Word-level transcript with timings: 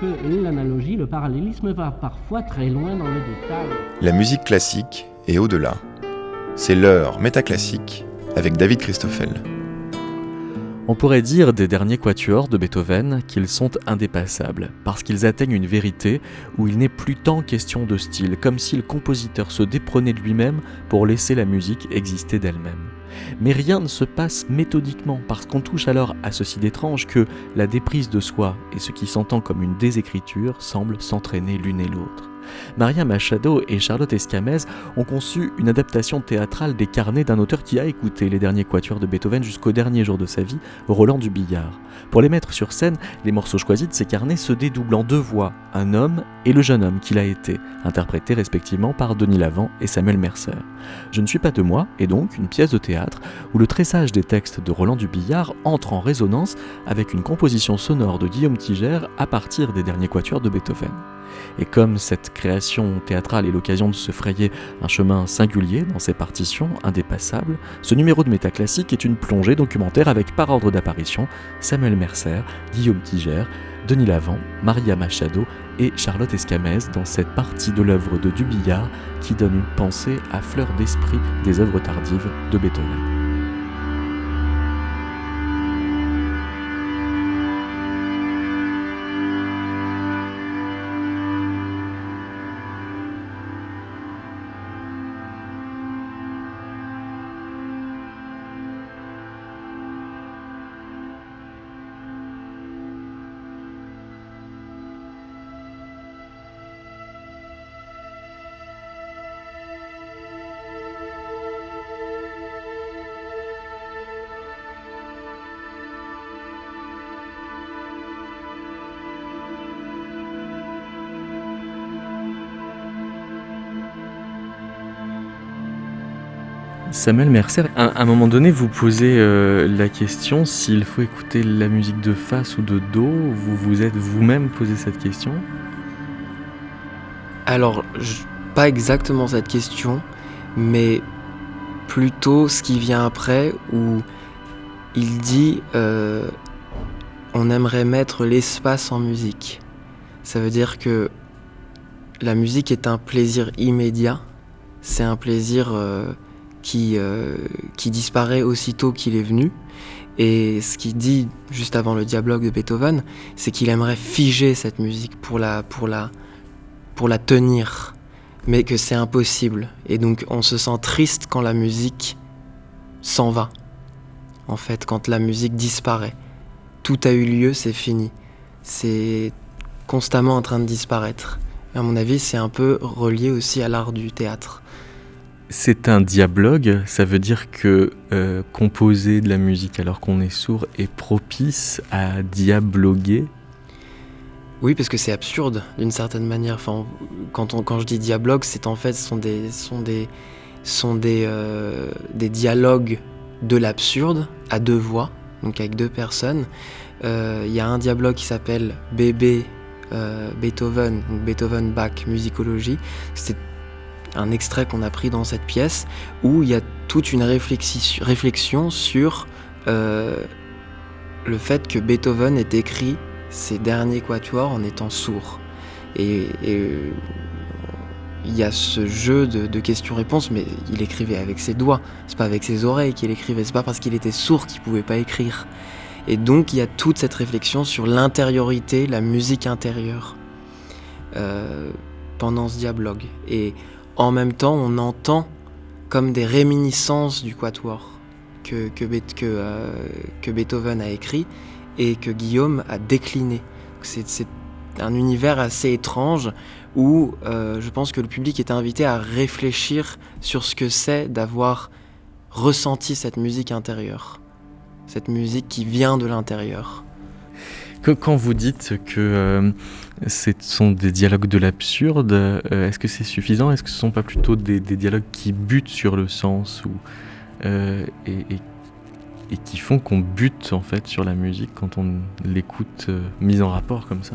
que 0.00 0.42
l'analogie, 0.42 0.96
le 0.96 1.06
parallélisme 1.06 1.72
va 1.72 1.90
parfois 1.90 2.42
très 2.42 2.68
loin 2.68 2.96
dans 2.96 3.08
le 3.08 3.20
détail. 3.20 3.68
La 4.00 4.12
musique 4.12 4.44
classique 4.44 5.06
est 5.26 5.38
au-delà. 5.38 5.74
C'est 6.56 6.74
l'heure 6.74 7.20
métaclassique 7.20 8.04
avec 8.36 8.56
David 8.56 8.78
Christoffel. 8.78 9.30
On 10.86 10.94
pourrait 10.94 11.22
dire 11.22 11.54
des 11.54 11.66
derniers 11.66 11.96
quatuors 11.96 12.46
de 12.46 12.58
Beethoven 12.58 13.22
qu'ils 13.26 13.48
sont 13.48 13.70
indépassables, 13.86 14.70
parce 14.84 15.02
qu'ils 15.02 15.24
atteignent 15.24 15.52
une 15.52 15.66
vérité 15.66 16.20
où 16.58 16.68
il 16.68 16.76
n'est 16.76 16.90
plus 16.90 17.16
tant 17.16 17.40
question 17.40 17.86
de 17.86 17.96
style, 17.96 18.36
comme 18.36 18.58
si 18.58 18.76
le 18.76 18.82
compositeur 18.82 19.50
se 19.50 19.62
déprenait 19.62 20.12
de 20.12 20.20
lui-même 20.20 20.60
pour 20.90 21.06
laisser 21.06 21.34
la 21.34 21.46
musique 21.46 21.88
exister 21.90 22.38
d'elle-même. 22.38 22.90
Mais 23.40 23.52
rien 23.52 23.80
ne 23.80 23.88
se 23.88 24.04
passe 24.04 24.46
méthodiquement, 24.48 25.20
parce 25.28 25.46
qu'on 25.46 25.60
touche 25.60 25.88
alors 25.88 26.14
à 26.22 26.32
ceci 26.32 26.58
d'étrange 26.58 27.06
que 27.06 27.26
la 27.56 27.66
déprise 27.66 28.10
de 28.10 28.20
soi 28.20 28.56
et 28.74 28.78
ce 28.78 28.92
qui 28.92 29.06
s'entend 29.06 29.40
comme 29.40 29.62
une 29.62 29.76
désécriture 29.78 30.60
semblent 30.60 31.00
s'entraîner 31.00 31.58
l'une 31.58 31.80
et 31.80 31.88
l'autre. 31.88 32.33
Maria 32.76 33.04
Machado 33.04 33.62
et 33.68 33.78
Charlotte 33.78 34.12
Escamez 34.12 34.58
ont 34.96 35.04
conçu 35.04 35.52
une 35.58 35.68
adaptation 35.68 36.20
théâtrale 36.20 36.74
des 36.76 36.86
carnets 36.86 37.24
d'un 37.24 37.38
auteur 37.38 37.62
qui 37.62 37.78
a 37.78 37.84
écouté 37.84 38.28
les 38.28 38.38
derniers 38.38 38.64
quatuors 38.64 39.00
de 39.00 39.06
Beethoven 39.06 39.42
jusqu'au 39.42 39.72
dernier 39.72 40.04
jour 40.04 40.18
de 40.18 40.26
sa 40.26 40.42
vie, 40.42 40.58
Roland 40.88 41.18
du 41.18 41.30
Billard. 41.30 41.78
Pour 42.10 42.22
les 42.22 42.28
mettre 42.28 42.52
sur 42.52 42.72
scène, 42.72 42.96
les 43.24 43.32
morceaux 43.32 43.58
choisis 43.58 43.88
de 43.88 43.94
ces 43.94 44.04
carnets 44.04 44.36
se 44.36 44.52
dédoublent 44.52 44.94
en 44.94 45.04
deux 45.04 45.18
voix, 45.18 45.52
un 45.72 45.94
homme 45.94 46.22
et 46.44 46.52
le 46.52 46.62
jeune 46.62 46.84
homme 46.84 47.00
qu'il 47.00 47.18
a 47.18 47.24
été, 47.24 47.58
interprétés 47.84 48.34
respectivement 48.34 48.92
par 48.92 49.14
Denis 49.14 49.38
Lavant 49.38 49.70
et 49.80 49.86
Samuel 49.86 50.18
Mercer. 50.18 50.52
Je 51.12 51.20
ne 51.20 51.26
suis 51.26 51.38
pas 51.38 51.50
de 51.50 51.62
moi 51.62 51.86
est 51.98 52.06
donc 52.06 52.36
une 52.36 52.48
pièce 52.48 52.70
de 52.70 52.78
théâtre 52.78 53.20
où 53.52 53.58
le 53.58 53.66
tressage 53.66 54.12
des 54.12 54.24
textes 54.24 54.60
de 54.60 54.70
Roland 54.72 54.96
du 54.96 55.08
Billard 55.08 55.54
entre 55.64 55.92
en 55.92 56.00
résonance 56.00 56.56
avec 56.86 57.12
une 57.12 57.22
composition 57.22 57.76
sonore 57.76 58.18
de 58.18 58.28
Guillaume 58.28 58.58
Tigère 58.58 59.08
à 59.18 59.26
partir 59.26 59.72
des 59.72 59.82
derniers 59.82 60.08
quatuors 60.08 60.40
de 60.40 60.50
Beethoven. 60.50 60.90
Et 61.58 61.64
comme 61.64 61.98
cette 61.98 62.32
création 62.32 63.00
théâtrale 63.04 63.46
est 63.46 63.52
l'occasion 63.52 63.88
de 63.88 63.94
se 63.94 64.12
frayer 64.12 64.50
un 64.82 64.88
chemin 64.88 65.26
singulier 65.26 65.82
dans 65.82 65.98
ses 65.98 66.14
partitions 66.14 66.70
indépassables, 66.82 67.58
ce 67.82 67.94
numéro 67.94 68.24
de 68.24 68.30
métaclassique 68.30 68.92
est 68.92 69.04
une 69.04 69.16
plongée 69.16 69.56
documentaire 69.56 70.08
avec 70.08 70.34
par 70.36 70.50
ordre 70.50 70.70
d'apparition 70.70 71.28
Samuel 71.60 71.96
Mercer, 71.96 72.42
Guillaume 72.72 73.00
Tiger, 73.02 73.44
Denis 73.86 74.06
Lavant, 74.06 74.38
Maria 74.62 74.96
Machado 74.96 75.44
et 75.78 75.92
Charlotte 75.96 76.32
Escamez 76.32 76.78
dans 76.92 77.04
cette 77.04 77.34
partie 77.34 77.72
de 77.72 77.82
l'œuvre 77.82 78.18
de 78.18 78.30
Dubillard 78.30 78.88
qui 79.20 79.34
donne 79.34 79.54
une 79.54 79.76
pensée 79.76 80.16
à 80.30 80.40
fleur 80.40 80.68
d'esprit 80.78 81.18
des 81.44 81.60
œuvres 81.60 81.80
tardives 81.80 82.30
de 82.50 82.58
Beethoven. 82.58 83.23
Samuel 126.94 127.28
Mercer, 127.28 127.64
à 127.74 128.00
un 128.00 128.04
moment 128.04 128.28
donné, 128.28 128.52
vous 128.52 128.68
posez 128.68 129.18
euh, 129.18 129.66
la 129.66 129.88
question 129.88 130.44
s'il 130.44 130.84
faut 130.84 131.02
écouter 131.02 131.42
la 131.42 131.66
musique 131.66 132.00
de 132.00 132.14
face 132.14 132.56
ou 132.56 132.62
de 132.62 132.78
dos. 132.78 133.10
Vous 133.32 133.56
vous 133.56 133.82
êtes 133.82 133.96
vous-même 133.96 134.48
posé 134.48 134.76
cette 134.76 134.98
question? 134.98 135.32
Alors, 137.46 137.84
pas 138.54 138.68
exactement 138.68 139.26
cette 139.26 139.48
question, 139.48 140.00
mais 140.56 141.02
plutôt 141.88 142.46
ce 142.46 142.62
qui 142.62 142.78
vient 142.78 143.04
après 143.04 143.52
où 143.72 144.00
il 144.94 145.18
dit 145.18 145.64
euh, 145.74 146.28
on 147.34 147.50
aimerait 147.50 147.84
mettre 147.84 148.24
l'espace 148.24 148.92
en 148.92 149.00
musique. 149.00 149.60
Ça 150.22 150.38
veut 150.38 150.50
dire 150.50 150.78
que 150.78 151.10
la 152.22 152.36
musique 152.36 152.70
est 152.70 152.86
un 152.86 152.98
plaisir 152.98 153.50
immédiat, 153.58 154.20
c'est 154.80 155.02
un 155.02 155.16
plaisir 155.16 155.72
euh, 155.72 156.12
qui, 156.64 156.94
euh, 156.96 157.36
qui 157.76 157.90
disparaît 157.90 158.42
aussitôt 158.42 158.90
qu'il 158.90 159.14
est 159.14 159.22
venu. 159.22 159.52
Et 160.16 160.60
ce 160.60 160.78
qu'il 160.78 160.96
dit 160.96 161.28
juste 161.50 161.76
avant 161.76 161.94
le 161.94 162.04
dialogue 162.04 162.44
de 162.44 162.50
Beethoven, 162.50 163.04
c'est 163.36 163.50
qu'il 163.50 163.68
aimerait 163.68 163.96
figer 163.96 164.54
cette 164.54 164.78
musique 164.78 165.20
pour 165.20 165.38
la, 165.38 165.62
pour 165.62 165.86
la, 165.86 166.10
pour 166.94 167.06
la 167.06 167.18
tenir, 167.18 167.94
mais 168.46 168.64
que 168.64 168.76
c'est 168.76 168.94
impossible. 168.94 169.68
Et 169.86 169.98
donc 169.98 170.24
on 170.28 170.40
se 170.40 170.56
sent 170.56 170.78
triste 170.80 171.26
quand 171.28 171.42
la 171.42 171.52
musique 171.52 172.16
s'en 173.02 173.30
va. 173.30 173.50
En 174.48 174.56
fait, 174.56 174.86
quand 174.86 175.06
la 175.06 175.18
musique 175.18 175.54
disparaît. 175.54 176.14
Tout 176.82 177.00
a 177.04 177.10
eu 177.10 177.24
lieu, 177.24 177.52
c'est 177.52 177.72
fini. 177.72 178.10
C'est 178.62 179.32
constamment 179.86 180.36
en 180.36 180.42
train 180.42 180.60
de 180.60 180.64
disparaître. 180.64 181.38
Et 181.74 181.78
à 181.78 181.82
mon 181.82 181.96
avis, 181.96 182.18
c'est 182.18 182.36
un 182.36 182.48
peu 182.48 182.78
relié 182.80 183.30
aussi 183.30 183.62
à 183.62 183.68
l'art 183.68 183.92
du 183.92 184.12
théâtre. 184.12 184.62
C'est 185.50 185.88
un 185.88 186.00
dialogue, 186.00 186.80
ça 186.86 187.04
veut 187.04 187.18
dire 187.18 187.50
que 187.50 187.90
euh, 188.12 188.42
composer 188.52 189.20
de 189.20 189.28
la 189.28 189.36
musique 189.36 189.78
alors 189.78 190.00
qu'on 190.00 190.20
est 190.20 190.30
sourd 190.30 190.66
est 190.78 190.90
propice 190.90 191.82
à 191.90 192.22
diabloguer? 192.22 193.26
Oui, 194.62 194.74
parce 194.74 194.88
que 194.88 194.96
c'est 194.96 195.12
absurde 195.12 195.62
d'une 195.76 195.90
certaine 195.90 196.26
manière. 196.26 196.54
Enfin, 196.54 196.86
quand, 197.32 197.52
on, 197.52 197.62
quand 197.62 197.78
je 197.78 197.84
dis 197.84 197.98
dialogue, 197.98 198.42
c'est 198.44 198.66
en 198.66 198.74
fait 198.74 198.94
sont 198.94 199.18
des, 199.18 199.50
sont 199.50 199.82
des, 199.82 200.08
sont 200.62 200.94
des, 200.94 201.24
euh, 201.26 201.90
des 202.14 202.30
dialogues 202.30 202.98
de 203.42 203.56
l'absurde 203.58 204.26
à 204.48 204.58
deux 204.58 204.78
voix, 204.78 205.10
donc 205.42 205.60
avec 205.60 205.76
deux 205.76 205.90
personnes. 205.90 206.46
Euh, 207.04 207.44
il 207.46 207.52
y 207.52 207.60
a 207.60 207.68
un 207.68 207.78
dialogue 207.78 208.14
qui 208.14 208.24
s'appelle 208.24 208.74
Bébé 208.92 209.44
Beethoven, 210.40 211.02
donc 211.08 211.20
Beethoven 211.20 211.72
Bach 211.72 212.06
Musicologie. 212.08 212.78
Un 214.14 214.30
extrait 214.30 214.66
qu'on 214.66 214.82
a 214.82 214.90
pris 214.90 215.10
dans 215.10 215.24
cette 215.24 215.42
pièce 215.42 215.86
où 216.22 216.42
il 216.42 216.48
y 216.48 216.54
a 216.54 216.60
toute 216.88 217.12
une 217.12 217.22
réflexion 217.22 218.70
sur 218.70 219.26
euh, 219.66 220.16
le 221.26 221.38
fait 221.38 221.66
que 221.66 221.78
Beethoven 221.78 222.36
ait 222.38 222.46
écrit 222.52 222.96
ses 223.30 223.58
derniers 223.58 224.00
quatuors 224.00 224.52
en 224.52 224.62
étant 224.62 224.90
sourd. 224.90 225.40
Et, 225.96 226.28
euh, 226.46 226.90
il 228.26 228.36
y 228.36 228.42
a 228.42 228.50
ce 228.50 228.86
jeu 228.86 229.26
de, 229.26 229.60
questions-réponses, 229.60 230.30
mais 230.30 230.46
il 230.72 230.80
écrivait 230.80 231.18
avec 231.18 231.38
ses 231.38 231.52
doigts, 231.52 231.82
c'est 232.06 232.16
pas 232.16 232.24
avec 232.24 232.42
ses 232.42 232.64
oreilles 232.64 232.94
qu'il 232.94 233.10
écrivait, 233.10 233.44
c'est 233.44 233.52
pas 233.52 233.62
parce 233.62 233.80
qu'il 233.80 233.92
était 233.92 234.12
sourd 234.12 234.46
qu'il 234.46 234.62
pouvait 234.62 234.82
pas 234.82 234.96
écrire. 234.96 235.46
Et 236.08 236.16
donc 236.16 236.54
il 236.54 236.56
y 236.56 236.62
a 236.62 236.66
toute 236.66 236.96
cette 236.96 237.12
réflexion 237.12 237.64
sur 237.64 237.86
l'intériorité, 237.86 238.86
la 238.86 239.02
musique 239.02 239.46
intérieure 239.46 240.16
euh, 241.16 241.70
pendant 242.18 242.48
ce 242.48 242.58
dialogue. 242.58 243.04
Et 243.28 243.52
en 243.96 244.10
même 244.10 244.32
temps, 244.32 244.54
on 244.54 244.78
entend 244.78 245.26
comme 245.88 246.12
des 246.12 246.26
réminiscences 246.26 247.22
du 247.22 247.34
quatuor 247.34 247.90
que, 248.42 248.68
que, 248.68 248.84
euh, 249.22 249.72
Beethoven 250.26 250.80
a 250.80 250.88
écrit 250.88 251.26
et 251.78 251.96
que 251.96 252.10
Guillaume 252.10 252.64
a 252.68 252.78
décliné. 252.78 253.40
C'est 253.82 254.26
un 254.80 254.94
univers 254.94 255.38
assez 255.38 255.72
étrange 255.72 256.32
où 256.74 257.14
euh, 257.24 257.60
je 257.60 257.70
pense 257.70 257.92
que 257.92 258.00
le 258.00 258.08
public 258.08 258.40
est 258.40 258.50
invité 258.50 258.84
à 258.84 258.98
réfléchir 258.98 259.98
sur 260.20 260.44
ce 260.44 260.54
que 260.54 260.68
c'est 260.68 261.08
d'avoir 261.08 261.70
ressenti 262.30 262.96
cette 262.96 263.16
musique 263.16 263.52
intérieure, 263.52 264.20
cette 264.86 265.08
musique 265.08 265.48
qui 265.48 265.64
vient 265.64 265.98
de 265.98 266.06
l'intérieur. 266.06 266.83
Que 267.84 267.90
quand 267.90 268.16
vous 268.16 268.32
dites 268.32 268.78
que 268.86 268.98
euh, 268.98 269.50
ce 270.06 270.30
sont 270.40 270.72
des 270.72 270.90
dialogues 270.90 271.26
de 271.26 271.36
l'absurde. 271.36 272.12
Euh, 272.12 272.40
est-ce 272.50 272.78
que 272.78 272.88
c'est 272.88 273.04
suffisant? 273.04 273.50
Est-ce 273.50 273.62
que 273.62 273.68
ce 273.68 273.74
ne 273.74 273.80
sont 273.80 273.90
pas 273.90 274.02
plutôt 274.02 274.36
des, 274.36 274.58
dialogues 274.58 275.04
qui 275.12 275.34
butent 275.34 275.68
sur 275.68 275.94
le 275.94 276.08
sens 276.08 276.64
ou, 276.64 276.70
euh, 277.44 277.84
et, 278.06 278.24
qui 279.44 279.58
font 279.58 279.78
qu'on 279.78 279.98
bute 279.98 280.54
en 280.54 280.62
fait 280.62 280.86
sur 280.86 281.04
la 281.04 281.12
musique 281.12 281.50
quand 281.54 281.76
on 281.76 281.96
l'écoute 282.24 282.88
mise 283.20 283.42
en 283.42 283.50
rapport 283.50 283.86
comme 283.86 284.02
ça? 284.02 284.14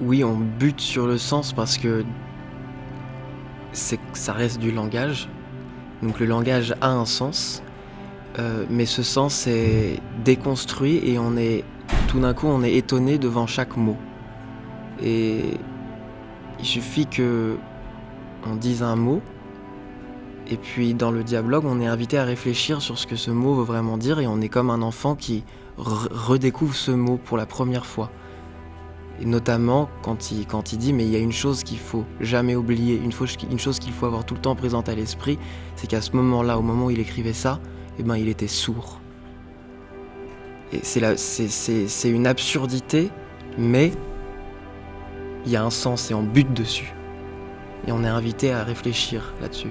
Oui, 0.00 0.22
on 0.22 0.38
bute 0.38 0.80
sur 0.80 1.08
le 1.08 1.18
sens 1.18 1.52
parce 1.52 1.78
que 1.78 2.04
ça 3.72 4.32
reste 4.32 4.60
du 4.60 4.70
langage. 4.70 5.28
Donc 6.00 6.20
le 6.20 6.26
langage 6.26 6.76
a 6.80 6.90
un 6.90 7.06
sens, 7.06 7.60
euh, 8.38 8.64
mais 8.70 8.86
ce 8.86 9.02
sens 9.02 9.46
est 9.46 10.00
déconstruit 10.24 11.00
et 11.04 11.18
on 11.18 11.36
est 11.36 11.64
tout 12.08 12.20
d'un 12.20 12.32
coup 12.32 12.46
on 12.46 12.62
est 12.62 12.74
étonné 12.74 13.18
devant 13.18 13.46
chaque 13.46 13.76
mot. 13.76 13.96
Et 15.02 15.58
il 16.58 16.64
suffit 16.64 17.06
que 17.06 17.56
on 18.46 18.56
dise 18.56 18.82
un 18.82 18.96
mot 18.96 19.20
et 20.50 20.56
puis 20.56 20.94
dans 20.94 21.10
le 21.10 21.24
dialogue 21.24 21.64
on 21.66 21.80
est 21.80 21.86
invité 21.86 22.18
à 22.18 22.24
réfléchir 22.24 22.80
sur 22.80 22.98
ce 22.98 23.06
que 23.06 23.16
ce 23.16 23.30
mot 23.30 23.54
veut 23.54 23.64
vraiment 23.64 23.98
dire 23.98 24.18
et 24.18 24.26
on 24.26 24.40
est 24.40 24.48
comme 24.48 24.70
un 24.70 24.82
enfant 24.82 25.14
qui 25.14 25.44
redécouvre 25.76 26.74
ce 26.74 26.90
mot 26.90 27.18
pour 27.22 27.36
la 27.36 27.46
première 27.46 27.86
fois. 27.86 28.10
Et 29.20 29.26
notamment 29.26 29.90
quand 30.02 30.32
il, 30.32 30.46
quand 30.46 30.72
il 30.72 30.78
dit 30.78 30.94
mais 30.94 31.04
il 31.04 31.10
y 31.10 31.16
a 31.16 31.18
une 31.18 31.32
chose 31.32 31.64
qu'il 31.64 31.78
faut 31.78 32.06
jamais 32.20 32.56
oublier, 32.56 32.96
une, 32.96 33.12
une 33.50 33.58
chose 33.58 33.78
qu'il 33.78 33.92
faut 33.92 34.06
avoir 34.06 34.24
tout 34.24 34.34
le 34.34 34.40
temps 34.40 34.56
présente 34.56 34.88
à 34.88 34.94
l'esprit, 34.94 35.38
c'est 35.76 35.86
qu'à 35.86 36.00
ce 36.00 36.16
moment-là, 36.16 36.58
au 36.58 36.62
moment 36.62 36.86
où 36.86 36.90
il 36.90 36.98
écrivait 36.98 37.34
ça, 37.34 37.60
eh 37.98 38.02
ben, 38.02 38.16
il 38.16 38.28
était 38.28 38.48
sourd. 38.48 39.00
Et 40.72 40.80
c'est 40.82 42.10
une 42.10 42.26
absurdité, 42.26 43.10
mais 43.58 43.92
il 45.44 45.52
y 45.52 45.56
a 45.56 45.64
un 45.64 45.70
sens 45.70 46.10
et 46.10 46.14
on 46.14 46.22
bute 46.22 46.54
dessus. 46.54 46.92
Et 47.86 47.92
on 47.92 48.04
est 48.04 48.08
invité 48.08 48.52
à 48.52 48.64
réfléchir 48.64 49.34
là-dessus. 49.40 49.70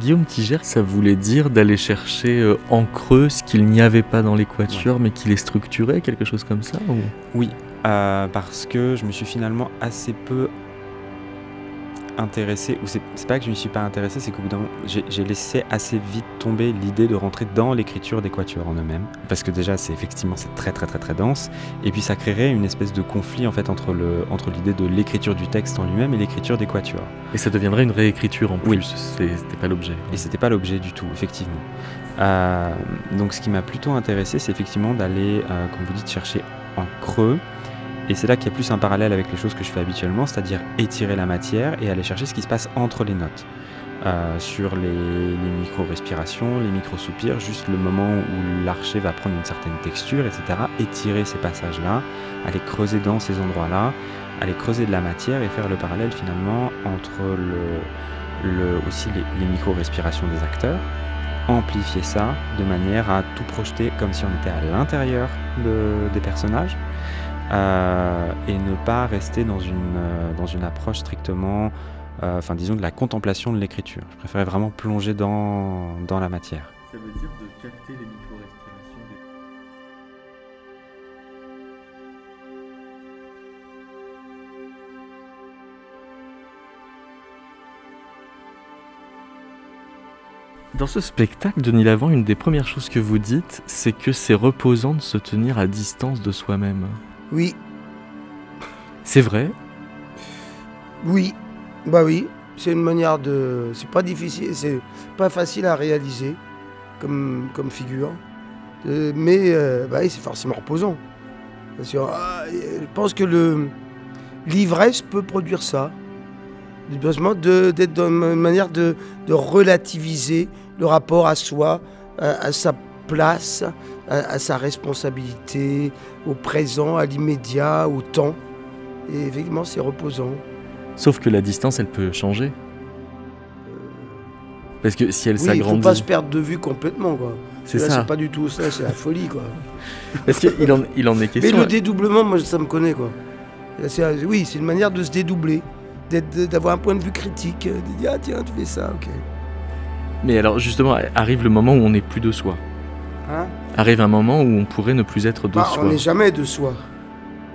Guillaume 0.00 0.24
Tigère, 0.24 0.64
ça 0.64 0.80
voulait 0.80 1.14
dire 1.14 1.50
d'aller 1.50 1.76
chercher 1.76 2.40
euh, 2.40 2.56
en 2.70 2.86
creux 2.86 3.28
ce 3.28 3.42
qu'il 3.42 3.66
n'y 3.66 3.82
avait 3.82 4.02
pas 4.02 4.22
dans 4.22 4.34
l'équature, 4.34 4.98
mais 4.98 5.10
qu'il 5.10 5.30
est 5.30 5.36
structuré, 5.36 6.00
quelque 6.00 6.24
chose 6.24 6.42
comme 6.42 6.62
ça 6.62 6.78
Oui, 7.34 7.50
euh, 7.86 8.28
parce 8.28 8.66
que 8.66 8.96
je 8.96 9.04
me 9.04 9.12
suis 9.12 9.26
finalement 9.26 9.70
assez 9.80 10.12
peu 10.12 10.48
intéressé, 12.18 12.78
ou 12.82 12.86
c'est 12.86 13.00
pas 13.26 13.38
que 13.38 13.44
je 13.44 13.50
ne 13.50 13.54
me 13.54 13.56
suis 13.56 13.68
pas 13.68 13.80
intéressé, 13.80 14.20
c'est 14.20 14.30
qu'au 14.30 14.42
bout 14.42 14.48
d'un 14.48 14.58
moment, 14.58 14.68
j'ai 14.86 15.24
laissé 15.24 15.64
assez 15.70 15.98
vite 16.12 16.24
tomber 16.38 16.72
l'idée 16.72 17.08
de 17.08 17.14
rentrer 17.14 17.46
dans 17.54 17.72
l'écriture 17.72 18.20
des 18.20 18.28
quatuors 18.28 18.68
en 18.68 18.74
eux-mêmes, 18.74 19.06
parce 19.28 19.42
que 19.42 19.50
déjà 19.50 19.76
c'est 19.76 19.92
effectivement 19.92 20.36
c'est 20.36 20.54
très 20.54 20.72
très 20.72 20.86
très 20.86 20.98
très 20.98 21.14
dense, 21.14 21.50
et 21.82 21.90
puis 21.90 22.02
ça 22.02 22.16
créerait 22.16 22.50
une 22.50 22.64
espèce 22.64 22.92
de 22.92 23.00
conflit 23.00 23.46
en 23.46 23.52
fait 23.52 23.70
entre 23.70 23.92
le 23.92 24.26
entre 24.30 24.50
l'idée 24.50 24.74
de 24.74 24.86
l'écriture 24.86 25.34
du 25.34 25.48
texte 25.48 25.78
en 25.78 25.84
lui-même 25.84 26.12
et 26.12 26.18
l'écriture 26.18 26.58
des 26.58 26.66
quatuors. 26.66 27.06
Et 27.32 27.38
ça 27.38 27.48
deviendrait 27.48 27.84
une 27.84 27.90
réécriture 27.92 28.52
en 28.52 28.58
plus. 28.58 28.70
Oui. 28.70 28.80
C'était 28.82 29.56
pas 29.58 29.68
l'objet. 29.68 29.94
Et 30.12 30.16
c'était 30.16 30.38
pas 30.38 30.48
l'objet 30.48 30.78
du 30.78 30.92
tout, 30.92 31.06
effectivement. 31.12 31.60
Euh, 32.18 32.74
donc 33.16 33.32
ce 33.32 33.40
qui 33.40 33.48
m'a 33.48 33.62
plutôt 33.62 33.92
intéressé, 33.92 34.38
c'est 34.38 34.52
effectivement 34.52 34.92
d'aller, 34.92 35.42
euh, 35.50 35.66
comme 35.68 35.86
vous 35.86 35.94
dites, 35.94 36.10
chercher 36.10 36.42
en 36.76 36.84
creux 37.00 37.38
et 38.10 38.14
c'est 38.16 38.26
là 38.26 38.36
qu'il 38.36 38.50
y 38.50 38.52
a 38.52 38.54
plus 38.54 38.72
un 38.72 38.78
parallèle 38.78 39.12
avec 39.12 39.30
les 39.30 39.38
choses 39.38 39.54
que 39.54 39.62
je 39.62 39.70
fais 39.70 39.78
habituellement, 39.78 40.26
c'est-à-dire 40.26 40.60
étirer 40.78 41.14
la 41.14 41.26
matière 41.26 41.80
et 41.80 41.90
aller 41.90 42.02
chercher 42.02 42.26
ce 42.26 42.34
qui 42.34 42.42
se 42.42 42.48
passe 42.48 42.68
entre 42.74 43.04
les 43.04 43.14
notes. 43.14 43.46
Euh, 44.04 44.36
sur 44.40 44.74
les, 44.74 44.88
micro-respirations, 45.60 46.58
les 46.58 46.70
micro-soupirs, 46.70 47.38
juste 47.38 47.68
le 47.68 47.76
moment 47.76 48.10
où 48.10 48.64
l'archer 48.64 48.98
va 48.98 49.12
prendre 49.12 49.36
une 49.36 49.44
certaine 49.44 49.76
texture, 49.84 50.26
etc. 50.26 50.42
Étirer 50.80 51.24
ces 51.24 51.38
passages-là, 51.38 52.02
aller 52.46 52.58
creuser 52.66 52.98
dans 52.98 53.20
ces 53.20 53.38
endroits-là, 53.38 53.92
aller 54.40 54.54
creuser 54.54 54.86
de 54.86 54.90
la 54.90 55.00
matière 55.00 55.40
et 55.40 55.48
faire 55.48 55.68
le 55.68 55.76
parallèle 55.76 56.10
finalement 56.10 56.72
entre 56.86 57.10
aussi 58.88 59.08
les, 59.38 59.46
micro-respirations 59.46 60.26
des 60.26 60.42
acteurs, 60.42 60.80
amplifier 61.46 62.02
ça 62.02 62.34
de 62.58 62.64
manière 62.64 63.08
à 63.08 63.22
tout 63.36 63.44
projeter 63.44 63.92
comme 64.00 64.12
si 64.12 64.24
on 64.24 64.40
était 64.40 64.50
à 64.50 64.62
l'intérieur 64.72 65.28
des 65.62 66.20
personnages, 66.20 66.76
euh, 67.52 68.32
et 68.46 68.56
ne 68.56 68.76
pas 68.84 69.06
rester 69.06 69.44
dans 69.44 69.58
une, 69.58 69.96
euh, 69.96 70.32
dans 70.34 70.46
une 70.46 70.62
approche 70.62 70.98
strictement, 70.98 71.72
euh, 72.22 72.38
enfin 72.38 72.54
disons 72.54 72.76
de 72.76 72.82
la 72.82 72.92
contemplation 72.92 73.52
de 73.52 73.58
l'écriture. 73.58 74.02
Je 74.12 74.16
préférais 74.18 74.44
vraiment 74.44 74.70
plonger 74.70 75.14
dans, 75.14 75.98
dans 76.06 76.20
la 76.20 76.28
matière. 76.28 76.72
Ça 76.92 76.98
veut 76.98 77.12
dire 77.12 77.30
de 77.40 77.46
capter 77.62 77.92
les 77.92 77.98
micro-respirations 77.98 79.00
des... 90.72 90.78
Dans 90.78 90.86
ce 90.86 91.00
spectacle, 91.00 91.60
Denis 91.62 91.82
Lavant, 91.82 92.10
une 92.10 92.22
des 92.22 92.36
premières 92.36 92.68
choses 92.68 92.88
que 92.88 93.00
vous 93.00 93.18
dites, 93.18 93.62
c'est 93.66 93.92
que 93.92 94.12
c'est 94.12 94.34
reposant 94.34 94.94
de 94.94 95.00
se 95.00 95.18
tenir 95.18 95.58
à 95.58 95.66
distance 95.66 96.22
de 96.22 96.30
soi-même. 96.30 96.86
Oui. 97.32 97.54
C'est 99.04 99.20
vrai? 99.20 99.50
Oui. 101.04 101.34
Bah 101.86 102.04
oui. 102.04 102.26
C'est 102.56 102.72
une 102.72 102.82
manière 102.82 103.18
de. 103.18 103.70
C'est 103.72 103.88
pas 103.88 104.02
difficile, 104.02 104.54
c'est 104.54 104.80
pas 105.16 105.30
facile 105.30 105.64
à 105.64 105.74
réaliser 105.74 106.34
comme, 107.00 107.48
comme 107.54 107.70
figure. 107.70 108.10
Euh, 108.86 109.12
mais 109.14 109.38
euh, 109.46 109.86
bah 109.86 110.02
c'est 110.02 110.20
forcément 110.20 110.54
reposant. 110.54 110.96
Ah, 111.96 112.44
je 112.52 112.84
pense 112.94 113.14
que 113.14 113.24
le 113.24 113.68
l'ivresse 114.46 115.00
peut 115.00 115.22
produire 115.22 115.62
ça. 115.62 115.90
D'être 116.90 117.92
dans 117.92 118.08
une 118.08 118.34
manière 118.34 118.68
de, 118.68 118.96
relativiser 119.28 120.48
le 120.78 120.86
rapport 120.86 121.28
à 121.28 121.36
soi, 121.36 121.80
à 122.18 122.50
sa 122.52 122.74
place, 123.06 123.64
à, 124.08 124.38
sa 124.38 124.56
responsabilité, 124.56 125.92
au 126.26 126.34
présent, 126.34 126.96
à 126.96 127.06
l'immédiat, 127.06 127.88
au 127.88 128.02
temps. 128.02 128.34
Et 129.12 129.26
effectivement, 129.26 129.64
c'est 129.64 129.80
reposant. 129.80 130.32
Sauf 130.96 131.18
que 131.18 131.30
la 131.30 131.40
distance, 131.40 131.78
elle 131.78 131.86
peut 131.86 132.12
changer. 132.12 132.52
Parce 134.82 134.96
que 134.96 135.10
si 135.10 135.28
elle 135.28 135.36
oui, 135.36 135.40
s'agrandit. 135.40 135.60
Il 135.60 135.76
ne 135.76 135.82
faut 135.82 135.88
pas 135.88 135.94
se 135.94 136.02
perdre 136.02 136.28
de 136.28 136.38
vue 136.38 136.58
complètement, 136.58 137.14
quoi. 137.14 137.34
C'est 137.64 137.78
ça. 137.78 138.00
C'est 138.00 138.06
pas 138.06 138.16
du 138.16 138.30
tout 138.30 138.48
ça, 138.48 138.70
c'est 138.70 138.82
la 138.82 138.90
folie, 138.90 139.28
quoi. 139.28 139.42
Parce 140.26 140.38
qu'il 140.38 140.72
en, 140.72 140.82
il 140.96 141.08
en 141.08 141.20
est 141.20 141.28
question. 141.28 141.56
Mais 141.56 141.62
le 141.62 141.66
dédoublement, 141.66 142.24
moi, 142.24 142.38
ça 142.40 142.58
me 142.58 142.64
connaît, 142.64 142.94
quoi. 142.94 143.10
Oui, 144.26 144.44
c'est 144.44 144.58
une 144.58 144.64
manière 144.64 144.90
de 144.90 145.02
se 145.02 145.10
dédoubler, 145.10 145.62
d'avoir 146.50 146.74
un 146.74 146.78
point 146.78 146.94
de 146.94 147.02
vue 147.02 147.12
critique, 147.12 147.68
de 147.68 147.98
dire 147.98 148.12
ah 148.14 148.18
tiens, 148.18 148.42
tu 148.42 148.52
fais 148.58 148.64
ça, 148.66 148.90
ok. 148.94 149.08
Mais 150.24 150.38
alors 150.38 150.58
justement, 150.58 150.96
arrive 151.14 151.42
le 151.42 151.50
moment 151.50 151.72
où 151.72 151.78
on 151.78 151.90
n'est 151.90 152.02
plus 152.02 152.20
de 152.20 152.30
soi. 152.30 152.56
Hein? 153.30 153.46
Arrive 153.76 154.00
un 154.00 154.08
moment 154.08 154.40
où 154.42 154.58
on 154.58 154.64
pourrait 154.64 154.94
ne 154.94 155.02
plus 155.02 155.26
être 155.26 155.48
de 155.48 155.54
bah, 155.54 155.64
soi. 155.64 155.84
On 155.84 155.88
n'est 155.88 155.98
jamais 155.98 156.30
de 156.30 156.44
soi. 156.44 156.74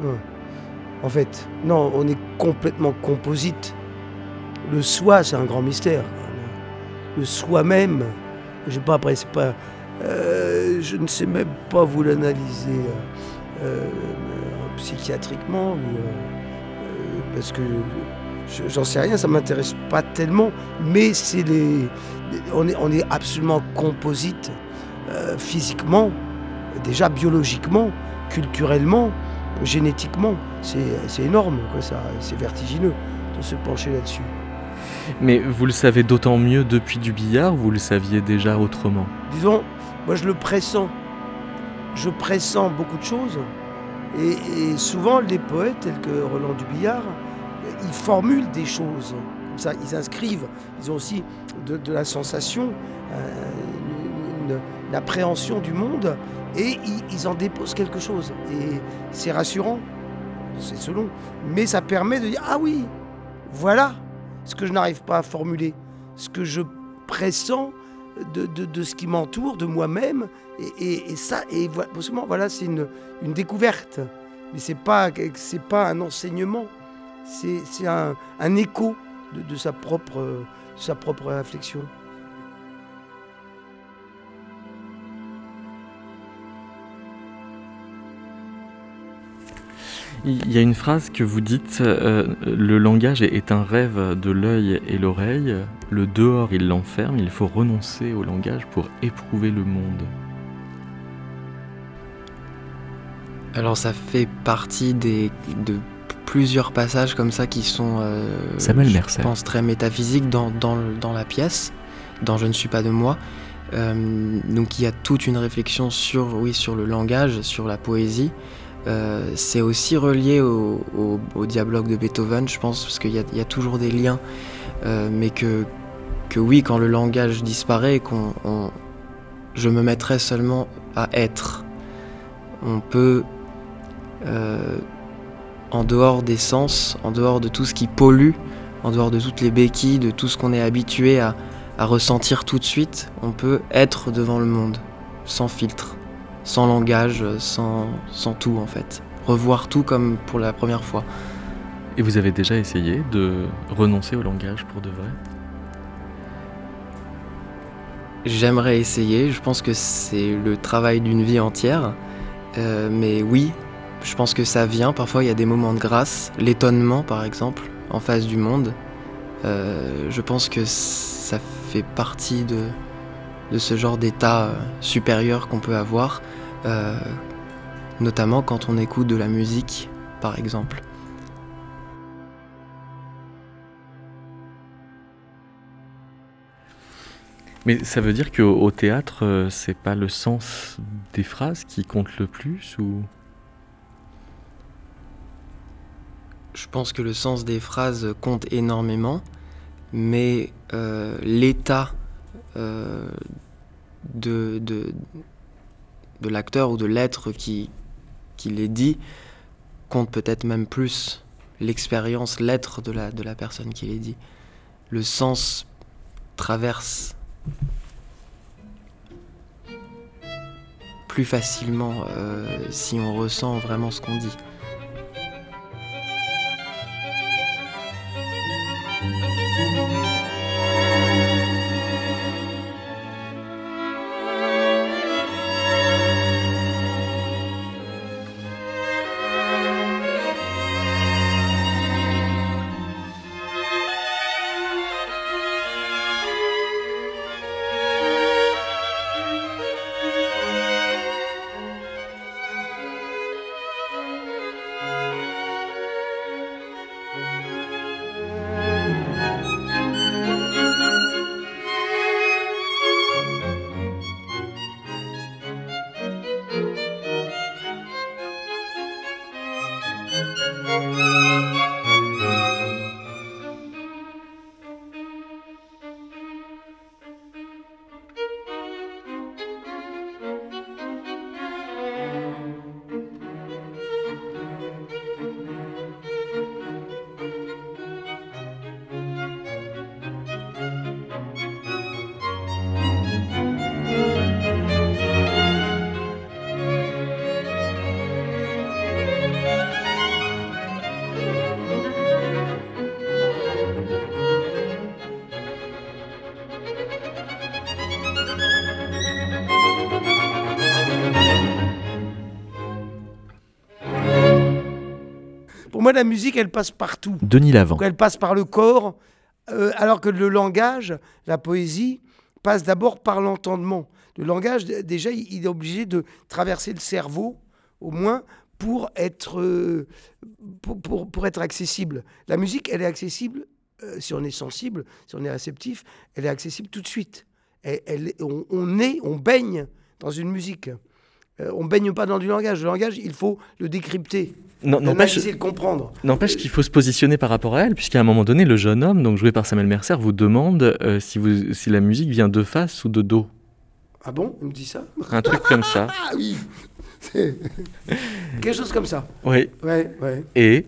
Hein. 0.04 0.16
En 1.04 1.10
fait, 1.10 1.48
non, 1.64 1.92
on 1.94 2.08
est 2.08 2.18
complètement 2.38 2.94
composite. 3.02 3.76
Le 4.72 4.82
soi, 4.82 5.24
c'est 5.24 5.36
un 5.36 5.44
grand 5.44 5.62
mystère. 5.62 6.04
Le 7.18 7.26
soi-même, 7.26 8.04
je 8.68 8.80
pas, 8.80 8.96
après, 8.96 9.16
c'est 9.16 9.30
pas. 9.30 9.54
Euh, 10.04 10.82
je 10.82 10.98
ne 10.98 11.08
sais 11.08 11.26
même 11.26 11.48
pas 11.70 11.84
vous 11.84 12.04
l'analyser 12.04 12.82
euh, 13.64 13.64
euh, 13.64 13.90
psychiatriquement, 14.78 15.74
ou, 15.74 17.34
parce 17.34 17.52
que 17.52 17.62
j'en 18.68 18.84
sais 18.84 19.00
rien, 19.00 19.16
ça 19.16 19.28
m'intéresse 19.28 19.76
pas 19.90 20.02
tellement, 20.02 20.52
mais 20.84 21.14
c'est 21.14 21.44
les, 21.44 21.88
on 22.54 22.68
est, 22.68 22.76
on 22.76 22.92
est 22.92 23.06
absolument 23.10 23.62
composite 23.74 24.52
euh, 25.10 25.38
physiquement, 25.38 26.12
déjà 26.84 27.10
biologiquement, 27.10 27.92
culturellement, 28.30 29.12
génétiquement. 29.64 30.36
C'est 30.62 31.24
énorme, 31.24 31.60
c'est 32.20 32.38
vertigineux 32.38 32.94
de 33.38 33.42
se 33.42 33.56
pencher 33.56 33.92
là-dessus. 33.92 34.24
Mais 35.22 35.40
vous 35.40 35.66
le 35.66 35.72
savez 35.72 36.04
d'autant 36.04 36.38
mieux 36.38 36.64
depuis 36.64 36.98
du 36.98 37.14
billard, 37.14 37.56
vous 37.56 37.72
le 37.72 37.78
saviez 37.78 38.22
déjà 38.22 38.58
autrement? 38.58 39.06
Disons, 39.32 39.64
moi 40.06 40.16
je 40.16 40.26
le 40.26 40.34
pressens. 40.34 40.90
Je 41.96 42.10
pressens 42.10 42.72
beaucoup 42.72 42.98
de 42.98 43.04
choses. 43.04 43.40
Et, 44.20 44.78
souvent, 44.78 45.20
les 45.20 45.40
poètes, 45.40 45.80
tels 45.82 46.00
que 46.00 46.22
Roland 46.22 46.54
Dubillard, 46.54 47.04
ils 47.84 47.94
formulent 47.94 48.50
des 48.52 48.66
choses. 48.66 49.12
Comme 49.12 49.58
ça, 49.58 49.74
ils 49.74 49.96
inscrivent. 49.96 50.48
Ils 50.82 50.92
ont 50.92 50.96
aussi 50.96 51.24
de, 51.66 51.92
la 51.92 52.06
sensation, 52.06 52.70
euh, 53.14 53.52
une, 54.48 54.60
l'appréhension 54.92 55.60
du 55.60 55.74
monde 55.74 56.18
et 56.58 56.78
ils, 57.12 57.28
en 57.28 57.34
déposent 57.34 57.74
quelque 57.74 58.00
chose. 58.00 58.34
Et 58.52 58.80
c'est 59.12 59.32
rassurant, 59.32 59.80
c'est 60.60 60.78
selon, 60.78 61.10
mais 61.54 61.66
ça 61.66 61.82
permet 61.82 62.20
de 62.20 62.30
dire 62.30 62.44
Ah 62.48 62.58
oui, 62.60 62.86
voilà 63.52 63.96
ce 64.46 64.56
que 64.56 64.66
je 64.66 64.74
n'arrive 64.74 65.04
pas 65.04 65.20
à 65.20 65.24
formuler, 65.24 65.74
ce 66.16 66.30
que 66.30 66.44
je 66.44 66.62
pressens 67.08 67.72
de, 68.34 68.84
ce 68.84 68.96
qui 68.96 69.08
m'entoure, 69.08 69.58
de 69.58 69.66
moi-même. 69.66 70.28
Et, 70.80 71.16
ça, 71.16 71.42
et 71.52 71.70
voilà, 72.28 72.50
c'est 72.50 72.66
une, 72.66 72.88
découverte. 73.34 74.00
Mais 74.54 74.60
ce 74.60 74.72
n'est 74.72 75.60
pas, 75.70 75.90
un 75.90 76.02
enseignement, 76.02 76.66
c'est 77.26 77.88
un, 77.88 78.56
écho 78.56 78.96
de, 79.34 79.56
sa 79.56 79.74
propre 79.74 80.38
réflexion. 81.26 81.82
Il 90.28 90.52
y 90.52 90.58
a 90.58 90.62
une 90.62 90.74
phrase 90.74 91.12
que 91.12 91.24
vous 91.24 91.40
dites, 91.40 91.82
euh, 91.82 92.26
le 92.48 92.80
langage 92.80 93.22
est 93.22 93.52
un 93.52 93.64
rêve 93.64 94.20
de 94.20 94.32
l'œil 94.32 94.82
et 94.88 94.98
l'oreille, 94.98 95.56
le 95.92 96.08
dehors 96.08 96.50
il 96.52 96.68
l'enferme, 96.68 97.20
il 97.20 97.30
faut 97.30 97.46
renoncer 97.46 98.12
au 98.12 98.24
langage 98.24 98.66
pour 98.72 98.90
éprouver 99.04 99.52
le 99.52 99.64
monde. 99.64 100.02
Alors 103.54 103.78
ça 103.78 103.94
fait 103.94 104.28
partie 104.44 104.96
des, 104.96 105.30
de 105.64 105.76
plusieurs 106.26 106.72
passages 106.72 107.14
comme 107.14 107.32
ça 107.32 107.46
qui 107.46 107.62
sont, 107.62 107.98
euh, 108.00 108.28
Samuel 108.58 108.90
je 108.90 108.94
Mercer. 108.94 109.22
pense, 109.22 109.44
très 109.44 109.62
métaphysiques 109.62 110.30
dans, 110.30 110.50
dans 110.50 111.14
la 111.14 111.24
pièce, 111.24 111.72
dans 112.24 112.38
Je 112.38 112.48
ne 112.48 112.54
suis 112.54 112.70
pas 112.70 112.82
de 112.82 112.90
moi. 112.90 113.18
Euh, 113.74 114.40
donc 114.50 114.80
il 114.80 114.84
y 114.84 114.86
a 114.86 114.92
toute 114.92 115.28
une 115.28 115.38
réflexion 115.38 115.90
sur, 115.90 116.36
oui, 116.36 116.54
sur 116.54 116.76
le 116.76 116.86
langage, 116.86 117.42
sur 117.42 117.68
la 117.68 117.78
poésie. 117.78 118.32
Euh, 118.88 119.32
c'est 119.36 119.62
aussi 119.62 119.98
relié 119.98 120.42
au, 120.42 120.82
au, 121.36 121.46
dialogue 121.46 121.88
de 121.88 121.96
Beethoven, 121.96 122.48
je 122.48 122.60
pense, 122.60 122.84
parce 122.84 123.00
qu'il 123.00 123.12
y 123.12 123.20
a, 123.40 123.46
toujours 123.46 123.80
des 123.80 123.90
liens, 123.92 124.20
euh, 124.86 125.10
mais 125.12 125.32
que, 125.32 125.66
que 126.30 126.40
oui, 126.40 126.62
quand 126.62 126.78
le 126.78 126.88
langage 126.88 127.44
disparaît, 127.44 128.00
qu'on, 128.00 128.34
on- 128.44 128.70
je 129.56 129.70
me 129.70 129.82
mettrai 129.82 130.20
seulement 130.20 130.68
à 130.96 131.08
être. 131.14 131.64
On 132.62 132.80
peut, 132.80 133.24
euh, 134.26 134.78
en 135.72 135.84
dehors 135.84 136.24
des 136.24 136.38
sens, 136.38 136.98
en 137.04 137.12
dehors 137.12 137.40
de 137.40 137.48
tout 137.48 137.66
ce 137.66 137.74
qui 137.74 137.88
pollue, 137.88 138.32
en 138.84 138.92
dehors 138.92 139.12
de 139.12 139.20
toutes 139.20 139.42
les 139.42 139.52
béquilles, 139.52 139.98
de 139.98 140.12
tout 140.12 140.28
ce 140.28 140.38
qu'on 140.38 140.54
est 140.54 140.62
habitué 140.62 141.20
à, 141.20 141.36
à 141.78 141.86
ressentir 141.86 142.46
tout 142.46 142.60
de 142.60 142.64
suite, 142.64 143.12
on 143.24 143.32
peut 143.32 143.62
être 143.72 144.12
devant 144.12 144.40
le 144.40 144.46
monde, 144.46 144.78
sans 145.26 145.48
filtre, 145.48 145.96
sans 146.46 146.68
langage, 146.68 147.26
sans, 147.40 147.88
sans 148.12 148.34
tout 148.34 148.58
en 148.62 148.68
fait. 148.68 149.04
Revoir 149.28 149.68
tout 149.68 149.84
comme 149.84 150.16
pour 150.28 150.40
la 150.40 150.54
première 150.54 150.86
fois. 150.86 151.04
Et 151.98 152.02
vous 152.02 152.18
avez 152.18 152.32
déjà 152.32 152.56
essayé 152.56 153.02
de 153.12 153.46
renoncer 153.70 154.16
au 154.16 154.22
langage 154.22 154.64
pour 154.66 154.82
de 154.82 154.90
vrai? 154.90 155.08
J'aimerais 158.26 158.80
essayer, 158.80 159.32
je 159.32 159.42
pense 159.42 159.62
que 159.62 159.74
c'est 159.74 160.36
le 160.36 160.58
travail 160.58 161.02
d'une 161.02 161.24
vie 161.24 161.40
entière. 161.40 161.94
Euh, 162.58 162.90
mais 162.92 163.22
oui, 163.22 163.52
je 164.04 164.16
pense 164.16 164.34
que 164.34 164.44
ça 164.44 164.66
vient. 164.66 164.94
Parfois, 164.94 165.24
il 165.24 165.28
y 165.28 165.30
a 165.30 165.36
des 165.36 165.46
moments 165.46 165.74
de 165.74 165.80
grâce, 165.80 166.32
l'étonnement 166.40 167.04
par 167.04 167.24
exemple, 167.24 167.64
en 167.90 168.00
face 168.00 168.28
du 168.28 168.38
monde. 168.38 168.74
Euh, 169.44 170.08
je 170.10 170.22
pense 170.22 170.50
que 170.50 170.66
ça 170.66 171.40
fait 171.70 171.86
partie 171.96 172.44
de, 172.46 172.58
de 173.52 173.58
ce 173.58 173.76
genre 173.76 173.98
d'état 173.98 174.46
euh, 174.46 174.54
supérieur 174.82 175.48
qu'on 175.48 175.60
peut 175.60 175.76
avoir, 175.76 176.22
euh, 176.66 176.98
notamment 178.00 178.42
quand 178.42 178.70
on 178.70 178.78
écoute 178.78 179.08
de 179.08 179.16
la 179.16 179.28
musique, 179.28 179.90
par 180.22 180.40
exemple. 180.40 180.82
Mais 187.66 187.84
ça 187.84 188.00
veut 188.00 188.14
dire 188.14 188.32
qu'au 188.32 188.62
au 188.62 188.70
théâtre, 188.70 189.26
euh, 189.26 189.50
c'est 189.50 189.76
pas 189.76 189.96
le 189.96 190.08
sens 190.08 190.78
des 191.14 191.24
phrases 191.24 191.64
qui 191.64 191.84
compte 191.84 192.18
le 192.20 192.28
plus 192.28 192.78
ou? 192.78 193.02
Je 196.54 196.68
pense 196.70 196.94
que 196.94 197.02
le 197.02 197.14
sens 197.14 197.44
des 197.44 197.60
phrases 197.60 198.14
compte 198.22 198.52
énormément, 198.54 199.22
mais 199.92 200.54
euh, 200.74 201.18
l'état 201.22 201.92
euh, 202.58 203.10
de, 204.14 204.60
de, 204.62 204.94
de 206.22 206.30
l'acteur 206.30 206.72
ou 206.72 206.78
de 206.78 206.86
l'être 206.86 207.32
qui, 207.32 207.70
qui 208.38 208.50
les 208.50 208.68
dit 208.68 208.98
compte 209.90 210.12
peut-être 210.12 210.44
même 210.44 210.66
plus. 210.66 211.24
L'expérience, 211.60 212.40
l'être 212.40 212.82
de 212.82 212.92
la, 212.92 213.12
de 213.12 213.24
la 213.24 213.36
personne 213.36 213.74
qui 213.74 213.86
les 213.86 214.00
dit. 214.00 214.16
Le 214.90 215.02
sens 215.02 215.66
traverse 216.36 217.16
plus 221.08 221.24
facilement 221.24 222.04
euh, 222.10 222.68
si 222.72 223.00
on 223.00 223.16
ressent 223.16 223.58
vraiment 223.60 223.90
ce 223.90 224.02
qu'on 224.02 224.18
dit. 224.18 224.36
La 315.96 316.04
musique, 316.04 316.36
elle 316.38 316.52
passe 316.52 316.72
partout. 316.72 317.18
Denis 317.22 317.52
Lavant. 317.52 317.78
Elle 317.82 317.96
passe 317.96 318.18
par 318.18 318.36
le 318.36 318.44
corps, 318.46 318.98
euh, 319.50 319.72
alors 319.76 320.02
que 320.02 320.10
le 320.10 320.30
langage, 320.30 320.98
la 321.28 321.38
poésie, 321.38 322.02
passe 322.44 322.64
d'abord 322.64 323.02
par 323.02 323.22
l'entendement. 323.22 323.90
Le 324.18 324.24
langage, 324.26 324.66
déjà, 324.66 325.10
il 325.12 325.26
il 325.34 325.46
est 325.46 325.48
obligé 325.48 325.86
de 325.86 326.04
traverser 326.30 326.74
le 326.74 326.80
cerveau, 326.80 327.38
au 327.82 327.92
moins, 327.92 328.24
pour 328.58 328.90
être, 328.96 329.42
euh, 329.42 329.88
pour, 330.62 330.80
pour- 330.82 331.12
pour 331.12 331.28
être 331.28 331.42
accessible. 331.42 332.04
La 332.28 332.38
musique, 332.38 332.70
elle 332.72 332.82
est 332.82 332.86
accessible, 332.86 333.46
euh, 333.84 334.00
si 334.00 334.14
on 334.14 334.24
est 334.24 334.32
sensible, 334.32 334.86
si 335.08 335.16
on 335.16 335.24
est 335.26 335.32
réceptif, 335.32 335.84
elle 336.16 336.26
est 336.26 336.30
accessible 336.30 336.70
tout 336.70 336.82
de 336.82 336.88
suite. 336.88 337.26
Elle- 337.64 337.82
elle- 337.86 338.14
on, 338.22 338.46
on 338.50 338.80
est, 338.80 339.00
on 339.04 339.16
baigne 339.18 339.68
dans 340.00 340.12
une 340.12 340.30
musique. 340.32 340.70
Euh, 341.42 341.52
on 341.56 341.66
baigne 341.66 341.92
pas 341.94 342.06
dans 342.06 342.20
du 342.20 342.28
langage. 342.28 342.62
Le 342.62 342.66
langage, 342.68 342.98
il 342.98 343.14
faut 343.14 343.38
le 343.60 343.68
décrypter, 343.70 344.34
N'empêche 344.64 345.24
le 345.26 345.34
comprendre. 345.34 345.92
n'empêche 346.04 346.38
qu'il 346.38 346.50
faut 346.50 346.64
se 346.64 346.70
positionner 346.72 347.18
par 347.18 347.30
rapport 347.30 347.56
à 347.56 347.62
elle, 347.64 347.76
puisqu'à 347.76 348.00
un 348.00 348.04
moment 348.04 348.24
donné, 348.24 348.46
le 348.46 348.56
jeune 348.58 348.84
homme, 348.84 349.04
donc 349.04 349.18
joué 349.18 349.32
par 349.32 349.46
Samuel 349.46 349.68
Mercer, 349.68 349.96
vous 350.00 350.12
demande 350.14 350.78
euh, 350.82 351.00
si, 351.00 351.20
vous, 351.20 351.54
si 351.54 351.70
la 351.70 351.82
musique 351.82 352.10
vient 352.10 352.30
de 352.30 352.42
face 352.42 352.84
ou 352.86 352.90
de 352.90 353.02
dos. 353.02 353.28
Ah 354.04 354.12
bon? 354.12 354.36
Il 354.42 354.48
me 354.48 354.54
dit 354.54 354.66
ça? 354.66 354.86
Un 355.12 355.22
truc 355.22 355.42
comme 355.42 355.64
ça. 355.64 355.88
Ah 356.12 356.14
oui 356.16 356.36
Quelque 358.42 358.54
chose 358.56 358.72
comme 358.72 358.86
ça. 358.86 359.08
Oui. 359.24 359.50
Ouais, 359.64 359.92
ouais. 360.02 360.24
Et 360.36 360.66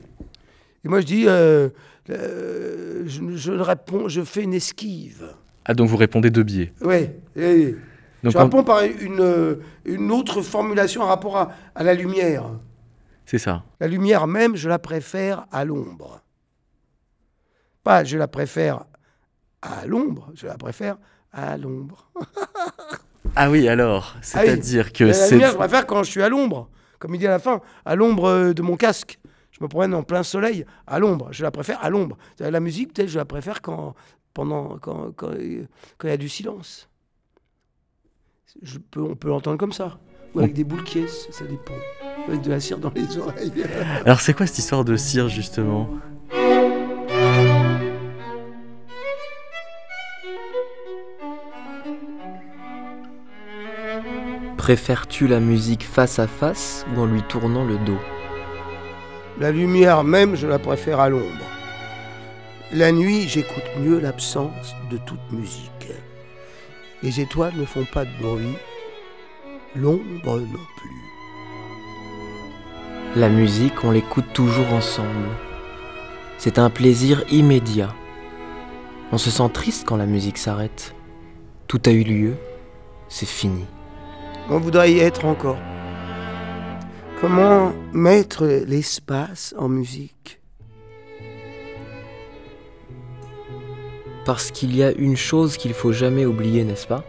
Et 0.85 0.87
moi 0.89 1.01
je 1.01 1.05
dis, 1.05 1.23
euh, 1.27 1.69
euh, 2.09 3.03
je, 3.07 3.51
réponds, 3.51 4.07
je 4.07 4.21
fais 4.21 4.43
une 4.43 4.53
esquive. 4.53 5.29
ah, 5.65 5.73
donc 5.73 5.89
vous 5.89 5.97
répondez 5.97 6.29
de 6.29 6.43
biais. 6.43 6.73
Ouais. 6.81 7.15
et 7.35 7.75
Donc 8.27 8.33
je 8.33 8.37
réponds 8.45 8.63
par 8.63 8.81
une, 8.83 9.19
euh, 9.21 9.55
une 9.85 10.11
autre 10.11 10.41
formulation 10.41 11.01
en 11.01 11.07
rapport 11.07 11.37
à, 11.37 11.51
à 11.75 11.83
la 11.83 11.93
lumière. 11.93 12.43
c'est 13.25 13.37
ça. 13.37 13.63
La 13.79 13.87
lumière 13.87 14.27
même, 14.27 14.55
je 14.55 14.67
la 14.69 14.79
préfère 14.79 15.45
à 15.51 15.63
l'ombre. 15.65 16.21
Pas 17.83 18.03
je 18.03 18.17
la 18.17 18.27
préfère 18.27 18.85
à 19.61 19.85
l'ombre, 19.85 20.29
je 20.35 20.45
la 20.47 20.57
préfère 20.57 20.97
à 21.31 21.57
l'ombre. 21.57 22.09
Ah 23.35 23.49
oui, 23.49 23.67
alors, 23.67 24.13
Ah 24.15 24.17
oui. 24.17 24.21
c'est-à-dire 24.23 24.93
que 24.93 25.03
La 25.05 25.13
c'est. 25.13 25.31
lumière, 25.31 25.51
je 25.51 25.57
préfère 25.57 25.85
quand 25.85 26.03
je 26.03 26.09
suis 26.11 26.23
à 26.23 26.29
l'ombre. 26.29 26.69
Comme 26.99 27.13
il 27.15 27.19
dit 27.19 27.27
à 27.27 27.31
la 27.31 27.39
fin, 27.39 27.61
à 27.85 27.95
l'ombre 27.95 28.25
euh, 28.25 28.53
de 28.53 28.61
mon 28.61 28.75
casque. 28.75 29.19
Je 29.51 29.63
me 29.63 29.67
promène 29.67 29.93
en 29.93 30.03
plein 30.03 30.23
soleil, 30.23 30.65
à 30.85 30.99
l'ombre. 30.99 31.29
Je 31.31 31.43
la 31.43 31.51
préfère 31.51 31.83
à 31.83 31.89
l'ombre. 31.89 32.17
La 32.39 32.59
musique, 32.59 32.93
peut-être, 32.93 33.09
je 33.09 33.17
la 33.17 33.25
préfère 33.25 33.61
quand, 33.61 33.95
pendant, 34.33 34.77
quand, 34.79 35.11
quand, 35.15 35.31
quand 35.97 36.07
il 36.07 36.09
y 36.09 36.13
a 36.13 36.17
du 36.17 36.29
silence. 36.29 36.89
Je 38.61 38.77
peux, 38.77 39.01
on 39.01 39.15
peut 39.15 39.27
l'entendre 39.27 39.57
comme 39.57 39.73
ça. 39.73 39.99
Ou 40.33 40.39
avec 40.39 40.53
des 40.53 40.63
boules 40.63 40.83
qui 40.83 41.03
ça 41.07 41.45
dépend. 41.45 41.73
Avec 42.27 42.41
de 42.41 42.49
la 42.49 42.59
cire 42.59 42.77
dans 42.77 42.91
les 42.95 43.17
oreilles. 43.17 43.51
Alors 44.05 44.21
c'est 44.21 44.33
quoi 44.33 44.47
cette 44.47 44.57
histoire 44.57 44.85
de 44.85 44.95
cire 44.95 45.27
justement? 45.27 45.89
Préfères-tu 54.57 55.27
la 55.27 55.39
musique 55.39 55.83
face 55.83 56.19
à 56.19 56.27
face 56.27 56.85
ou 56.93 56.99
en 56.99 57.05
lui 57.05 57.23
tournant 57.23 57.63
le 57.63 57.77
dos? 57.85 57.99
La 59.39 59.51
lumière 59.51 60.03
même, 60.03 60.35
je 60.35 60.47
la 60.47 60.59
préfère 60.59 60.99
à 60.99 61.09
l'ombre. 61.09 61.45
La 62.73 62.91
nuit, 62.91 63.27
j'écoute 63.29 63.63
mieux 63.79 63.99
l'absence 63.99 64.75
de 64.89 64.97
toute 64.97 65.31
musique. 65.31 65.71
Les 67.03 67.21
étoiles 67.21 67.55
ne 67.55 67.65
font 67.65 67.85
pas 67.85 68.05
de 68.05 68.11
bruit, 68.19 68.57
l'ombre 69.75 70.39
non 70.39 70.65
plus. 70.77 70.89
La 73.15 73.29
musique, 73.29 73.83
on 73.83 73.91
l'écoute 73.91 74.33
toujours 74.33 74.73
ensemble. 74.73 75.29
C'est 76.39 76.57
un 76.57 76.71
plaisir 76.71 77.23
immédiat. 77.31 77.93
On 79.11 79.19
se 79.19 79.29
sent 79.29 79.49
triste 79.53 79.87
quand 79.87 79.95
la 79.95 80.07
musique 80.07 80.39
s'arrête. 80.39 80.95
Tout 81.67 81.81
a 81.85 81.91
eu 81.91 82.03
lieu, 82.03 82.35
c'est 83.09 83.27
fini. 83.27 83.65
On 84.49 84.59
voudrait 84.59 84.91
y 84.91 84.99
être 84.99 85.25
encore. 85.25 85.59
Comment 87.21 87.73
mettre 87.93 88.45
l'espace 88.45 89.53
en 89.57 89.69
musique? 89.69 90.41
Parce 94.27 94.51
qu'il 94.51 94.75
y 94.75 94.83
a 94.83 94.91
une 94.91 95.15
chose 95.15 95.55
qu'il 95.55 95.73
faut 95.73 95.93
jamais 95.93 96.25
oublier, 96.25 96.65
n'est-ce 96.65 96.85
pas? 96.85 97.05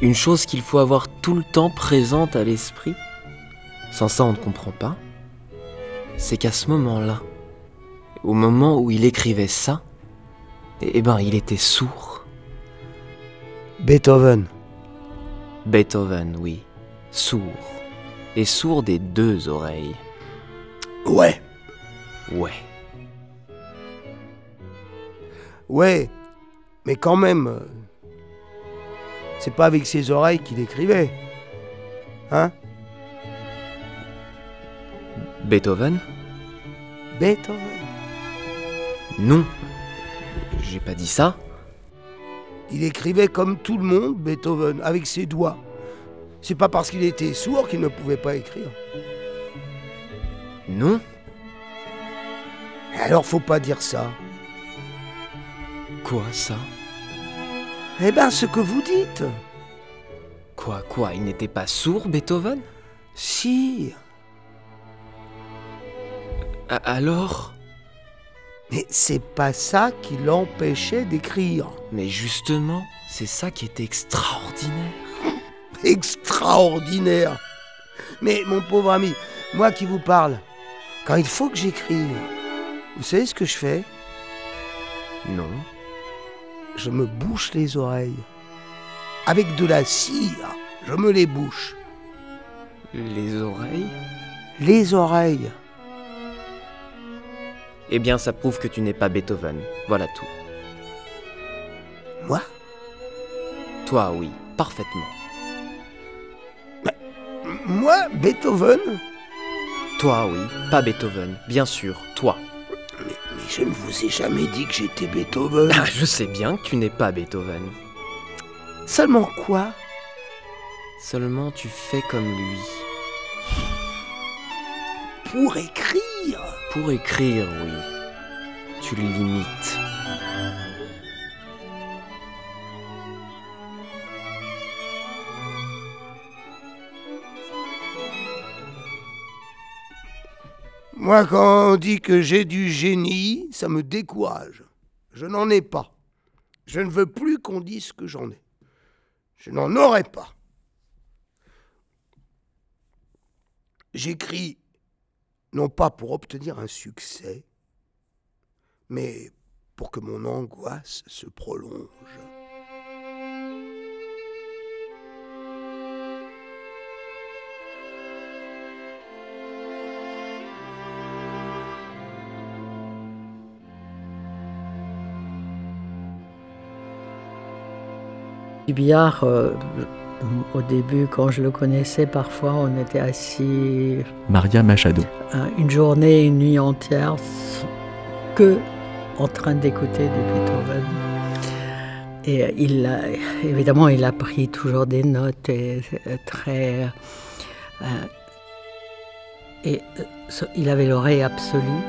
Une 0.00 0.12
chose 0.12 0.44
qu'il 0.44 0.60
faut 0.60 0.78
avoir 0.78 1.06
tout 1.06 1.36
le 1.36 1.44
temps 1.44 1.70
présente 1.70 2.34
à 2.34 2.42
l'esprit. 2.42 2.94
Sans 3.92 4.08
ça, 4.08 4.24
on 4.24 4.32
ne 4.32 4.36
comprend 4.36 4.72
pas. 4.72 4.96
C'est 6.16 6.36
qu'à 6.36 6.50
ce 6.50 6.68
moment-là, 6.68 7.22
au 8.24 8.32
moment 8.32 8.80
où 8.80 8.90
il 8.90 9.04
écrivait 9.04 9.46
ça, 9.46 9.82
eh 10.80 11.00
ben, 11.00 11.20
il 11.20 11.36
était 11.36 11.56
sourd. 11.56 12.24
Beethoven. 13.78 14.46
Beethoven, 15.66 16.38
oui. 16.40 16.64
Sourd. 17.12 17.40
Et 18.34 18.44
sourd 18.44 18.82
des 18.82 18.98
deux 18.98 19.48
oreilles. 19.48 19.94
Ouais. 21.06 21.40
Ouais. 22.32 22.50
Ouais. 25.68 26.08
Mais 26.86 26.96
quand 26.96 27.16
même. 27.16 27.46
euh, 27.46 27.60
C'est 29.38 29.54
pas 29.54 29.66
avec 29.66 29.86
ses 29.86 30.10
oreilles 30.10 30.38
qu'il 30.38 30.60
écrivait. 30.60 31.10
Hein? 32.30 32.50
Beethoven? 35.44 35.98
Beethoven. 37.20 37.58
Non. 39.18 39.44
J'ai 40.62 40.80
pas 40.80 40.94
dit 40.94 41.06
ça. 41.06 41.36
Il 42.70 42.84
écrivait 42.84 43.28
comme 43.28 43.58
tout 43.58 43.76
le 43.76 43.84
monde, 43.84 44.16
Beethoven, 44.16 44.80
avec 44.82 45.06
ses 45.06 45.26
doigts. 45.26 45.58
C'est 46.40 46.54
pas 46.54 46.68
parce 46.68 46.90
qu'il 46.90 47.04
était 47.04 47.34
sourd 47.34 47.68
qu'il 47.68 47.80
ne 47.80 47.88
pouvait 47.88 48.16
pas 48.16 48.34
écrire. 48.36 48.70
Non. 50.68 51.00
Alors 52.98 53.26
faut 53.26 53.40
pas 53.40 53.60
dire 53.60 53.82
ça. 53.82 54.10
Quoi 56.04 56.24
ça 56.32 56.56
Eh 58.00 58.12
ben, 58.12 58.30
ce 58.30 58.46
que 58.46 58.60
vous 58.60 58.82
dites. 58.82 59.24
Quoi, 60.56 60.82
quoi 60.88 61.12
Il 61.14 61.24
n'était 61.24 61.48
pas 61.48 61.66
sourd, 61.66 62.08
Beethoven? 62.08 62.60
Si. 63.14 63.94
A- 66.68 66.76
Alors? 66.76 67.52
Mais 68.70 68.86
c'est 68.88 69.22
pas 69.22 69.52
ça 69.52 69.90
qui 70.02 70.16
l'empêchait 70.16 71.04
d'écrire. 71.04 71.68
Mais 71.92 72.08
justement, 72.08 72.82
c'est 73.08 73.26
ça 73.26 73.50
qui 73.50 73.66
est 73.66 73.80
extraordinaire. 73.80 74.92
Extraordinaire. 75.84 77.38
Mais 78.22 78.42
mon 78.46 78.62
pauvre 78.62 78.92
ami, 78.92 79.12
moi 79.54 79.72
qui 79.72 79.84
vous 79.84 79.98
parle, 79.98 80.38
quand 81.06 81.16
il 81.16 81.26
faut 81.26 81.48
que 81.50 81.56
j'écrive, 81.56 82.16
vous 82.96 83.02
savez 83.02 83.26
ce 83.26 83.34
que 83.34 83.44
je 83.44 83.56
fais? 83.56 83.82
Non. 85.28 85.50
Je 86.76 86.90
me 86.90 87.06
bouche 87.06 87.52
les 87.54 87.76
oreilles. 87.76 88.22
Avec 89.26 89.54
de 89.56 89.66
la 89.66 89.84
cire, 89.84 90.48
je 90.86 90.94
me 90.94 91.10
les 91.10 91.26
bouche. 91.26 91.74
Les 92.94 93.40
oreilles? 93.40 93.88
Les 94.60 94.94
oreilles. 94.94 95.50
Eh 97.90 97.98
bien, 97.98 98.18
ça 98.18 98.32
prouve 98.32 98.58
que 98.58 98.68
tu 98.68 98.80
n'es 98.80 98.94
pas 98.94 99.08
Beethoven. 99.08 99.60
Voilà 99.88 100.06
tout. 100.08 100.26
Moi? 102.26 102.40
Toi, 103.86 104.12
oui, 104.14 104.30
parfaitement. 104.56 105.06
Moi, 107.66 108.08
Beethoven? 108.14 108.80
Toi, 109.98 110.26
oui, 110.26 110.40
pas 110.70 110.82
Beethoven. 110.82 111.36
Bien 111.48 111.64
sûr, 111.64 111.96
toi. 112.16 112.36
Mais, 113.42 113.50
je 113.50 113.62
ne 113.62 113.70
vous 113.70 114.04
ai 114.04 114.08
jamais 114.08 114.46
dit 114.48 114.66
que 114.66 114.72
j'étais 114.74 115.06
Beethoven. 115.06 115.70
Ah, 115.74 115.84
je 115.84 116.04
sais 116.04 116.26
bien 116.26 116.56
que 116.56 116.62
tu 116.62 116.76
n'es 116.76 116.90
pas 116.90 117.12
Beethoven. 117.12 117.62
Seulement 118.86 119.28
quoi? 119.44 119.72
Seulement, 121.00 121.50
tu 121.50 121.68
fais 121.68 122.02
comme 122.10 122.24
lui. 122.24 122.58
Pour 125.30 125.56
écrire? 125.56 126.40
Pour 126.72 126.90
écrire, 126.90 127.48
oui. 127.64 127.72
Tu 128.80 128.94
l'imites. 128.96 129.78
Moi, 140.94 141.26
quand 141.26 141.72
on 141.72 141.76
dit 141.76 142.00
que 142.00 142.20
j'ai 142.20 142.44
du 142.44 142.70
génie, 142.70 143.48
ça 143.50 143.68
me 143.68 143.82
décourage. 143.82 144.64
Je 145.12 145.26
n'en 145.26 145.48
ai 145.50 145.62
pas. 145.62 145.94
Je 146.66 146.80
ne 146.80 146.90
veux 146.90 147.06
plus 147.06 147.38
qu'on 147.38 147.60
dise 147.60 147.92
que 147.92 148.06
j'en 148.06 148.30
ai. 148.30 148.42
Je 149.36 149.50
n'en 149.50 149.74
aurai 149.74 150.04
pas. 150.04 150.34
J'écris 153.94 154.58
non 155.52 155.68
pas 155.68 155.90
pour 155.90 156.12
obtenir 156.12 156.58
un 156.58 156.66
succès, 156.66 157.44
mais 158.88 159.30
pour 159.76 159.90
que 159.90 160.00
mon 160.00 160.24
angoisse 160.24 161.02
se 161.06 161.26
prolonge. 161.26 161.88
Du 178.72 178.84
billard, 178.84 179.22
euh, 179.24 179.50
au 180.54 180.62
début, 180.62 181.06
quand 181.06 181.30
je 181.30 181.42
le 181.42 181.50
connaissais, 181.50 182.06
parfois 182.06 182.54
on 182.54 182.80
était 182.80 183.00
assis 183.00 183.98
Maria 184.30 184.62
Machado. 184.62 185.02
hein, 185.34 185.48
une 185.58 185.68
journée, 185.68 186.24
une 186.24 186.38
nuit 186.38 186.58
entière, 186.58 187.16
que 188.34 188.56
en 189.18 189.28
train 189.28 189.54
d'écouter 189.56 190.04
du 190.14 190.22
Beethoven. 190.32 190.84
Et 192.24 192.44
euh, 192.44 192.50
il 192.56 192.86
a, 192.86 193.00
évidemment, 193.44 193.88
il 193.88 194.04
a 194.04 194.12
pris 194.12 194.48
toujours 194.48 194.86
des 194.86 195.02
notes 195.02 195.50
et 195.50 195.82
euh, 196.06 196.16
très. 196.24 196.88
euh, 197.82 197.84
et 199.64 199.82
euh, 200.00 200.46
il 200.56 200.70
avait 200.70 200.86
l'oreille 200.86 201.22
absolue. 201.22 201.82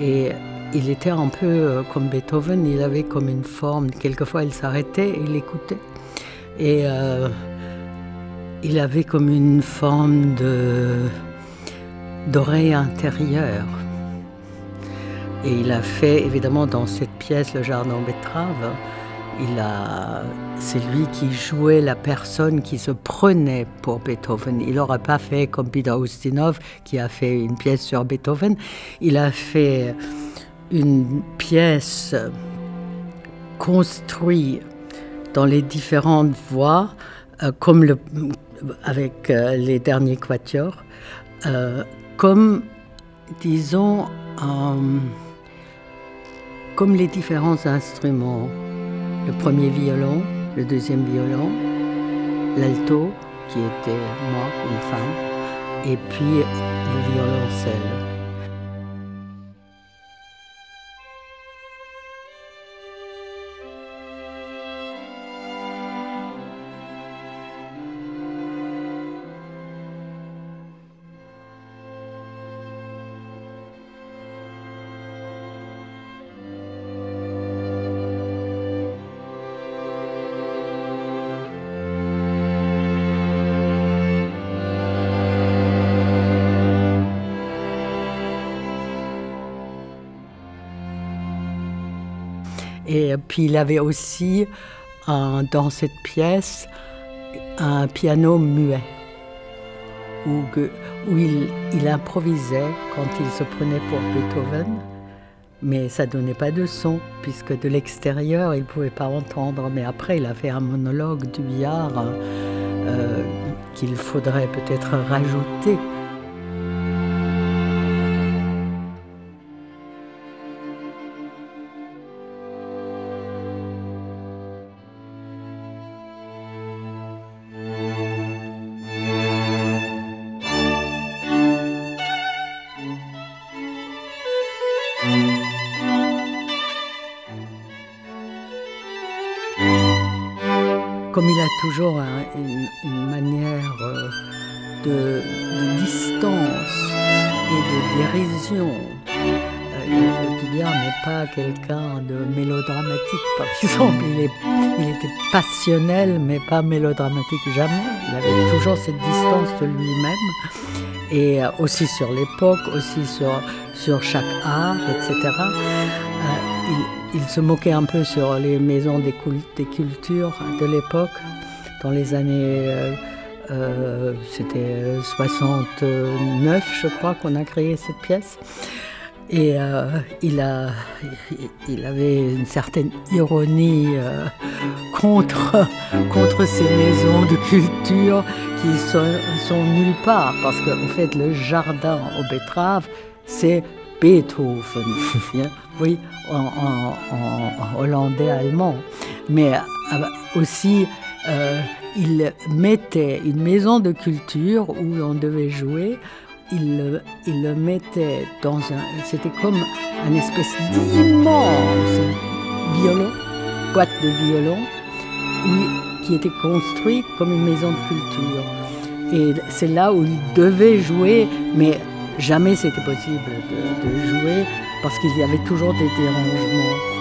Et 0.00 0.32
il 0.72 0.88
était 0.88 1.10
un 1.10 1.28
peu 1.28 1.44
euh, 1.44 1.82
comme 1.92 2.08
Beethoven, 2.08 2.66
il 2.66 2.80
avait 2.80 3.02
comme 3.02 3.28
une 3.28 3.44
forme. 3.44 3.90
Quelquefois, 3.90 4.44
il 4.44 4.52
s'arrêtait 4.54 5.10
et 5.10 5.20
il 5.22 5.36
écoutait. 5.36 5.76
Et 6.58 6.82
euh, 6.84 7.28
il 8.62 8.78
avait 8.78 9.04
comme 9.04 9.28
une 9.28 9.62
forme 9.62 10.34
d'oreille 12.28 12.74
intérieure. 12.74 13.66
Et 15.44 15.52
il 15.52 15.70
a 15.70 15.82
fait, 15.82 16.22
évidemment, 16.22 16.66
dans 16.66 16.86
cette 16.86 17.10
pièce, 17.18 17.54
Le 17.54 17.62
Jardin 17.62 17.96
a, 19.60 20.22
c'est 20.58 20.80
lui 20.92 21.06
qui 21.12 21.30
jouait 21.32 21.80
la 21.80 21.94
personne 21.94 22.62
qui 22.62 22.78
se 22.78 22.90
prenait 22.90 23.66
pour 23.82 23.98
Beethoven. 23.98 24.60
Il 24.60 24.74
n'aurait 24.76 24.98
pas 24.98 25.18
fait 25.18 25.46
comme 25.46 25.68
Peter 25.68 25.94
Ustinov 26.02 26.58
qui 26.84 26.98
a 26.98 27.08
fait 27.08 27.38
une 27.38 27.54
pièce 27.56 27.82
sur 27.82 28.04
Beethoven. 28.04 28.56
Il 29.00 29.18
a 29.18 29.30
fait 29.30 29.94
une 30.70 31.22
pièce 31.38 32.14
construite 33.58 34.62
dans 35.36 35.44
les 35.44 35.60
différentes 35.60 36.34
voix, 36.50 36.94
euh, 37.42 37.52
comme 37.58 37.84
le, 37.84 37.98
avec 38.84 39.28
euh, 39.28 39.54
les 39.54 39.78
derniers 39.78 40.16
quatuors, 40.16 40.82
euh, 41.44 41.84
comme, 42.16 42.62
disons, 43.42 44.06
comme 46.74 46.94
les 46.94 47.06
différents 47.06 47.66
instruments. 47.66 48.48
Le 49.26 49.32
premier 49.38 49.68
violon, 49.68 50.22
le 50.56 50.64
deuxième 50.64 51.04
violon, 51.04 51.50
l'alto, 52.56 53.10
qui 53.48 53.58
était 53.58 54.00
moi, 54.32 54.46
une 54.70 54.82
femme, 54.90 55.12
et 55.84 55.98
puis 56.08 56.36
le 56.36 57.12
violoncelle. 57.12 58.05
Et 92.96 93.14
puis 93.16 93.44
il 93.44 93.56
avait 93.56 93.78
aussi 93.78 94.46
dans 95.06 95.70
cette 95.70 95.96
pièce 96.02 96.66
un 97.58 97.86
piano 97.86 98.38
muet 98.38 98.80
où, 100.26 100.42
il, 101.16 101.88
improvisait 101.88 102.66
quand 102.94 103.06
il 103.20 103.26
se 103.30 103.44
prenait 103.44 103.80
pour 103.88 104.00
Beethoven, 104.12 104.66
mais 105.62 105.88
ça 105.88 106.04
donnait 106.06 106.34
pas 106.34 106.50
de 106.50 106.66
son 106.66 106.98
puisque 107.22 107.58
de 107.60 107.68
l'extérieur 107.68 108.54
il 108.54 108.64
pouvait 108.64 108.90
pas 108.90 109.06
entendre. 109.06 109.70
Mais 109.72 109.84
après 109.84 110.16
il 110.16 110.26
a 110.26 110.34
fait 110.34 110.50
un 110.50 110.60
monologue 110.60 111.30
du 111.30 111.42
billard 111.42 111.92
euh, 112.86 113.22
qu'il 113.74 113.94
faudrait 113.94 114.48
peut-être 114.48 114.90
rajouter. 115.08 115.78
Quelqu'un 151.36 152.00
de 152.00 152.16
mélodramatique, 152.34 153.26
par 153.38 153.46
exemple. 153.62 154.04
Il, 154.04 154.28
il, 154.80 154.88
était 154.88 155.14
passionnel, 155.30 156.18
mais 156.18 156.40
pas 156.48 156.62
mélodramatique 156.62 157.46
jamais. 157.54 157.84
Il 158.08 158.14
avait 158.16 158.50
toujours 158.58 158.76
cette 158.76 158.98
distance 158.98 159.48
de 159.60 159.66
lui-même. 159.66 160.26
Et 161.12 161.44
euh, 161.44 161.50
aussi 161.60 161.86
sur 161.86 162.10
l'époque, 162.12 162.58
aussi 162.74 163.06
sur, 163.06 163.40
sur 163.74 164.02
chaque 164.02 164.24
art, 164.44 164.76
etc. 164.90 165.14
Euh, 165.24 165.86
il, 166.68 166.96
il 167.16 167.22
se 167.28 167.40
moquait 167.40 167.72
un 167.72 167.84
peu 167.84 168.04
sur 168.04 168.34
les 168.34 168.58
maisons 168.58 168.98
des, 168.98 169.12
cultures 169.12 170.34
de 170.60 170.66
l'époque, 170.66 171.10
dans 171.82 171.90
les 171.90 172.14
années, 172.14 172.68
euh, 172.68 172.94
euh, 173.50 174.14
c'était 174.30 174.96
69, 175.02 176.64
je 176.82 176.88
crois, 176.88 177.14
qu'on 177.14 177.34
a 177.36 177.44
créé 177.44 177.76
cette 177.76 177.98
pièce. 178.02 178.38
Et 179.28 179.54
euh, 179.58 179.90
il, 180.22 180.40
a, 180.40 180.68
il 181.68 181.84
avait 181.84 182.18
une 182.18 182.46
certaine 182.46 182.90
ironie 183.12 183.88
contre, 184.94 185.66
contre 186.12 186.46
ces 186.46 186.64
maisons 186.64 187.22
de 187.22 187.36
culture 187.48 188.24
qui 188.62 188.78
sont, 188.78 189.18
sont 189.48 189.62
nulle 189.64 189.94
part, 190.04 190.34
parce 190.42 190.60
qu'en 190.60 190.88
fait, 190.94 191.14
le 191.14 191.32
jardin 191.32 191.98
aux 192.18 192.28
betteraves, 192.30 192.88
c'est 193.26 193.62
Beethoven, 194.00 194.84
oui, 195.80 195.98
en, 196.30 196.94
hollandais 197.78 198.30
allemand. 198.30 198.76
Mais 199.28 199.54
euh, 199.54 200.06
aussi, 200.36 200.86
euh, 201.28 201.60
il 201.96 202.32
mettait 202.50 203.20
une 203.24 203.42
maison 203.42 203.80
de 203.80 203.92
culture 203.92 204.70
où 204.70 205.00
on 205.02 205.14
devait 205.14 205.50
jouer. 205.50 205.98
Il, 206.52 207.00
le 207.26 207.54
mettait 207.54 208.24
dans 208.42 208.58
un. 208.58 209.02
C'était 209.04 209.32
comme 209.42 209.56
un 209.56 210.14
espèce 210.14 210.54
d'immense 210.72 212.00
violon, 212.74 213.10
boîte 213.74 213.88
de 214.02 214.08
violon, 214.08 214.58
qui 216.04 216.14
était 216.14 216.30
construit 216.42 217.02
comme 217.18 217.32
une 217.32 217.44
maison 217.44 217.72
de 217.72 217.76
culture. 217.88 218.44
Et 219.12 219.34
c'est 219.50 219.68
là 219.68 219.92
où 219.92 220.04
il 220.04 220.18
devait 220.34 220.78
jouer, 220.78 221.26
mais 221.54 221.80
jamais 222.18 222.54
c'était 222.56 222.82
possible 222.82 223.20
de, 223.50 224.08
jouer 224.08 224.44
parce 224.82 224.98
qu'il 224.98 225.16
y 225.18 225.22
avait 225.22 225.44
toujours 225.46 225.72
des 225.74 225.88
dérangements. 225.98 226.95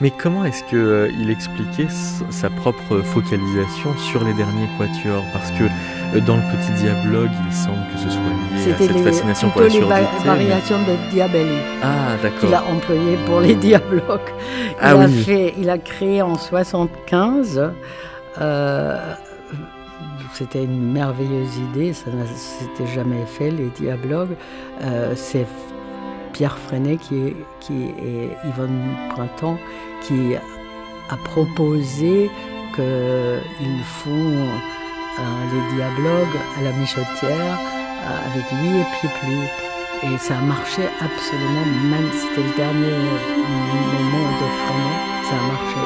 Mais 0.00 0.10
comment 0.10 0.44
est-ce 0.44 0.64
qu'il 0.64 0.78
euh, 0.78 1.08
expliquait 1.30 1.86
sa 2.30 2.50
propre 2.50 2.98
focalisation 3.02 3.96
sur 3.96 4.24
les 4.24 4.34
derniers 4.34 4.68
quatuors? 4.78 5.24
Parce 5.32 5.50
que 5.52 5.64
euh, 5.64 6.20
dans 6.20 6.36
le 6.36 6.42
petit 6.42 6.72
dialogue, 6.82 7.30
il 7.46 7.52
semble 7.54 7.78
que 7.92 7.98
ce 7.98 8.10
soit 8.10 8.20
lié 8.20 8.62
C'était 8.64 8.86
cette 8.88 8.96
les, 8.96 9.02
fascination 9.02 9.50
pour 9.50 9.60
la 9.60 9.68
les 9.68 9.74
surdité. 9.74 9.94
mais- 10.20 10.26
variations 10.26 10.78
de 10.78 11.10
Diabelli 11.12 11.58
Ah, 11.82 12.16
d'accord. 12.22 12.40
qu'il 12.40 12.54
a 12.54 12.64
employé 12.64 13.16
pour 13.26 13.40
les 13.40 13.54
diabloques. 13.54 14.34
Il, 14.70 14.74
Ah 14.80 14.90
a 14.90 15.06
oui. 15.06 15.22
fait, 15.22 15.54
il 15.58 15.70
a 15.70 15.78
créé 15.78 16.22
en 16.22 16.34
75. 16.36 17.72
euh, 18.40 19.14
c'était 20.32 20.64
une 20.64 20.90
merveilleuse 20.92 21.56
idée, 21.58 21.92
ça 21.92 22.10
ne 22.10 22.24
s'était 22.26 22.92
jamais 22.92 23.24
fait, 23.26 23.50
les 23.52 23.66
diablogues. 23.68 24.34
Euh, 24.82 25.12
C'est 25.14 25.46
Pierre 26.34 26.58
Freinet 26.58 26.98
qui 26.98 27.14
est, 27.16 28.48
Yvonne 28.48 28.82
Printemps 29.10 29.56
qui 30.02 30.34
a 30.36 31.16
proposé 31.24 32.30
qu'ils 32.74 33.84
font 33.84 34.48
les 35.52 35.76
diablogues 35.76 36.38
à 36.58 36.62
la 36.62 36.72
Michotière 36.72 37.58
euh, 38.04 38.30
avec 38.30 38.44
lui 38.52 38.80
et 38.80 38.84
Pieplu. 39.00 39.38
Et 40.02 40.18
ça 40.18 40.36
a 40.36 40.40
marché 40.42 40.82
absolument 41.00 41.64
magnifiquement. 41.90 42.28
C'était 42.28 42.42
le 42.42 42.56
dernier 42.56 42.96
moment 43.94 44.30
de 44.40 44.46
Freinet. 44.60 44.98
Ça 45.24 45.34
a 45.34 45.44
marché 45.52 45.80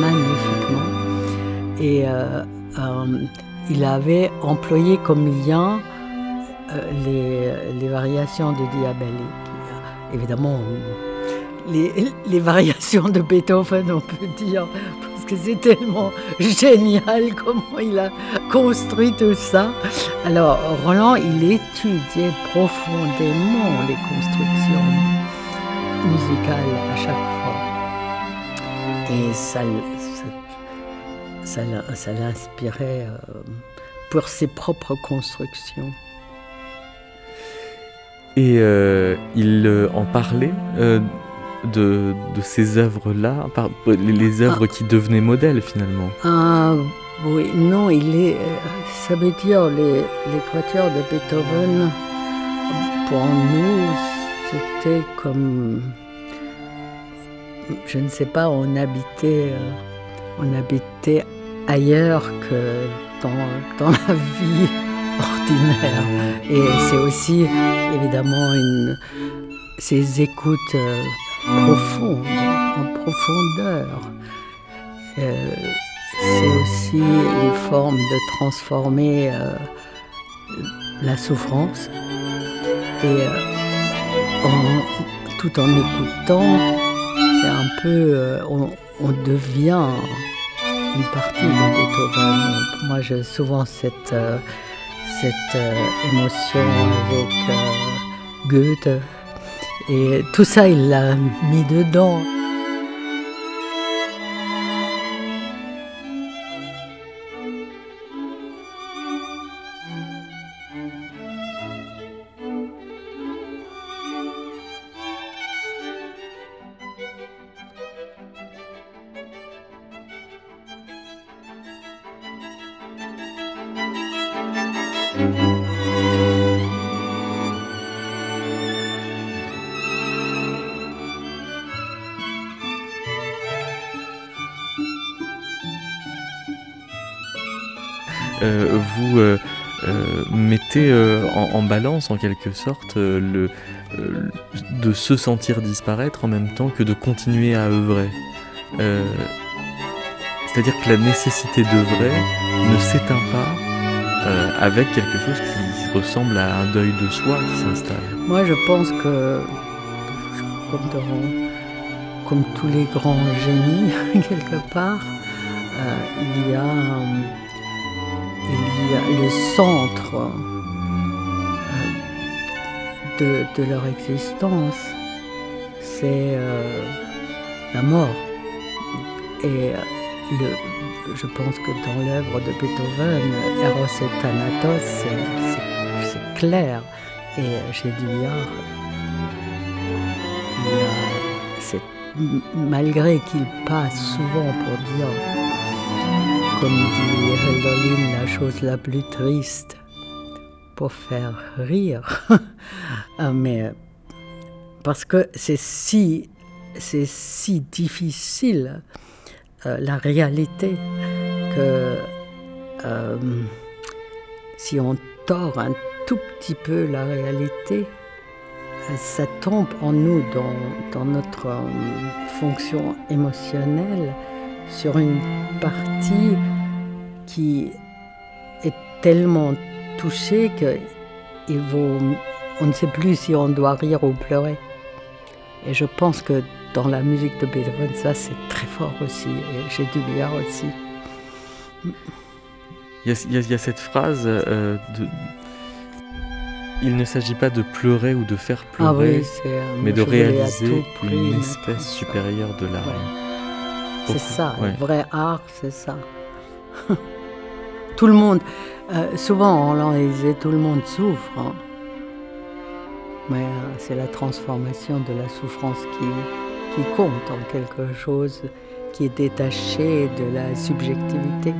magnifiquement. 0.00 0.88
Et 1.80 2.04
euh, 2.06 2.44
euh, 2.78 3.26
il 3.70 3.84
avait 3.84 4.30
employé 4.42 4.98
comme 4.98 5.26
lien 5.46 5.80
les 7.04 7.88
variations 7.88 8.52
de 8.52 8.64
Diabelli. 8.78 9.41
Évidemment, 10.12 10.60
les, 11.68 12.40
variations 12.40 13.08
de 13.08 13.20
Beethoven, 13.20 13.90
on 13.90 14.00
peut 14.00 14.26
dire, 14.36 14.66
parce 15.00 15.24
que 15.24 15.36
c'est 15.36 15.60
tellement 15.60 16.12
génial 16.38 17.34
comment 17.34 17.78
il 17.80 17.98
a 17.98 18.10
construit 18.50 19.12
tout 19.12 19.34
ça. 19.34 19.72
Alors, 20.24 20.58
Roland, 20.84 21.14
il 21.16 21.52
étudiait 21.52 22.32
profondément 22.50 23.82
les 23.88 23.94
constructions 23.94 24.88
musicales 26.04 26.74
à 26.92 26.96
chaque 26.96 27.14
fois. 27.40 27.72
Et 29.10 29.32
ça, 29.32 29.60
ça 31.44 32.12
l'inspirait 32.12 33.06
euh, 33.08 33.42
pour 34.10 34.28
ses 34.28 34.46
propres 34.46 34.96
constructions. 35.02 35.92
Et 38.36 38.56
euh, 38.58 39.14
il 39.36 39.66
euh, 39.66 39.88
en 39.94 40.04
parlait 40.04 40.52
euh, 40.78 41.00
de, 41.72 42.14
de 42.34 42.40
ces 42.40 42.78
œuvres-là, 42.78 43.46
par- 43.54 43.68
les, 43.86 43.96
les 43.96 44.40
œuvres 44.42 44.66
qui 44.66 44.84
devenaient 44.84 45.20
modèles 45.20 45.60
finalement. 45.60 46.08
Ah, 46.24 46.72
oui, 47.26 47.50
non, 47.54 47.90
il 47.90 48.14
est. 48.16 48.36
Ça 49.06 49.14
veut 49.16 49.32
dire 49.44 49.66
les, 49.68 49.96
les 50.00 50.40
quatuors 50.50 50.88
de 50.90 51.02
Beethoven, 51.10 51.90
pour 53.08 53.20
nous, 53.20 53.90
c'était 54.50 55.02
comme. 55.22 55.82
Je 57.86 57.98
ne 57.98 58.08
sais 58.08 58.24
pas, 58.26 58.48
on 58.48 58.74
habitait, 58.76 59.52
on 60.40 60.52
habitait 60.58 61.24
ailleurs 61.68 62.24
que 62.48 62.86
dans, 63.22 63.30
dans 63.78 63.90
la 63.90 64.14
vie 64.14 64.68
ordinaire. 65.18 66.04
Et 66.50 66.62
c'est 66.88 66.96
aussi, 66.96 67.46
évidemment, 67.94 68.54
une, 68.54 68.96
ces 69.78 70.20
écoutes 70.22 70.58
euh, 70.74 71.02
profondes, 71.44 72.24
en 72.78 72.84
profondeur. 73.00 74.00
Euh, 75.18 75.54
c'est 76.20 76.46
aussi 76.46 76.98
une 76.98 77.54
forme 77.70 77.96
de 77.96 78.36
transformer 78.36 79.30
euh, 79.32 79.54
la 81.02 81.16
souffrance 81.16 81.88
et 83.04 83.26
tout 85.40 85.58
en 85.58 85.68
écoutant, 85.68 86.58
c'est 87.40 87.48
un 87.48 87.82
peu, 87.82 88.38
on, 88.48 88.70
on 89.00 89.10
devient 89.24 89.88
une 90.94 91.04
partie 91.12 91.42
de 91.42 91.48
Beethoven. 91.48 92.60
Moi, 92.86 93.00
j'ai 93.00 93.24
souvent 93.24 93.64
cette, 93.64 94.14
cette 95.20 95.54
euh, 95.54 95.74
émotion 96.10 96.60
avec 96.60 97.32
euh, 97.48 98.48
Goethe 98.48 99.00
et 99.88 100.22
tout 100.34 100.44
ça, 100.44 100.68
il 100.68 100.88
l'a 100.88 101.14
mis 101.50 101.64
dedans. 101.64 102.20
En, 141.52 141.62
balance 141.62 142.10
en 142.10 142.16
quelque 142.16 142.52
sorte 142.52 142.96
euh, 142.96 143.20
le, 143.20 143.50
euh, 143.98 144.30
de 144.82 144.92
se 144.92 145.16
sentir 145.16 145.60
disparaître 145.62 146.24
en 146.24 146.28
même 146.28 146.54
temps 146.54 146.68
que 146.68 146.82
de 146.82 146.94
continuer 146.94 147.54
à 147.54 147.66
œuvrer. 147.66 148.08
Euh, 148.80 149.02
C'est-à-dire 150.46 150.74
que 150.82 150.88
la 150.90 150.96
nécessité 150.96 151.62
d'œuvrer 151.62 152.12
ne 152.70 152.78
s'éteint 152.78 153.22
pas 153.32 153.48
avec 154.60 154.86
quelque 154.92 155.18
chose 155.18 155.38
qui 155.40 155.98
ressemble 155.98 156.38
à 156.38 156.60
un 156.60 156.66
deuil 156.72 156.92
de 157.02 157.08
soi 157.08 157.38
qui 157.38 157.60
s'installe. 157.60 157.96
Moi, 158.28 158.44
je 158.44 158.54
pense 158.68 158.88
que, 159.02 159.40
comme, 160.70 160.88
dans- 160.92 162.28
comme 162.28 162.44
tous 162.54 162.68
les 162.68 162.84
grands 162.94 163.18
génies, 163.44 163.90
quelque 164.28 164.72
part, 164.72 165.00
il, 166.20 166.52
y 166.52 166.54
a, 166.54 166.64
il 168.48 168.92
y 168.92 168.94
a 168.94 169.22
le 169.24 169.28
centre 169.56 170.30
de, 173.22 173.64
leur 173.70 173.86
existence, 173.86 174.80
c'est 175.80 176.34
euh, 176.34 176.82
la 177.74 177.82
mort. 177.82 178.14
Et 179.44 179.70
euh, 179.74 179.76
le, 180.40 181.14
je 181.16 181.26
pense 181.26 181.56
que 181.56 181.72
dans 181.86 181.98
l'œuvre 182.06 182.40
de 182.40 182.52
Beethoven, 182.60 183.22
Eros 183.64 183.96
et 184.00 184.22
Thanatos, 184.22 184.82
c'est- 184.82 185.26
c'est- 185.52 186.10
c'est 186.12 186.38
clair. 186.38 186.82
Et 187.38 187.72
chez 187.72 187.90
Dillard, 187.98 188.48
a 191.56 191.60
cette- 191.60 191.80
m- 192.18 192.40
malgré 192.54 193.18
qu'il 193.30 193.46
passe 193.66 193.98
souvent 194.16 194.50
pour 194.64 194.76
dire, 194.96 195.12
comme 196.60 196.70
dit 196.70 197.46
Hölderlin, 197.46 198.20
la 198.20 198.26
chose 198.26 198.62
la 198.62 198.76
plus 198.76 199.02
triste 199.10 199.76
pour 200.76 200.92
faire 200.92 201.34
rire. 201.58 202.22
Ah, 203.18 203.32
Mais 203.32 203.72
parce 204.82 205.04
que 205.04 205.28
c'est 205.34 205.58
si, 205.58 206.28
c'est 206.74 207.06
si 207.06 207.60
difficile 207.60 208.82
euh, 209.66 209.76
la 209.78 209.96
réalité 209.96 210.76
que 211.54 211.98
euh, 212.84 213.16
si 214.56 214.80
on 214.80 214.96
tord 215.26 215.58
un 215.58 215.72
tout 216.06 216.18
petit 216.38 216.54
peu 216.54 216.86
la 216.86 217.04
réalité, 217.04 217.86
euh, 218.90 218.96
ça 218.96 219.26
tombe 219.40 219.68
en 219.80 219.92
nous 219.92 220.22
dans, 220.34 220.54
dans 220.92 221.04
notre 221.04 221.46
euh, 221.46 221.60
fonction 222.40 222.96
émotionnelle 223.10 224.12
sur 224.68 224.98
une 224.98 225.20
partie 225.60 226.36
qui 227.26 227.70
est 228.64 228.74
tellement 229.00 229.54
touchée 229.98 230.50
que 230.58 230.76
il 231.48 231.58
vaut, 231.58 231.98
on 232.62 232.66
ne 232.66 232.72
sait 232.72 232.86
plus 232.86 233.18
si 233.18 233.34
on 233.34 233.48
doit 233.48 233.74
rire 233.74 234.04
ou 234.04 234.12
pleurer. 234.12 234.56
Et 235.66 235.74
je 235.74 235.84
pense 235.84 236.22
que 236.22 236.42
dans 236.74 236.86
la 236.88 237.02
musique 237.02 237.38
de 237.40 237.46
Beethoven, 237.46 237.94
ça 237.94 238.14
c'est 238.14 238.36
très 238.48 238.66
fort 238.66 238.92
aussi, 239.04 239.28
et 239.28 239.70
chez 239.70 239.84
Dubillard 239.92 240.32
aussi. 240.34 240.66
Il 243.04 243.10
y 243.10 243.10
a, 243.10 243.42
il 243.44 243.52
y 243.52 243.58
cette 243.58 243.80
phrase 243.80 244.22
euh, 244.26 244.76
de... 244.96 245.06
Il 246.84 246.96
ne 246.96 247.04
s'agit 247.04 247.34
pas 247.34 247.50
de 247.50 247.62
pleurer 247.62 248.14
ou 248.14 248.24
de 248.24 248.36
faire 248.36 248.64
pleurer, 248.72 249.22
Ah 249.22 249.22
oui, 249.44 249.50
euh, 249.50 249.76
mais 249.82 249.92
de 249.92 250.02
réaliser 250.02 250.84
prix 250.96 251.16
une 251.16 251.40
espèce 251.40 251.88
supérieure 251.88 252.56
de 252.60 252.66
l'art. 252.66 252.86
Ouais. 252.86 254.06
C'est 254.06 254.18
ça, 254.18 254.56
ouais. 254.60 254.70
le 254.70 254.76
vrai 254.76 255.04
art, 255.10 255.42
c'est 255.60 255.72
ça. 255.72 255.96
tout 257.96 258.06
le 258.06 258.14
monde, 258.14 258.40
euh, 258.92 259.16
souvent 259.16 259.70
on 259.70 259.74
leur 259.74 259.92
disait 259.92 260.34
tout 260.34 260.50
le 260.50 260.58
monde 260.58 260.84
souffre. 260.86 261.30
hein. 261.38 261.52
Mais 263.28 263.42
euh, 263.42 263.74
c'est 263.78 263.94
la 263.94 264.06
transformation 264.06 265.00
de 265.00 265.14
la 265.14 265.28
souffrance 265.28 265.78
qui, 265.98 266.74
qui 266.74 266.88
compte 266.96 267.30
en 267.30 267.52
quelque 267.52 267.92
chose 267.94 268.42
qui 268.92 269.06
est 269.06 269.16
détaché 269.16 270.08
de 270.18 270.34
la 270.34 270.54
subjectivité. 270.54 271.54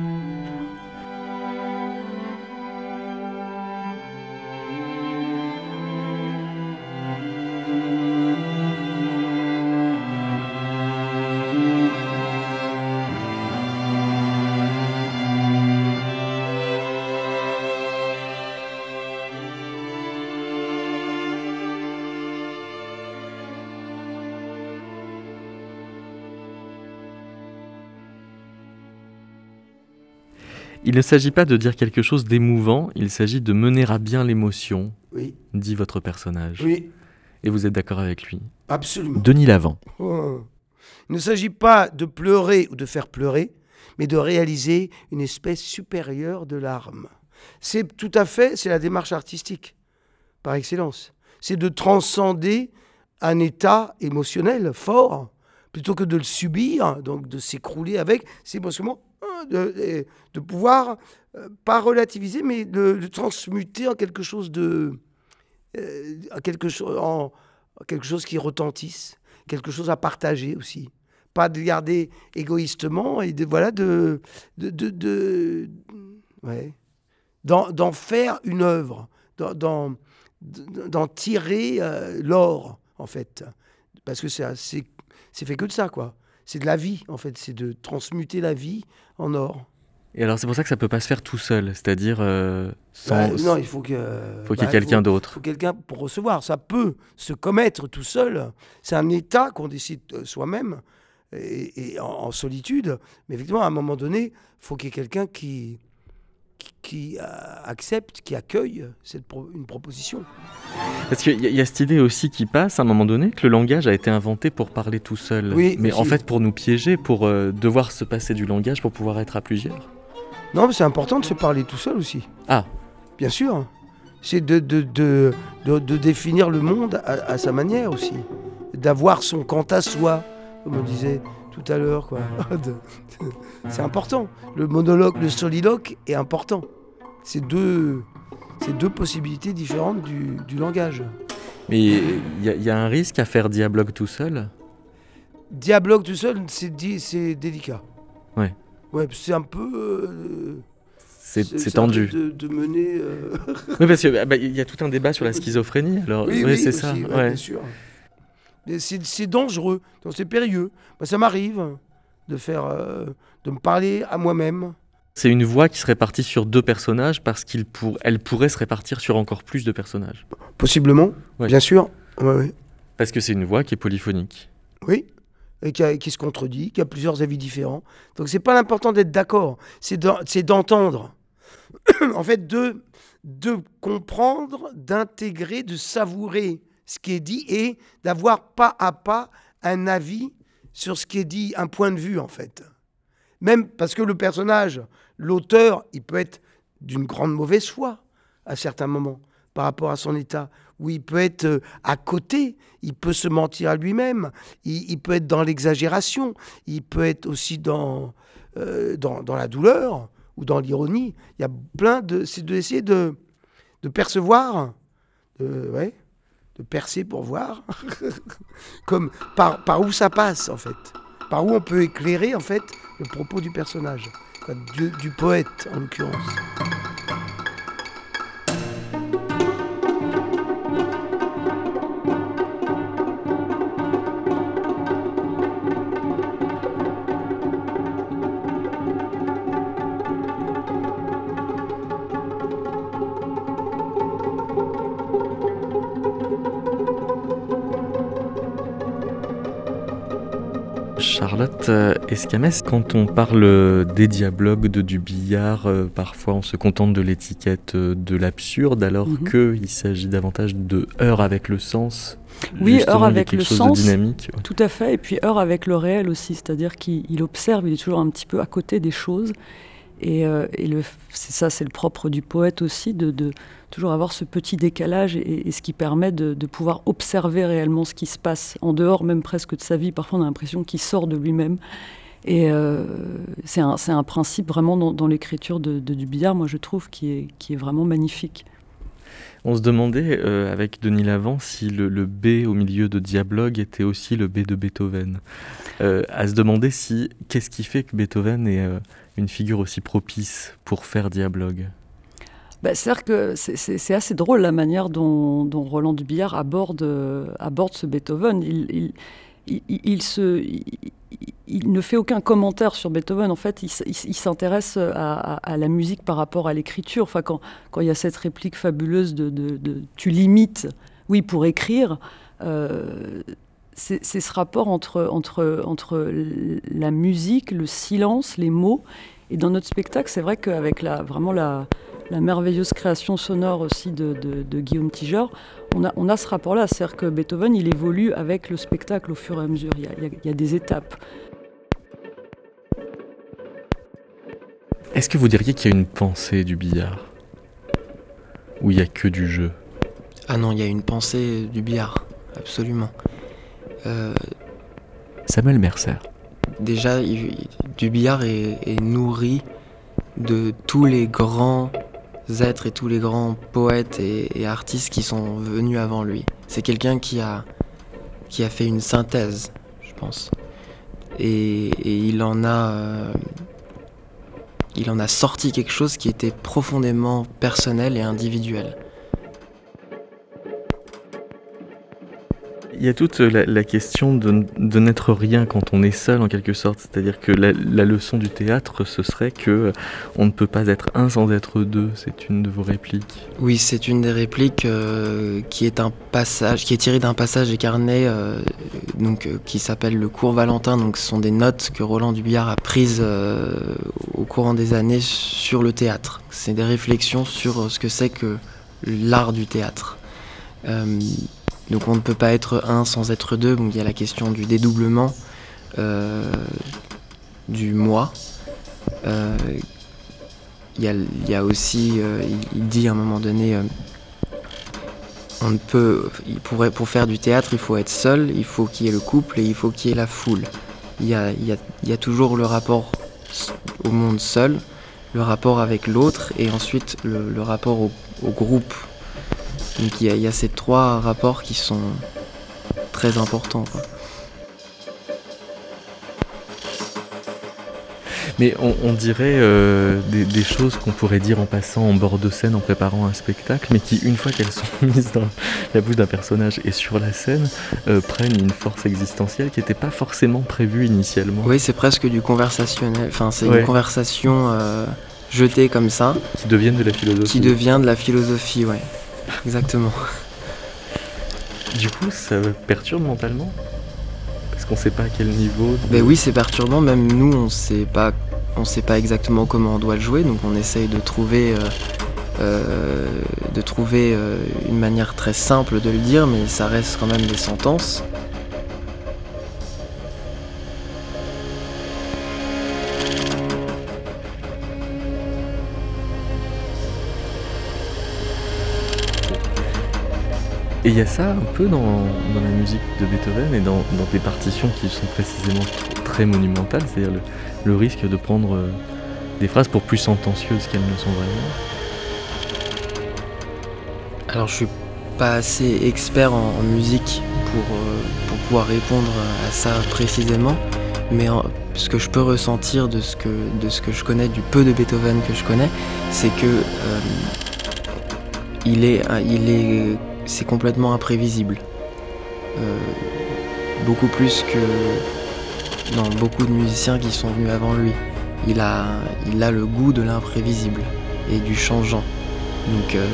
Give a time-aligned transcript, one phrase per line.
[30.85, 34.23] Il ne s'agit pas de dire quelque chose d'émouvant, il s'agit de mener à bien
[34.23, 36.61] l'émotion, Oui, dit votre personnage.
[36.61, 36.89] oui,
[37.43, 38.41] Et vous êtes d'accord avec lui?
[38.67, 39.19] Absolument.
[39.21, 39.79] Denis Lavant.
[39.99, 40.41] Oh.
[41.09, 43.53] Il ne s'agit pas de pleurer ou de faire pleurer,
[43.97, 47.07] mais de réaliser une espèce supérieure de larmes.
[47.61, 49.75] C'est tout à fait, c'est la démarche artistique,
[50.41, 51.13] par excellence.
[51.39, 52.71] C'est de transcender
[53.21, 55.29] un état émotionnel fort,
[55.71, 59.01] plutôt que de le subir, donc de s'écrouler avec, c'est brusquement
[59.45, 60.05] de,
[60.39, 60.97] pouvoir,
[61.35, 64.99] euh, pas relativiser, mais de, transmuter en quelque chose de...
[65.77, 67.31] euh, quelque chose, en,
[67.87, 70.89] quelque chose qui retentisse, quelque chose à partager aussi.
[71.33, 74.21] Pas de garder égoïstement et de voilà de
[74.57, 75.67] de, de,
[76.43, 76.75] ouais,
[77.43, 79.95] d'en, faire une œuvre, d'en,
[80.41, 83.43] d'en, tirer euh, l'or en fait,
[84.05, 84.75] parce que c'est
[85.33, 86.15] fait que de ça quoi.
[86.45, 88.83] C'est de la vie en fait, c'est de transmuter la vie
[89.17, 89.65] en or.
[90.15, 92.71] Et alors c'est pour ça que ça peut pas se faire tout seul, c'est-à-dire euh,
[92.93, 93.15] sans...
[93.15, 93.95] Bah, non, il faut que
[94.45, 95.31] faut qu'il y ait bah, quelqu'un d'autre.
[95.33, 96.43] faut quelqu'un pour recevoir.
[96.43, 98.51] Ça peut se commettre tout seul.
[98.83, 100.81] C'est un état qu'on décide euh, soi-même
[101.35, 102.99] et, et en, en solitude.
[103.27, 105.79] Mais effectivement, à un moment donné, il faut qu'il y ait quelqu'un qui,
[106.81, 107.23] qui, euh,
[107.65, 110.23] accepte, qui accueille cette pro- une proposition.
[111.09, 113.05] Parce qu'il y, a- il y a cette idée aussi qui passe à un moment
[113.05, 115.53] donné que le langage a été inventé pour parler tout seul.
[115.53, 116.01] Oui, mais aussi.
[116.01, 119.35] en fait pour nous piéger, pour euh, devoir se passer du langage pour pouvoir être
[119.37, 119.89] à plusieurs.
[120.53, 122.27] Non, mais c'est important de se parler tout seul aussi.
[122.47, 122.65] Ah.
[123.17, 123.65] Bien sûr.
[124.21, 125.33] C'est de, de, de,
[125.65, 128.13] de- de définir le monde à, à sa manière aussi.
[128.73, 130.23] D'avoir son quant à soi,
[130.63, 131.21] comme on disait
[131.53, 132.07] tout à l'heure.
[132.07, 132.19] quoi.
[133.69, 134.27] C'est important.
[134.55, 136.61] Le monologue, le soliloque est important.
[137.23, 138.01] C'est deux,
[138.61, 141.03] c'est deux possibilités différentes du, du langage.
[141.69, 144.49] Mais il y, a- il y a un risque à faire dialogue tout seul?
[145.51, 147.81] Dialogue tout seul, c'est di- c'est délicat.
[148.35, 148.53] Ouais.
[148.91, 149.69] Ouais, c'est un peu.
[150.09, 150.55] euh,
[150.97, 152.07] C'est tendu.
[152.07, 152.95] peu De, de mener.
[152.99, 153.29] euh,
[153.79, 155.99] Oui, parce qu'il y a tout un débat sur la schizophrénie.
[156.05, 156.93] Alors, Oui, c'est aussi, ça.
[156.93, 157.27] ouais, ouais.
[157.29, 157.59] bien sûr.
[158.79, 159.81] C'est dangereux,
[160.15, 160.71] c'est périlleux.
[160.99, 161.75] Moi, ça m'arrive
[162.29, 163.07] de faire, euh,
[163.43, 164.73] de me parler à moi-même.
[165.15, 167.97] C'est une voix qui se répartit sur deux personnages parce qu'elle pour...
[168.01, 170.25] elle pourrait se répartir sur encore plus de personnages.
[170.57, 171.47] Possiblement, Ouais.
[171.47, 171.89] bien sûr.
[172.19, 172.53] Ouais, ouais.
[172.97, 174.49] Parce que c'est une voix qui est polyphonique.
[174.87, 175.05] Oui,
[175.61, 177.83] et qui, a- qui se contredit, qui a plusieurs avis différents.
[178.15, 181.13] Donc c'est pas l'important d'être d'accord, c'est d'en- c'est d'entendre.
[182.15, 182.83] en fait, de,
[183.23, 189.29] de comprendre, d'intégrer, de savourer ce qui est dit et d'avoir pas à pas
[189.61, 190.33] un avis
[190.73, 192.63] sur ce qui est dit, un point de vue en fait.
[193.41, 194.81] Même parce que le personnage,
[195.17, 196.41] l'auteur, il peut être
[196.81, 198.03] d'une grande mauvaise foi
[198.45, 199.19] à certains moments
[199.53, 203.27] par rapport à son état, où il peut être euh, à côté, il peut se
[203.27, 204.31] mentir à lui-même,
[204.63, 206.33] il, peut être dans l'exagération,
[206.65, 208.13] il peut être aussi dans,
[208.57, 211.13] euh, dans, dans la douleur ou dans l'ironie.
[211.37, 212.25] Il y a plein de...
[212.25, 213.15] C'est d'essayer de,
[213.83, 214.73] de percevoir,
[215.39, 215.93] de, ouais,
[216.57, 217.63] de percer pour voir,
[218.85, 220.93] comme par, où ça passe en fait,
[221.29, 222.63] par où on peut éclairer en fait
[222.99, 224.09] le propos du personnage,
[225.01, 226.35] du poète en l'occurrence.
[251.43, 256.55] Charlotte euh, Escamès, quand on parle des dialogues, de, du billard, euh, parfois on se
[256.55, 259.29] contente de l'étiquette euh, de l'absurde, alors Mhm.
[259.59, 262.17] qu'il s'agit davantage de heure avec le sens.
[262.61, 263.77] Oui, a avec le sens.
[263.79, 264.29] de dynamique.
[264.33, 264.41] ouais.
[264.41, 267.73] Tout à fait, et puis heure avec le réel aussi, c'est-à-dire qu'il il observe, il
[267.73, 269.33] est toujours un petit peu à côté des choses.
[270.01, 270.47] Et, euh,
[271.09, 273.31] ça, c'est le propre du poète aussi, de,
[273.71, 278.05] toujours avoir ce petit décalage et, ce qui permet de, pouvoir observer réellement ce qui
[278.05, 279.91] se passe en dehors même presque de sa vie.
[279.91, 281.57] Parfois, on a l'impression qu'il sort de lui-même.
[282.25, 282.85] Et euh,
[283.43, 287.83] c'est un, principe vraiment dans, l'écriture de, de- du moi je trouve, qui est, vraiment
[287.83, 288.45] magnifique.
[289.45, 293.83] On se demandait euh, avec Denis Lavant si le, B au milieu de Dialogue était
[293.83, 295.19] aussi le B de Beethoven.
[295.79, 298.65] À se demander si qu'est-ce qui fait que Beethoven est
[299.17, 301.69] une figure aussi propice pour faire Dialogue.
[302.61, 306.87] Bah, cest assez drôle la manière dont, Roland Dubillard aborde,
[307.37, 308.41] aborde ce Beethoven.
[308.41, 308.93] il,
[311.65, 313.31] ne fait aucun commentaire sur Beethoven.
[313.31, 317.03] En fait, il, s'intéresse à, la musique par rapport à l'écriture.
[317.03, 317.41] Enfin, quand,
[317.71, 320.69] quand, il y a cette réplique fabuleuse de, tu limites,
[321.09, 321.99] oui, pour écrire,
[322.41, 323.23] euh,
[323.75, 326.11] c'est ce rapport entre, entre, entre
[326.71, 328.83] la musique, le silence, les mots.
[329.29, 331.67] Et dans notre spectacle, c'est vrai qu'avec la, vraiment la,
[332.09, 335.23] la merveilleuse création sonore aussi de, Guillaume Tiger,
[335.75, 336.67] on a, on a ce rapport-là.
[336.67, 339.71] C'est-à-dire que Beethoven, il évolue avec le spectacle au fur et à mesure.
[339.77, 340.95] Il y a, des étapes.
[344.93, 346.99] Est-ce que vous diriez qu'il y a une pensée du billard?
[348.61, 349.51] Ou il n'y a que du jeu?
[350.27, 352.05] Ah non, il y a une pensée du billard,
[352.37, 352.89] absolument.
[353.85, 354.13] Euh,
[355.25, 355.95] Samuel Mercer.
[356.59, 359.41] Déjà, du billard est nourri
[360.17, 361.71] de tous les grands
[362.41, 366.25] êtres et tous les grands poètes et, artistes qui sont venus avant lui.
[366.47, 367.45] C'est quelqu'un qui a,
[368.29, 370.31] qui a fait une synthèse, je pense.
[371.19, 371.71] Et,
[372.07, 372.71] il en a.
[372.71, 373.13] Euh,
[374.75, 378.75] il en a sorti quelque chose qui était profondément personnel et individuel.
[382.85, 386.79] Y a toute la, question de, n'être rien quand on est seul en quelque sorte.
[386.79, 387.53] C'est-à-dire que la,
[387.85, 389.71] leçon du théâtre, ce serait que euh,
[390.17, 391.91] on ne peut pas être un sans être deux.
[391.95, 393.25] C'est une de vos répliques.
[393.39, 397.55] Oui, c'est une des répliques euh, qui est un passage, qui est tiré d'un passage
[397.57, 398.39] carnets, euh,
[398.99, 400.75] donc qui s'appelle le cours Valentin.
[400.75, 403.01] Donc, ce sont des notes que Roland Dubillard a prises
[404.13, 406.21] au courant des années sur le théâtre.
[406.31, 408.37] C'est des réflexions sur ce que c'est que
[408.85, 409.97] l'art du théâtre.
[411.69, 413.55] Donc on ne peut pas être un sans être deux.
[413.55, 415.13] Donc il y a la question du dédoublement,
[415.77, 416.31] euh,
[417.47, 418.13] du moi.
[419.05, 419.37] Euh,
[420.77, 420.83] il,
[421.27, 422.23] y a, aussi, euh,
[422.55, 423.57] il, dit à un moment donné,
[425.41, 428.65] on ne peut, il pourrait, pour faire du théâtre, il faut être seul, il faut
[428.65, 430.43] qu'il y ait le couple et il faut qu'il y ait la foule.
[430.99, 432.91] Il y a, toujours le rapport
[433.83, 434.59] au monde seul,
[435.13, 437.91] le rapport avec l'autre et ensuite le, rapport au
[438.31, 438.73] groupe
[439.79, 441.79] donc il y, a ces trois rapports qui sont
[442.91, 443.65] très importants.
[448.39, 452.55] Mais on, dirait euh, des, choses qu'on pourrait dire en passant en bord de scène
[452.55, 455.27] en préparant un spectacle, mais qui, une fois qu'elles sont mises dans
[455.73, 457.47] la bouche d'un personnage et sur la scène,
[457.87, 461.43] euh, prennent une force existentielle qui n'était pas forcément prévue initialement.
[461.45, 463.09] Oui, c'est presque du conversationnel.
[463.09, 464.85] Enfin, c'est une conversation euh,
[465.29, 466.15] jetée comme ça.
[466.37, 467.31] Qui devient de la philosophie.
[467.31, 468.81] Qui devient de la philosophie, ouais.
[469.45, 469.91] Exactement.
[471.77, 472.35] Du coup, ça
[472.67, 473.51] perturbe mentalement
[474.51, 475.75] Parce qu'on sait pas à quel niveau.
[475.89, 476.81] Ben oui, c'est perturbant.
[476.81, 478.11] Même nous, on sait pas,
[478.57, 481.69] on sait pas exactement comment on doit le jouer, donc on essaye de trouver, euh,
[482.39, 483.07] euh,
[483.53, 484.37] de trouver euh,
[484.69, 488.03] une manière très simple de le dire, mais ça reste quand même des sentences.
[500.85, 502.03] Et il y a ça un peu dans,
[502.35, 503.81] la musique de Beethoven et dans,
[504.11, 505.63] des partitions qui sont précisément
[506.03, 507.21] très monumentales, c'est-à-dire
[507.63, 508.69] le, risque de prendre euh,
[509.39, 511.31] des phrases pour plus sentencieuses qu'elles ne sont vraiment.
[514.27, 514.67] Alors je suis
[515.17, 519.11] pas assez expert en, musique pour, euh, pour, pouvoir répondre
[519.47, 520.57] à ça précisément,
[521.11, 521.27] mais
[521.75, 523.29] ce que je peux ressentir de ce que,
[523.89, 525.69] je connais, du peu de Beethoven que je connais,
[526.11, 526.99] c'est que euh,
[528.65, 531.57] est, il est c'est complètement imprévisible.
[532.59, 532.77] Euh,
[533.85, 537.91] beaucoup plus que dans beaucoup de musiciens qui sont venus avant lui.
[538.47, 538.85] Il a,
[539.31, 540.81] il a le goût de l'imprévisible
[541.31, 542.03] et du changeant.
[542.67, 543.05] Donc euh,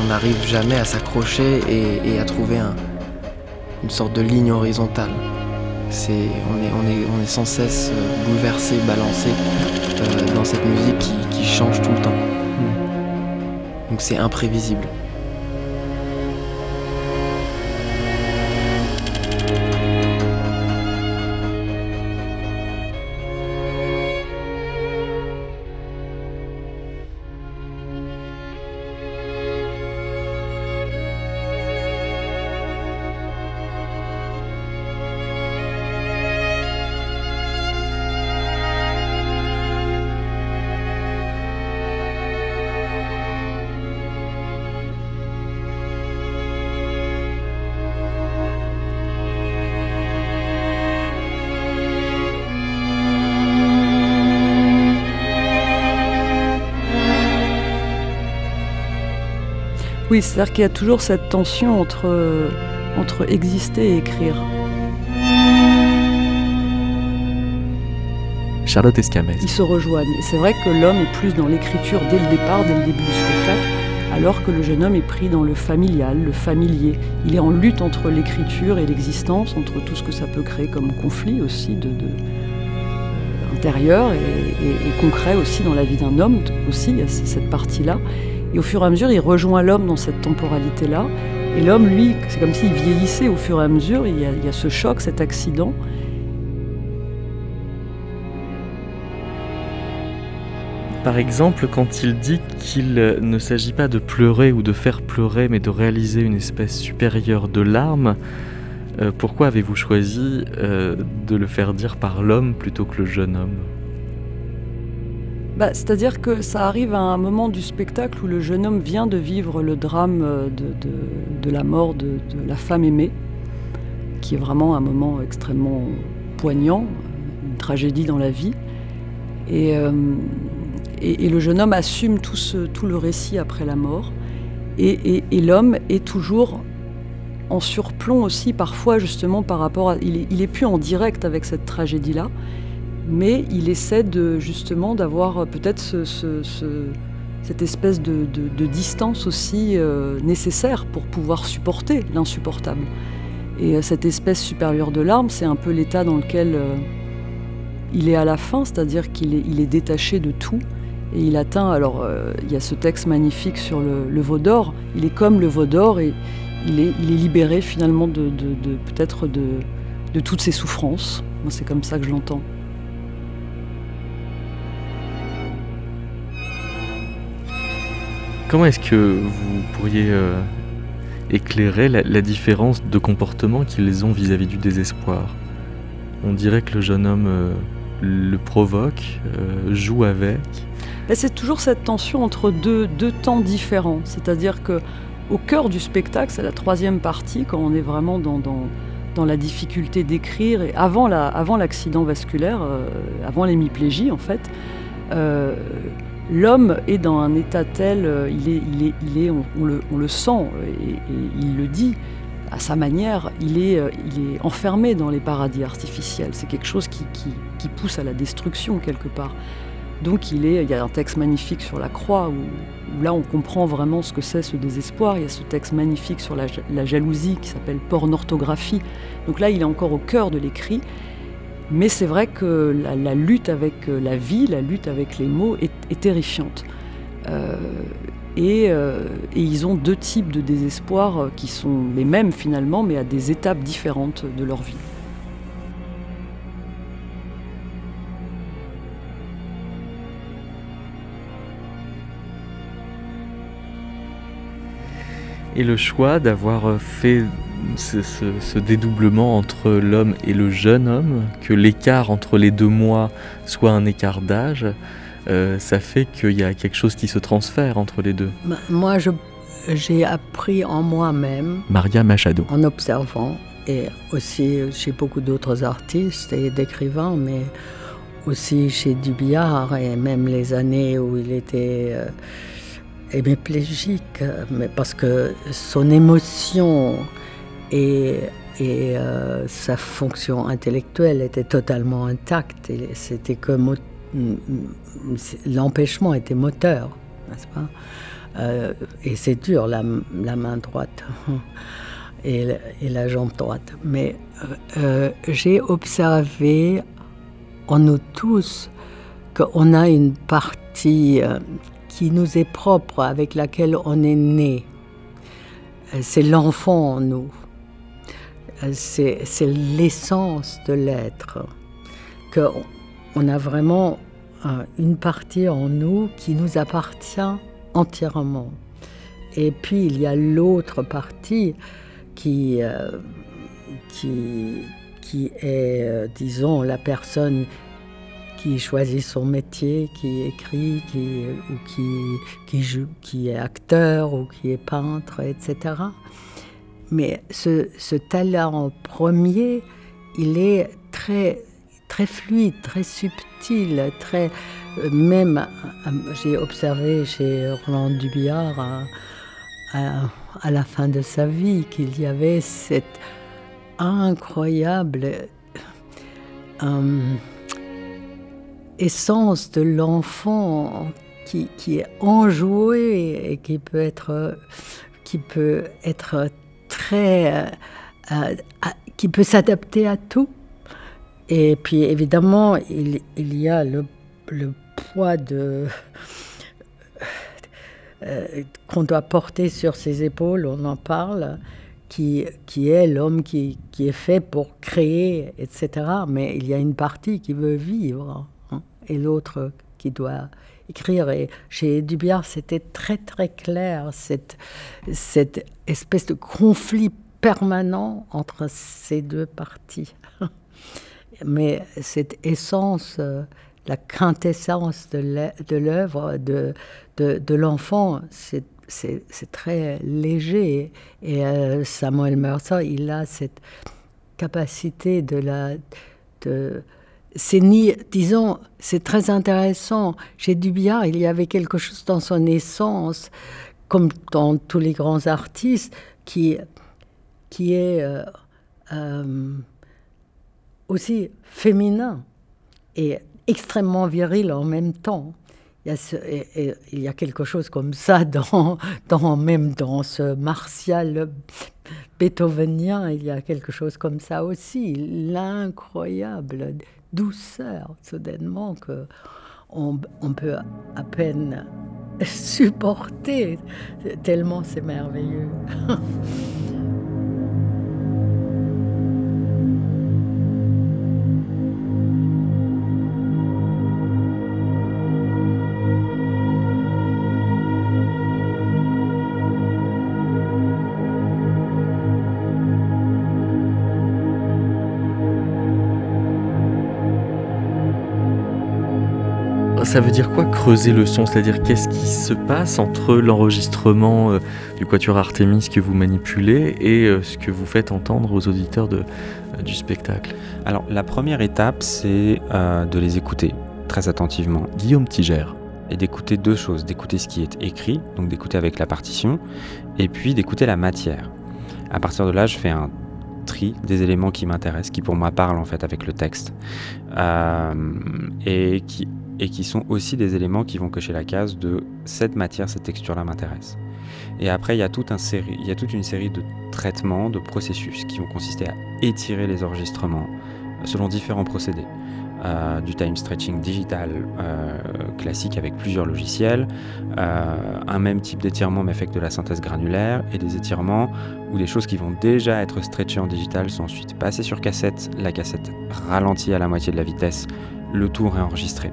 [0.00, 2.58] on n'arrive jamais à s'accrocher et, à trouver
[3.82, 5.10] une sorte de ligne horizontale.
[5.10, 9.28] On, est, on, est, on est sans cesse euh, bouleversé, balancé
[10.34, 12.10] dans cette musique qui, qui change tout le temps.
[12.10, 13.90] Mm.
[13.90, 14.88] Donc c'est imprévisible.
[60.12, 62.50] Oui, c'est-à-dire qu'il y a toujours cette tension entre,
[62.98, 64.34] entre exister et écrire.
[68.66, 69.36] Charlotte Escamez.
[69.40, 70.04] Ils se rejoignent.
[70.30, 73.10] c'est vrai que l'homme est plus dans l'écriture dès le départ, dès le début du
[73.10, 73.66] spectacle,
[74.12, 76.98] alors que le jeune homme est pris dans le familial, le familier.
[77.26, 80.66] Il est en lutte entre l'écriture et l'existence, entre tout ce que ça peut créer
[80.66, 86.90] comme conflit aussi de, euh, intérieur et, concret aussi dans la vie d'un homme aussi,
[86.90, 87.96] il y a cette partie-là.
[88.54, 91.06] Et au fur et à mesure, il rejoint l'homme dans cette temporalité-là.
[91.56, 94.52] Et l'homme, lui, c'est comme s'il vieillissait au fur et à mesure, il y a
[94.52, 95.72] ce choc, cet accident.
[101.04, 105.48] Par exemple, quand il dit qu'il ne s'agit pas de pleurer ou de faire pleurer,
[105.48, 108.14] mais de réaliser une espèce supérieure de larmes,
[109.00, 110.94] euh, pourquoi avez-vous choisi euh,
[111.26, 113.71] de le faire dire par l'homme plutôt que le jeune homme?
[115.56, 119.06] Bah, C'est-à-dire que ça arrive à un moment du spectacle où le jeune homme vient
[119.06, 123.10] de vivre le drame euh, de, la mort de, la femme aimée,
[124.20, 125.82] qui est vraiment un moment extrêmement
[126.36, 126.86] poignant,
[127.44, 128.52] une tragédie dans la vie.
[129.50, 129.74] Et,
[131.02, 134.12] et, le jeune homme assume tout, le récit après la mort.
[134.78, 136.60] Et, l'homme est toujours
[137.50, 139.96] en surplomb aussi, parfois justement par rapport à...
[140.00, 142.28] Il est, il est plus en direct avec cette tragédie-là,
[143.08, 146.42] mais il essaie de, justement d'avoir peut-être ce,
[147.42, 148.26] cette espèce de,
[148.66, 152.86] distance aussi euh, nécessaire pour pouvoir supporter l'insupportable.
[153.58, 156.76] Et euh, cette espèce supérieure de larmes, c'est un peu l'état dans lequel euh,
[157.92, 160.58] il est à la fin, c'est-à-dire qu'il est, détaché de tout.
[161.14, 164.72] Et il atteint, alors euh, il y a ce texte magnifique sur le, veau d'or,
[164.96, 166.14] il est comme le veau d'or et
[166.66, 168.30] il est, libéré finalement de,
[168.86, 171.22] peut-être de toutes ses souffrances.
[171.42, 172.40] Moi c'est comme ça que je l'entends.
[178.52, 180.38] Comment est-ce que vous pourriez euh,
[181.30, 185.34] éclairer la, différence de comportement qu'ils ont vis-à-vis du désespoir?
[186.22, 187.54] On dirait que le jeune homme euh,
[188.02, 189.20] le provoque,
[189.70, 190.38] joue avec,
[191.14, 192.88] c'est toujours cette tension entre deux,
[193.22, 194.00] temps différents.
[194.04, 194.80] C'est-à-dire que
[195.30, 200.04] au cœur du spectacle, c'est la troisième partie, quand on est vraiment dans, la difficulté
[200.04, 202.86] d'écrire, avant l'accident vasculaire, euh,
[203.26, 204.40] avant l'hémiplégie en fait,
[205.12, 205.54] euh,
[206.32, 209.80] l'homme est dans un état tel, euh, il est, il est, il est, on, le,
[209.92, 210.46] on le, sent,
[210.80, 210.96] et,
[211.40, 211.94] il le dit,
[212.50, 216.30] à sa manière, il est, il est enfermé dans les paradis artificiels.
[216.32, 219.34] C'est quelque chose qui, qui, qui pousse à la destruction quelque part.
[220.02, 223.22] Donc il, est, il y a un texte magnifique sur la croix où, là on
[223.22, 225.16] comprend vraiment ce que c'est ce désespoir.
[225.16, 228.80] Il y a ce texte magnifique sur la, jalousie qui s'appelle pornorthographie.
[229.26, 230.80] Donc là il est encore au cœur de l'écrit.
[231.70, 235.56] Mais c'est vrai que la, lutte avec euh, la vie, la lutte avec les mots
[235.56, 236.64] est, terrifiante.
[237.28, 237.56] Euh,
[238.36, 242.96] et, euh, et, ils ont deux types de désespoir qui sont les mêmes finalement, mais
[242.96, 244.76] à des étapes différentes de leur vie.
[255.54, 257.22] Et le choix d'avoir fait
[257.76, 263.10] ce, dédoublement entre l'homme et le jeune homme, que l'écart entre les deux mois
[263.46, 264.66] soit un écart d'âge,
[265.28, 268.30] euh, ça fait qu'il y a quelque chose qui se transfère entre les deux.
[268.44, 268.96] Bah, moi,
[269.68, 271.62] j'ai appris en moi-même.
[271.70, 272.44] Maria Machado.
[272.50, 273.36] En observant,
[273.66, 277.42] et aussi chez beaucoup d'autres artistes et d'écrivains, mais
[278.26, 281.90] aussi chez Dubillard, et même les années où il était.
[281.92, 282.06] Euh,
[283.14, 286.96] hémiplégique, mais parce que son émotion
[287.72, 288.18] et,
[288.60, 292.70] euh, sa fonction intellectuelle étaient totalement intactes.
[292.92, 293.58] C'était que
[295.46, 296.90] l'empêchement était moteur,
[297.30, 297.68] n'est-ce pas?
[298.38, 298.72] Euh,
[299.04, 301.04] Et c'est dur, la, main droite
[302.24, 302.46] et,
[302.80, 303.74] et, la jambe droite.
[303.84, 304.16] Mais
[304.76, 306.82] euh, j'ai observé
[307.68, 308.70] en nous tous
[309.34, 311.22] qu'on a une partie
[311.88, 314.64] qui nous est propre, avec laquelle on est né.
[316.00, 317.30] C'est l'enfant en nous.
[318.72, 321.46] C'est l'essence de l'être.
[323.14, 323.98] On a vraiment
[324.78, 327.20] une partie en nous qui nous appartient
[327.74, 328.52] entièrement.
[329.36, 331.54] Et puis il y a l'autre partie
[332.14, 332.90] qui, euh,
[333.88, 334.62] qui,
[335.00, 337.46] qui est, euh, disons, la personne
[338.36, 341.82] qui choisit son métier, qui écrit, qui, ou qui,
[342.46, 345.74] qui, joue, qui est acteur ou qui est peintre, etc.
[346.92, 349.62] Mais ce, talent premier,
[350.18, 351.42] il est très,
[351.88, 354.30] très fluide, très subtil, très
[354.92, 355.46] même.
[356.22, 358.84] J'ai observé chez Roland Dubillard
[359.72, 363.00] à, la fin de sa vie qu'il y avait cette
[363.78, 365.28] incroyable
[366.62, 367.00] euh,
[368.78, 370.92] essence de l'enfant
[371.24, 374.36] qui, qui, est enjoué et qui peut être,
[375.04, 376.28] qui peut être
[376.92, 377.52] très...
[378.12, 378.34] Euh,
[378.96, 380.28] qui peut s'adapter à tout.
[381.28, 383.84] Et puis évidemment, il, y a le,
[384.76, 385.66] poids de
[388.02, 391.38] euh, qu'on doit porter sur ses épaules, on en parle,
[391.88, 392.24] qui,
[392.56, 395.86] est l'homme qui, qui, est fait pour créer, etc.
[396.08, 400.28] Mais il y a une partie qui veut vivre hein, et l'autre qui doit
[400.72, 401.10] écrire.
[401.10, 404.36] Et chez Dubiard, c'était très très clair, cette,
[404.92, 409.94] cette espèce de conflit permanent entre ces deux parties.
[411.24, 413.22] Mais cette essence, euh,
[413.66, 416.52] la quintessence de l'œuvre de,
[416.96, 418.44] de, l'enfant, c'est
[419.30, 420.72] très léger.
[421.02, 423.40] Et euh, Samuel Mercer, il a cette
[424.16, 425.50] capacité de la...
[426.22, 426.62] De,
[427.16, 429.94] c'est ni, disons, c'est très intéressant.
[430.16, 433.10] Chez Dubiard, il y avait quelque chose dans son essence,
[433.68, 436.38] comme dans tous les grands artistes, qui
[437.30, 438.04] qui est euh,
[438.72, 439.34] euh,
[440.68, 442.04] aussi féminin
[442.76, 445.14] et extrêmement viril en même temps.
[445.64, 448.58] Il y, a il y a quelque chose comme ça dans,
[448.88, 451.10] dans, même dans ce martial
[451.98, 456.56] beethovenien, il y a quelque chose comme ça aussi, l'incroyable
[456.92, 458.86] douceur soudainement que
[459.50, 460.36] on, peut
[460.76, 461.46] à peine
[462.04, 463.38] supporter,
[464.02, 465.28] tellement c'est merveilleux.
[489.72, 491.06] ça veut dire quoi creuser le son?
[491.06, 494.18] C'est-à-dire qu'est-ce qui se passe entre l'enregistrement euh,
[494.58, 498.68] du quatuor Artemis que vous manipulez et euh, ce que vous faites entendre aux auditeurs
[498.68, 500.14] de, euh, du spectacle?
[500.44, 503.32] Alors la première étape c'est de les écouter
[503.66, 504.42] très attentivement.
[504.58, 505.34] Guillaume Tigère.
[505.70, 509.18] Et d'écouter deux choses, d'écouter ce qui est écrit, donc d'écouter avec la partition,
[509.78, 511.10] et puis d'écouter la matière.
[511.70, 512.68] À partir de là, je fais un
[513.24, 516.34] tri des éléments qui m'intéressent, qui pour moi parlent en fait avec le texte,
[518.26, 518.86] et qui
[519.22, 522.64] et qui sont aussi des éléments qui vont cocher la case de cette matière, cette
[522.64, 523.56] texture-là m'intéresse.
[524.18, 528.48] Et après, il y, a toute une série de traitements, de processus qui vont consister
[528.48, 530.08] à étirer les enregistrements
[530.64, 531.64] selon différents procédés.
[532.24, 534.56] Euh, du time stretching digital euh,
[534.96, 536.46] classique avec plusieurs logiciels,
[536.96, 540.88] euh, un même type d'étirement mais avec de la synthèse granulaire et des étirements
[541.32, 544.88] où des choses qui vont déjà être stretchées en digital sont ensuite passées sur cassette,
[544.98, 545.50] la cassette
[545.88, 547.26] ralentie à la moitié de la vitesse,
[547.72, 548.70] le tout réenregistré.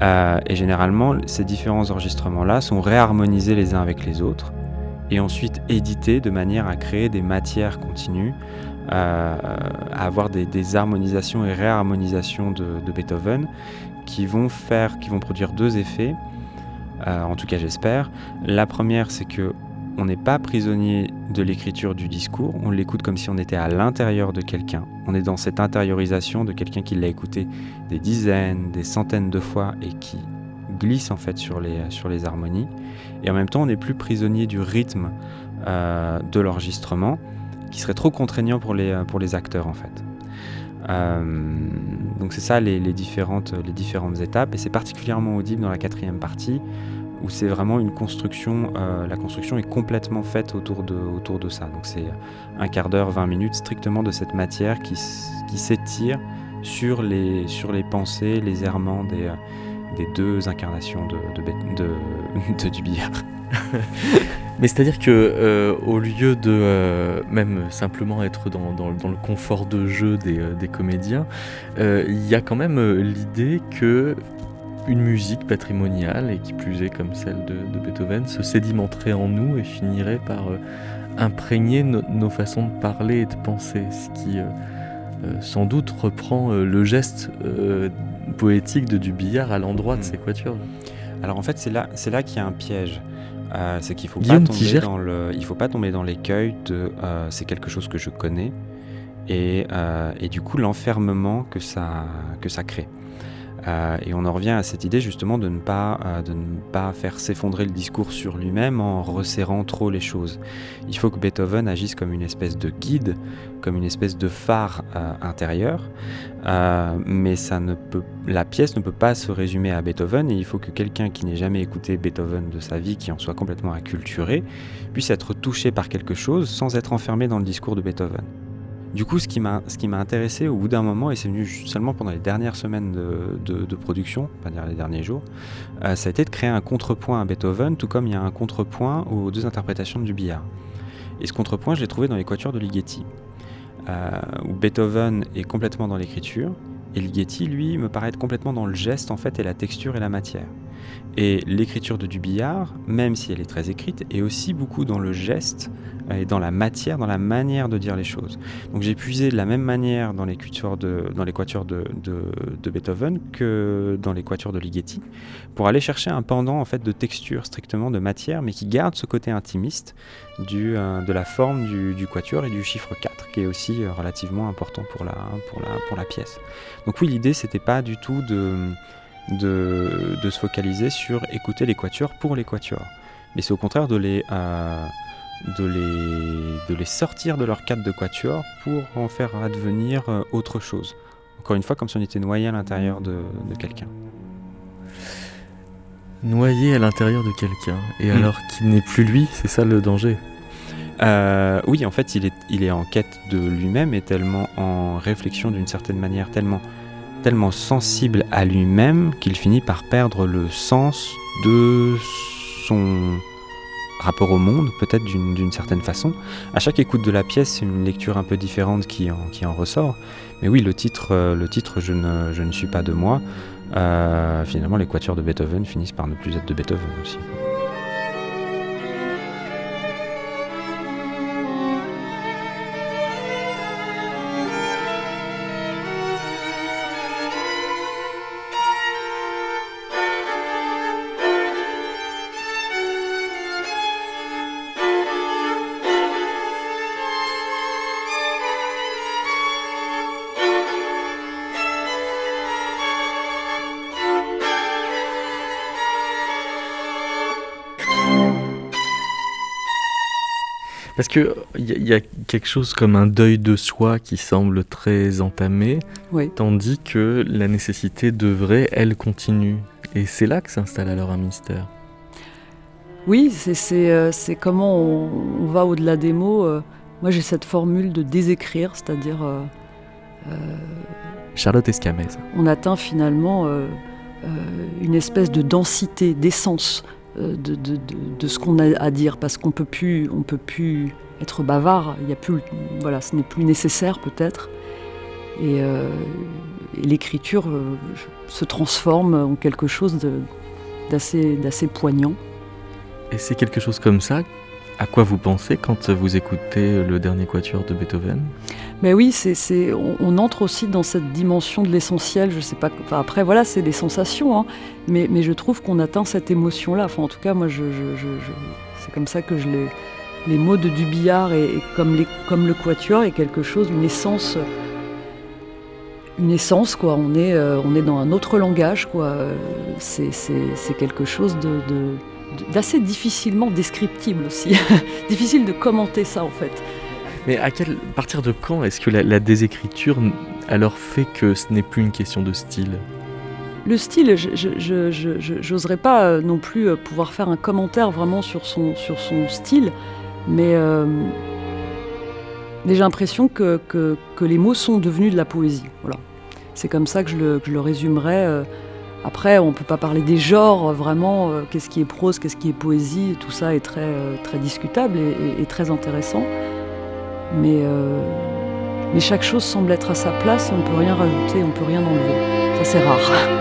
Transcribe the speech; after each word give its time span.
Euh, 0.00 0.38
et 0.46 0.56
généralement, 0.56 1.14
ces 1.26 1.44
différents 1.44 1.90
enregistrements-là 1.90 2.60
sont 2.60 2.80
réharmonisés 2.80 3.54
les 3.54 3.74
uns 3.74 3.82
avec 3.82 4.06
les 4.06 4.22
autres 4.22 4.52
et 5.10 5.20
ensuite 5.20 5.60
édités 5.68 6.20
de 6.20 6.30
manière 6.30 6.66
à 6.68 6.76
créer 6.76 7.08
des 7.08 7.22
matières 7.22 7.80
continues, 7.80 8.32
euh, 8.92 9.36
à 9.92 10.04
avoir 10.04 10.30
des, 10.30 10.76
harmonisations 10.76 11.44
et 11.44 11.52
réharmonisations 11.52 12.52
de, 12.52 12.92
Beethoven 12.92 13.48
qui 14.06 14.26
vont 14.26 14.48
faire, 14.48 14.98
qui 14.98 15.10
vont 15.10 15.20
produire 15.20 15.52
deux 15.52 15.78
effets. 15.78 16.14
Euh, 17.06 17.22
en 17.22 17.34
tout 17.34 17.46
cas, 17.46 17.58
j'espère. 17.58 18.10
La 18.44 18.66
première, 18.66 19.10
c'est 19.10 19.24
que 19.24 19.52
on 20.00 20.06
n'est 20.06 20.16
pas 20.16 20.38
prisonnier 20.38 21.10
de 21.28 21.42
l'écriture 21.42 21.94
du 21.94 22.08
discours, 22.08 22.54
on 22.62 22.70
l'écoute 22.70 23.02
comme 23.02 23.18
si 23.18 23.28
on 23.28 23.36
était 23.36 23.56
à 23.56 23.68
l'intérieur 23.68 24.32
de 24.32 24.40
quelqu'un. 24.40 24.86
On 25.06 25.14
est 25.14 25.20
dans 25.20 25.36
cette 25.36 25.60
intériorisation 25.60 26.42
de 26.44 26.52
quelqu'un 26.52 26.80
qui 26.80 26.94
l'a 26.94 27.06
écouté 27.06 27.46
des 27.90 27.98
dizaines, 27.98 28.70
des 28.70 28.82
centaines 28.82 29.28
de 29.28 29.38
fois 29.38 29.74
et 29.82 29.92
qui 29.92 30.16
glisse 30.78 31.10
en 31.10 31.16
fait 31.16 31.36
sur 31.36 31.60
les, 31.60 32.24
harmonies. 32.24 32.66
Et 33.24 33.30
en 33.30 33.34
même 33.34 33.50
temps, 33.50 33.60
on 33.60 33.66
n'est 33.66 33.76
plus 33.76 33.92
prisonnier 33.92 34.46
du 34.46 34.58
rythme 34.58 35.10
euh, 35.66 36.18
de 36.32 36.40
l'enregistrement 36.40 37.18
qui 37.70 37.80
serait 37.80 37.94
trop 37.94 38.10
contraignant 38.10 38.58
pour 38.58 38.74
les, 38.74 39.34
acteurs 39.34 39.66
en 39.66 39.74
fait. 39.74 40.02
Euh, 40.88 41.54
donc 42.18 42.32
c'est 42.32 42.40
ça 42.40 42.58
les 42.58 42.80
différentes 42.94 43.52
étapes 44.22 44.54
et 44.54 44.58
c'est 44.58 44.70
particulièrement 44.70 45.36
audible 45.36 45.60
dans 45.60 45.68
la 45.68 45.76
quatrième 45.76 46.18
partie 46.18 46.58
où 47.22 47.28
c'est 47.28 47.46
vraiment 47.46 47.80
une 47.80 47.92
construction, 47.92 48.72
euh, 48.76 49.06
la 49.06 49.16
construction 49.16 49.58
est 49.58 49.68
complètement 49.68 50.22
faite 50.22 50.54
autour 50.54 50.82
de, 50.82 50.94
autour 50.94 51.38
de 51.38 51.48
ça. 51.48 51.66
Donc 51.66 51.84
c'est 51.84 52.04
un 52.58 52.68
quart 52.68 52.88
d'heure, 52.88 53.10
20 53.10 53.26
minutes 53.26 53.54
strictement 53.54 54.02
de 54.02 54.10
cette 54.10 54.34
matière 54.34 54.80
qui, 54.80 54.94
qui 55.48 55.58
s'étire 55.58 56.18
sur 56.62 57.02
les, 57.02 57.46
sur 57.48 57.72
les 57.72 57.82
pensées, 57.82 58.40
les 58.40 58.64
errements 58.64 59.04
des, 59.04 59.26
euh, 59.26 59.34
des 59.96 60.06
deux 60.14 60.48
incarnations 60.48 61.06
de, 61.06 61.16
de. 61.76 61.90
Mais 64.60 64.68
c'est-à-dire 64.68 64.98
que 64.98 65.10
euh, 65.10 65.74
au 65.84 65.98
lieu 65.98 66.36
de 66.36 67.22
même 67.30 67.64
simplement 67.70 68.22
être 68.22 68.48
dans, 68.48 68.72
dans, 68.72 68.92
dans, 68.92 69.08
le 69.08 69.16
confort 69.16 69.66
de 69.66 69.88
jeu 69.88 70.16
des, 70.18 70.38
des 70.58 70.68
comédiens, 70.68 71.26
il 71.78 72.26
y 72.28 72.34
a 72.34 72.40
quand 72.40 72.56
même 72.56 72.78
l'idée 73.00 73.60
que 73.70 74.14
une 74.88 75.00
musique 75.00 75.46
patrimoniale, 75.46 76.30
et 76.30 76.38
qui 76.38 76.52
plus 76.52 76.82
est 76.82 76.90
comme 76.90 77.14
celle 77.14 77.44
de, 77.44 77.78
Beethoven, 77.78 78.26
se 78.26 78.42
sédimenterait 78.42 79.12
en 79.12 79.28
nous 79.28 79.58
et 79.58 79.64
finirait 79.64 80.20
par 80.24 80.50
euh, 80.50 80.58
imprégner 81.18 81.82
nos 81.82 82.30
façons 82.30 82.66
de 82.66 82.80
parler 82.80 83.20
et 83.20 83.26
de 83.26 83.34
penser, 83.42 83.82
ce 83.90 84.08
qui 84.20 84.38
euh, 84.38 84.44
euh, 85.24 85.40
sans 85.40 85.66
doute 85.66 85.90
reprend 85.90 86.52
le 86.52 86.84
geste 86.84 87.30
poétique 88.38 88.86
de 88.86 88.96
du 88.96 89.12
billard 89.12 89.52
à 89.52 89.58
l'endroit 89.58 89.96
de 89.96 90.02
ces 90.02 90.16
hmm. 90.16 90.24
quatuors. 90.24 90.56
Alors 91.22 91.38
en 91.38 91.42
fait, 91.42 91.58
c'est 91.58 91.70
là, 91.70 91.88
c'est 91.94 92.10
là 92.10 92.22
qu'il 92.22 92.38
y 92.38 92.40
a 92.40 92.46
un 92.46 92.52
piège. 92.52 93.02
c'est 93.80 93.94
qu'il 93.94 94.08
faut 94.08 94.20
pas 94.20 94.40
tomber 94.40 94.80
dans 94.80 94.96
le, 94.96 95.32
il 95.34 95.44
faut 95.44 95.54
pas 95.54 95.68
tomber 95.68 95.90
dans 95.90 96.02
l'écueil 96.02 96.54
de 96.64 96.92
c'est 97.28 97.44
quelque 97.44 97.68
chose 97.68 97.88
que 97.88 97.98
je 97.98 98.08
connais 98.08 98.52
et, 99.28 99.66
et 100.20 100.28
du 100.28 100.40
coup 100.40 100.56
l'enfermement 100.56 101.42
que 101.42 101.60
ça, 101.60 102.06
que 102.40 102.48
ça 102.48 102.62
crée. 102.62 102.88
Euh, 103.66 103.98
et 104.04 104.14
on 104.14 104.24
en 104.24 104.32
revient 104.32 104.50
à 104.50 104.62
cette 104.62 104.84
idée 104.84 105.00
justement 105.00 105.38
de 105.38 105.48
ne 105.48 105.58
pas, 105.58 106.00
euh, 106.04 106.22
de 106.22 106.32
ne 106.32 106.60
pas 106.72 106.92
faire 106.92 107.18
s'effondrer 107.18 107.64
le 107.64 107.70
discours 107.70 108.12
sur 108.12 108.36
lui-même 108.36 108.80
en 108.80 109.02
resserrant 109.02 109.64
trop 109.64 109.90
les 109.90 110.00
choses. 110.00 110.40
Il 110.88 110.96
faut 110.96 111.10
que 111.10 111.18
Beethoven 111.18 111.68
agisse 111.68 111.94
comme 111.94 112.12
une 112.12 112.22
espèce 112.22 112.56
de 112.56 112.70
guide, 112.70 113.16
comme 113.60 113.76
une 113.76 113.84
espèce 113.84 114.16
de 114.16 114.28
phare 114.28 114.84
euh, 114.96 115.12
intérieur, 115.20 115.90
mais 117.06 117.34
la 118.26 118.44
pièce 118.44 118.76
ne 118.76 118.80
peut 118.80 118.92
pas 118.92 119.14
se 119.14 119.30
résumer 119.30 119.72
à 119.72 119.82
Beethoven 119.82 120.30
et 120.30 120.34
il 120.34 120.44
faut 120.44 120.58
que 120.58 120.70
quelqu'un 120.70 121.10
qui 121.10 121.26
n'ait 121.26 121.36
jamais 121.36 121.60
écouté 121.60 121.96
Beethoven 121.96 122.48
de 122.48 122.60
sa 122.60 122.78
vie, 122.78 122.96
qui 122.96 123.12
en 123.12 123.18
soit 123.18 123.34
complètement 123.34 123.72
acculturé, 123.72 124.42
puisse 124.92 125.10
être 125.10 125.34
touché 125.34 125.70
par 125.70 125.88
quelque 125.88 126.14
chose 126.14 126.48
sans 126.48 126.76
être 126.76 126.92
enfermé 126.92 127.28
dans 127.28 127.38
le 127.38 127.44
discours 127.44 127.76
de 127.76 127.82
Beethoven. 127.82 128.24
Du 128.94 129.04
coup, 129.04 129.20
ce 129.20 129.28
qui 129.28 129.38
m'a 129.38 129.62
intéressé 129.98 130.48
au 130.48 130.56
bout 130.56 130.66
d'un 130.66 130.82
moment, 130.82 131.12
et 131.12 131.16
c'est 131.16 131.28
venu 131.28 131.46
seulement 131.46 131.94
pendant 131.94 132.10
les 132.10 132.18
dernières 132.18 132.56
semaines 132.56 132.90
de, 132.92 133.76
production, 133.76 134.28
pas 134.42 134.50
dire 134.50 134.66
les 134.66 134.74
derniers 134.74 135.02
jours, 135.02 135.22
euh, 135.84 135.94
ça 135.94 136.08
a 136.08 136.10
été 136.10 136.24
de 136.24 136.30
créer 136.30 136.50
un 136.50 136.60
contrepoint 136.60 137.20
à 137.20 137.24
Beethoven, 137.24 137.76
tout 137.76 137.86
comme 137.86 138.06
il 138.06 138.12
y 138.12 138.16
a 138.16 138.20
un 138.20 138.30
contrepoint 138.30 139.06
aux 139.10 139.30
deux 139.30 139.46
interprétations 139.46 140.00
du 140.00 140.12
billard. 140.12 140.42
Et 141.20 141.26
ce 141.26 141.32
contrepoint, 141.32 141.74
je 141.74 141.80
l'ai 141.80 141.86
trouvé 141.86 142.08
dans 142.08 142.16
l'équature 142.16 142.52
de 142.52 142.58
Ligeti, 142.58 143.04
euh, 143.88 144.10
où 144.48 144.54
Beethoven 144.54 145.24
est 145.36 145.44
complètement 145.44 145.86
dans 145.86 145.96
l'écriture, 145.96 146.52
et 146.96 147.00
Ligeti, 147.00 147.46
lui, 147.46 147.78
me 147.78 147.88
paraît 147.88 148.10
complètement 148.12 148.52
dans 148.52 148.66
le 148.66 148.74
geste 148.74 149.12
en 149.12 149.16
fait 149.16 149.38
et 149.38 149.44
la 149.44 149.54
texture 149.54 149.94
et 149.94 150.00
la 150.00 150.08
matière. 150.08 150.46
Et 151.16 151.40
l'écriture 151.46 151.98
de 151.98 152.06
Dubillard, 152.06 152.74
même 152.86 153.16
si 153.16 153.32
elle 153.32 153.40
est 153.40 153.48
très 153.48 153.68
écrite, 153.68 154.04
est 154.10 154.22
aussi 154.22 154.54
beaucoup 154.54 154.84
dans 154.84 154.98
le 154.98 155.12
geste 155.12 155.70
et 156.16 156.24
dans 156.24 156.38
la 156.38 156.50
matière, 156.50 156.98
dans 156.98 157.06
la 157.06 157.18
manière 157.18 157.68
de 157.68 157.78
dire 157.78 157.96
les 157.96 158.04
choses. 158.04 158.38
Donc 158.72 158.82
j'ai 158.82 158.94
puisé 158.94 159.28
de 159.28 159.36
la 159.36 159.44
même 159.44 159.62
manière 159.62 160.14
dans 160.14 160.24
l'écriture 160.24 160.76
de, 160.76 161.04
l'équature 161.24 161.64
de, 161.64 161.84
de, 162.02 162.70
Beethoven 162.70 163.20
que 163.32 163.98
dans 164.00 164.12
l'équature 164.12 164.52
de 164.52 164.58
Ligeti, 164.58 165.00
pour 165.54 165.68
aller 165.68 165.80
chercher 165.80 166.10
un 166.10 166.22
pendant 166.22 166.60
en 166.60 166.64
fait 166.64 166.82
de 166.82 166.92
texture 166.92 167.46
strictement 167.46 167.90
de 167.90 167.98
matière, 167.98 168.42
mais 168.42 168.52
qui 168.52 168.66
garde 168.66 168.94
ce 168.94 169.06
côté 169.06 169.30
intimiste 169.30 169.94
du, 170.48 170.76
euh, 170.76 171.02
de 171.02 171.12
la 171.12 171.24
forme 171.24 171.66
du, 171.66 171.94
du, 171.94 172.06
quatuor 172.06 172.44
et 172.44 172.50
du 172.50 172.64
chiffre 172.64 172.94
4, 173.00 173.30
qui 173.32 173.42
est 173.42 173.46
aussi 173.46 173.82
euh, 173.82 173.92
relativement 173.92 174.48
important 174.48 174.82
pour 174.92 175.04
la, 175.04 175.16
pour 175.50 175.60
la, 175.60 175.68
pour 175.88 175.96
la 175.96 176.04
pièce. 176.04 176.40
Donc 176.86 177.00
oui, 177.00 177.08
l'idée 177.08 177.34
c'était 177.34 177.58
pas 177.58 177.82
du 177.82 177.96
tout 177.96 178.22
de 178.28 178.54
de, 179.30 180.16
se 180.22 180.38
focaliser 180.38 180.90
sur 180.90 181.22
écouter 181.32 181.66
les 181.66 181.74
quatuors 181.74 182.12
pour 182.20 182.36
les 182.36 182.44
quatuors. 182.44 182.86
Mais 183.34 183.42
c'est 183.42 183.52
au 183.52 183.56
contraire 183.56 183.88
de 183.88 183.96
les, 183.96 184.24
euh, 184.32 184.86
de, 185.58 185.64
les, 185.64 186.74
de 186.74 186.78
les 186.78 186.84
sortir 186.84 187.36
de 187.36 187.44
leur 187.44 187.64
cadre 187.64 187.84
de 187.84 187.92
quatuor 187.92 188.44
pour 188.64 188.82
en 188.96 189.08
faire 189.08 189.36
advenir 189.36 190.02
euh, 190.08 190.22
autre 190.32 190.60
chose. 190.60 190.96
Encore 191.38 191.56
une 191.56 191.62
fois, 191.62 191.76
comme 191.76 191.88
si 191.88 191.96
on 191.96 192.02
était 192.02 192.18
noyé 192.18 192.48
à 192.48 192.52
l'intérieur 192.52 193.00
de, 193.00 193.22
quelqu'un. 193.58 193.86
Noyé 196.22 196.74
à 196.74 196.78
l'intérieur 196.78 197.24
de 197.24 197.32
quelqu'un, 197.38 197.78
et 197.98 198.12
hmm. 198.12 198.16
alors 198.16 198.36
qu'il 198.48 198.68
n'est 198.68 198.82
plus 198.82 199.04
lui, 199.04 199.26
c'est 199.32 199.48
ça 199.48 199.64
le 199.64 199.80
danger? 199.80 200.18
Euh, 201.02 201.62
oui, 201.66 201.86
en 201.86 201.90
fait, 201.90 202.14
il 202.14 202.26
est, 202.26 202.32
il 202.50 202.62
est 202.62 202.70
en 202.70 202.84
quête 202.84 203.20
de 203.30 203.38
lui-même 203.38 203.94
et 203.94 204.02
tellement 204.02 204.48
en 204.58 204.98
réflexion 204.98 205.50
d'une 205.50 205.66
certaine 205.66 205.98
manière, 205.98 206.30
tellement 206.30 206.60
tellement 207.22 207.50
sensible 207.50 208.24
à 208.30 208.44
lui-même 208.44 209.12
qu'il 209.20 209.36
finit 209.36 209.60
par 209.60 209.84
perdre 209.84 210.26
le 210.26 210.48
sens 210.48 211.10
de 211.44 211.96
son 212.66 213.18
rapport 214.00 214.30
au 214.32 214.38
monde, 214.38 214.70
peut-être 214.80 215.04
d'une 215.04 215.52
certaine 215.52 215.82
façon. 215.82 216.12
À 216.54 216.60
chaque 216.60 216.78
écoute 216.78 217.04
de 217.04 217.10
la 217.10 217.22
pièce, 217.22 217.50
c'est 217.50 217.66
une 217.66 217.84
lecture 217.84 218.16
un 218.16 218.24
peu 218.24 218.36
différente 218.36 218.86
qui 218.86 219.10
en, 219.10 219.52
ressort. 219.52 219.96
Mais 220.42 220.48
oui, 220.48 220.60
le 220.60 220.72
titre, 220.72 221.08
euh, 221.10 221.34
le 221.34 221.48
titre 221.48 221.80
je, 221.80 221.92
ne, 221.92 222.32
je 222.32 222.42
ne 222.42 222.52
suis 222.52 222.66
pas 222.66 222.82
de 222.82 222.92
moi, 222.92 223.20
euh, 223.76 224.44
finalement 224.44 224.76
les 224.76 224.86
quatuors 224.86 225.16
de 225.16 225.22
Beethoven 225.22 225.64
finissent 225.64 225.92
par 225.92 226.06
ne 226.06 226.14
plus 226.14 226.34
être 226.34 226.46
de 226.46 226.54
Beethoven 226.54 226.88
aussi. 227.02 227.18
Parce 261.00 261.08
qu'il 261.08 261.32
y, 261.56 261.88
y, 261.88 261.94
a 261.94 262.00
quelque 262.26 262.46
chose 262.46 262.74
comme 262.74 262.94
un 262.94 263.06
deuil 263.06 263.38
de 263.38 263.56
soi 263.56 263.98
qui 263.98 264.18
semble 264.18 264.64
très 264.64 265.22
entamé, 265.22 265.78
tandis 266.36 266.78
que 266.78 267.24
la 267.26 267.48
nécessité 267.48 268.12
de 268.12 268.26
vrai, 268.26 268.68
elle, 268.70 268.94
continue. 268.96 269.56
Et 269.94 270.04
c'est 270.04 270.26
là 270.26 270.42
que 270.42 270.50
s'installe 270.50 270.90
alors 270.90 271.08
un 271.08 271.16
mystère. 271.16 271.66
Oui, 273.06 273.30
c'est 273.30 273.90
euh, 273.90 274.10
comment 274.38 274.78
on, 274.78 275.46
va 275.46 275.64
au-delà 275.64 275.96
des 275.96 276.12
mots. 276.12 276.44
Euh. 276.44 276.62
moi, 277.00 277.10
j'ai 277.10 277.22
cette 277.22 277.46
formule 277.46 277.94
de 277.94 278.02
désécrire, 278.02 278.72
c'est-à-dire. 278.74 279.24
Euh, 279.24 280.36
Charlotte 281.34 281.66
Escamez. 281.66 282.08
On 282.36 282.44
atteint 282.44 282.76
finalement 282.76 283.48
une 284.82 284.94
espèce 284.94 285.30
de 285.30 285.40
densité, 285.40 286.12
d'essence 286.12 286.84
euh, 287.18 287.36
de, 287.36 288.26
ce 288.28 288.38
qu'on 288.38 288.58
a 288.58 288.78
à 288.80 288.90
dire 288.90 289.16
parce 289.16 289.36
qu'on 289.36 289.50
peut 289.50 289.64
plus 289.64 290.08
on 290.12 290.22
peut 290.22 290.38
plus 290.38 290.94
être 291.20 291.42
bavard 291.42 291.96
il 292.02 292.08
y 292.08 292.12
a 292.12 292.16
plus 292.16 292.40
voilà 292.80 293.00
ce 293.00 293.16
n'est 293.16 293.22
plus 293.22 293.44
nécessaire 293.44 293.98
peut-être. 294.00 294.48
Et, 295.40 295.62
euh, 295.62 295.88
l'écriture 296.74 297.48
euh, 297.48 297.76
se 298.28 298.44
transforme 298.44 299.14
en 299.14 299.34
quelque 299.34 299.66
chose 299.66 299.98
d'assez 300.90 301.36
d'assez 301.36 301.66
poignant. 301.66 302.12
Et 303.10 303.18
c'est 303.18 303.34
quelque 303.34 303.58
chose 303.58 303.80
comme 303.80 304.00
ça 304.00 304.22
à 304.80 304.86
quoi 304.86 305.02
vous 305.02 305.18
pensez 305.18 305.58
quand 305.58 305.90
vous 305.90 306.16
écoutez 306.16 306.82
le 306.82 306.98
dernier 306.98 307.26
quatuor 307.26 307.64
de 307.64 307.74
Beethoven? 307.74 308.22
Mais 308.82 308.94
oui, 308.94 309.12
c'est, 309.12 309.74
on, 309.74 310.16
entre 310.16 310.40
aussi 310.40 310.66
dans 310.68 310.82
cette 310.82 311.12
dimension 311.12 311.62
de 311.62 311.68
l'essentiel. 311.68 312.30
Je 312.30 312.40
sais 312.40 312.56
pas. 312.56 312.70
après, 312.90 313.22
voilà, 313.22 313.44
c'est 313.44 313.60
des 313.60 313.72
sensations, 313.72 314.38
hein. 314.38 314.46
mais, 314.88 315.06
mais, 315.10 315.22
je 315.22 315.32
trouve 315.32 315.60
qu'on 315.60 315.78
atteint 315.80 316.06
cette 316.06 316.30
émotion-là. 316.30 316.86
En 316.96 317.08
tout 317.08 317.18
cas, 317.20 317.34
moi, 317.34 317.48
c'est 317.50 318.94
comme 318.94 319.06
ça 319.06 319.20
que 319.20 319.36
je 319.36 319.46
les, 319.46 319.66
les 320.26 320.38
mots 320.38 320.56
de 320.56 320.70
Dubillard 320.70 321.34
et, 321.34 321.62
comme, 321.76 321.94
le 321.94 322.54
quatuor 322.54 323.02
est 323.02 323.10
quelque 323.10 323.42
chose, 323.42 323.68
une 323.68 323.84
essence 323.84 324.38
une 326.18 326.30
essence, 326.30 326.74
quoi. 326.76 326.96
On 326.96 327.14
est, 327.14 327.32
euh, 327.32 327.60
on 327.64 327.74
est 327.74 327.82
dans 327.82 327.98
un 327.98 328.12
autre 328.12 328.38
langage, 328.38 328.86
quoi. 328.86 329.14
C'est, 329.78 330.10
quelque 330.78 331.04
chose 331.04 331.36
de, 331.38 331.60
d'assez 332.52 332.80
difficilement 332.80 333.50
descriptible 333.50 334.24
aussi. 334.26 334.56
Difficile 335.08 335.44
de 335.44 335.52
commenter 335.52 336.04
ça 336.04 336.24
en 336.24 336.30
fait. 336.30 336.52
Mais 337.26 337.36
à 337.38 337.50
quel 337.50 337.76
partir 337.76 338.22
de 338.22 338.32
quand 338.32 338.64
est-ce 338.64 338.80
que 338.80 338.90
la, 338.90 339.20
désécriture 339.20 339.98
alors 340.48 340.78
fait 340.78 341.04
que 341.04 341.34
ce 341.34 341.52
n'est 341.52 341.62
plus 341.62 341.82
une 341.82 341.92
question 341.92 342.22
de 342.22 342.32
style? 342.32 342.78
Le 343.66 343.76
style, 343.76 344.16
je 344.16 345.52
n'oserais 345.52 345.76
pas 345.76 346.04
euh, 346.04 346.22
non 346.22 346.38
plus 346.38 346.68
euh, 346.68 346.76
pouvoir 346.76 347.12
faire 347.12 347.28
un 347.28 347.36
commentaire 347.36 347.90
vraiment 347.90 348.22
sur 348.22 348.46
son, 348.46 348.74
sur 348.74 348.98
son 348.98 349.28
style, 349.28 349.70
mais, 350.26 350.54
euh, 350.54 350.86
j'ai 352.66 352.78
l'impression 352.78 353.28
que, 353.28 353.60
que, 353.68 353.96
les 354.24 354.38
mots 354.38 354.54
sont 354.54 354.78
devenus 354.78 355.12
de 355.12 355.16
la 355.16 355.26
poésie. 355.26 355.64
Voilà. 355.82 355.98
C'est 356.54 356.68
comme 356.68 356.86
ça 356.86 357.04
que 357.04 357.10
je 357.10 357.16
le, 357.16 357.38
que 357.38 357.48
je 357.48 357.52
le 357.52 357.60
résumerais. 357.60 358.44
Après, 359.02 359.38
on 359.38 359.46
ne 359.46 359.52
peut 359.52 359.64
pas 359.64 359.78
parler 359.78 360.02
des 360.02 360.18
genres, 360.18 360.72
vraiment, 360.74 361.30
euh, 361.30 361.42
qu'est-ce 361.50 361.70
qui 361.70 361.80
est 361.80 361.86
prose, 361.86 362.18
qu'est-ce 362.18 362.36
qui 362.36 362.50
est 362.50 362.54
poésie, 362.54 363.16
tout 363.18 363.30
ça 363.30 363.54
est 363.54 363.60
très, 363.60 363.80
euh, 363.80 364.16
très 364.22 364.38
discutable 364.38 364.98
et, 364.98 365.46
très 365.46 365.70
intéressant. 365.70 366.22
Mais, 367.34 367.60
euh, 367.62 367.98
mais 368.92 369.00
chaque 369.00 369.22
chose 369.22 369.42
semble 369.42 369.72
être 369.72 369.90
à 369.90 369.94
sa 369.94 370.10
place, 370.10 370.52
on 370.52 370.58
ne 370.58 370.62
peut 370.62 370.76
rien 370.76 370.94
rajouter, 370.94 371.42
on 371.42 371.48
ne 371.48 371.52
peut 371.52 371.64
rien 371.64 371.80
enlever. 371.80 372.58
Ça, 372.58 372.64
c'est 372.64 372.84
rare. 372.84 372.98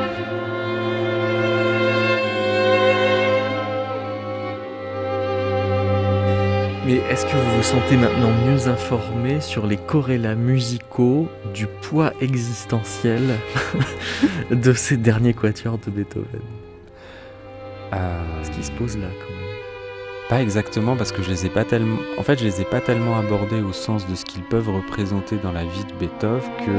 Mais 6.90 6.96
est-ce 7.12 7.24
que 7.28 7.32
vous 7.34 7.58
vous 7.58 7.62
sentez 7.64 7.98
maintenant 7.98 8.32
mieux 8.48 8.68
informé 8.68 9.42
sur 9.42 9.68
les 9.68 9.78
corrélats 9.78 10.34
musicaux 10.34 11.28
du 11.54 11.68
poids 11.68 12.14
existentiel 12.20 13.22
de 14.52 14.74
ces 14.74 14.98
derniers 14.98 15.36
quatuors 15.36 15.78
de 15.78 15.92
Beethoven? 15.92 16.42
Euh, 17.94 18.20
Ce 18.44 18.50
qui 18.50 18.64
se 18.64 18.72
pose 18.72 18.98
là 18.98 19.06
quand 19.08 19.30
même. 19.34 19.40
Pas 20.30 20.42
exactement 20.42 20.96
parce 20.96 21.12
que 21.12 21.22
je 21.22 21.30
les 21.30 21.46
ai 21.46 21.50
pas 21.50 21.64
tellement. 21.64 21.98
En 22.18 22.24
fait, 22.24 22.40
je 22.40 22.44
les 22.46 22.60
ai 22.62 22.66
pas 22.66 22.82
tellement 22.82 23.20
abordés 23.20 23.62
au 23.62 23.72
sens 23.74 24.08
de 24.08 24.16
ce 24.16 24.26
qu'ils 24.26 24.44
peuvent 24.44 24.70
représenter 24.70 25.38
dans 25.38 25.52
la 25.52 25.64
vie 25.66 25.86
de 25.86 25.94
Beethoven 26.00 26.42
que. 26.66 26.72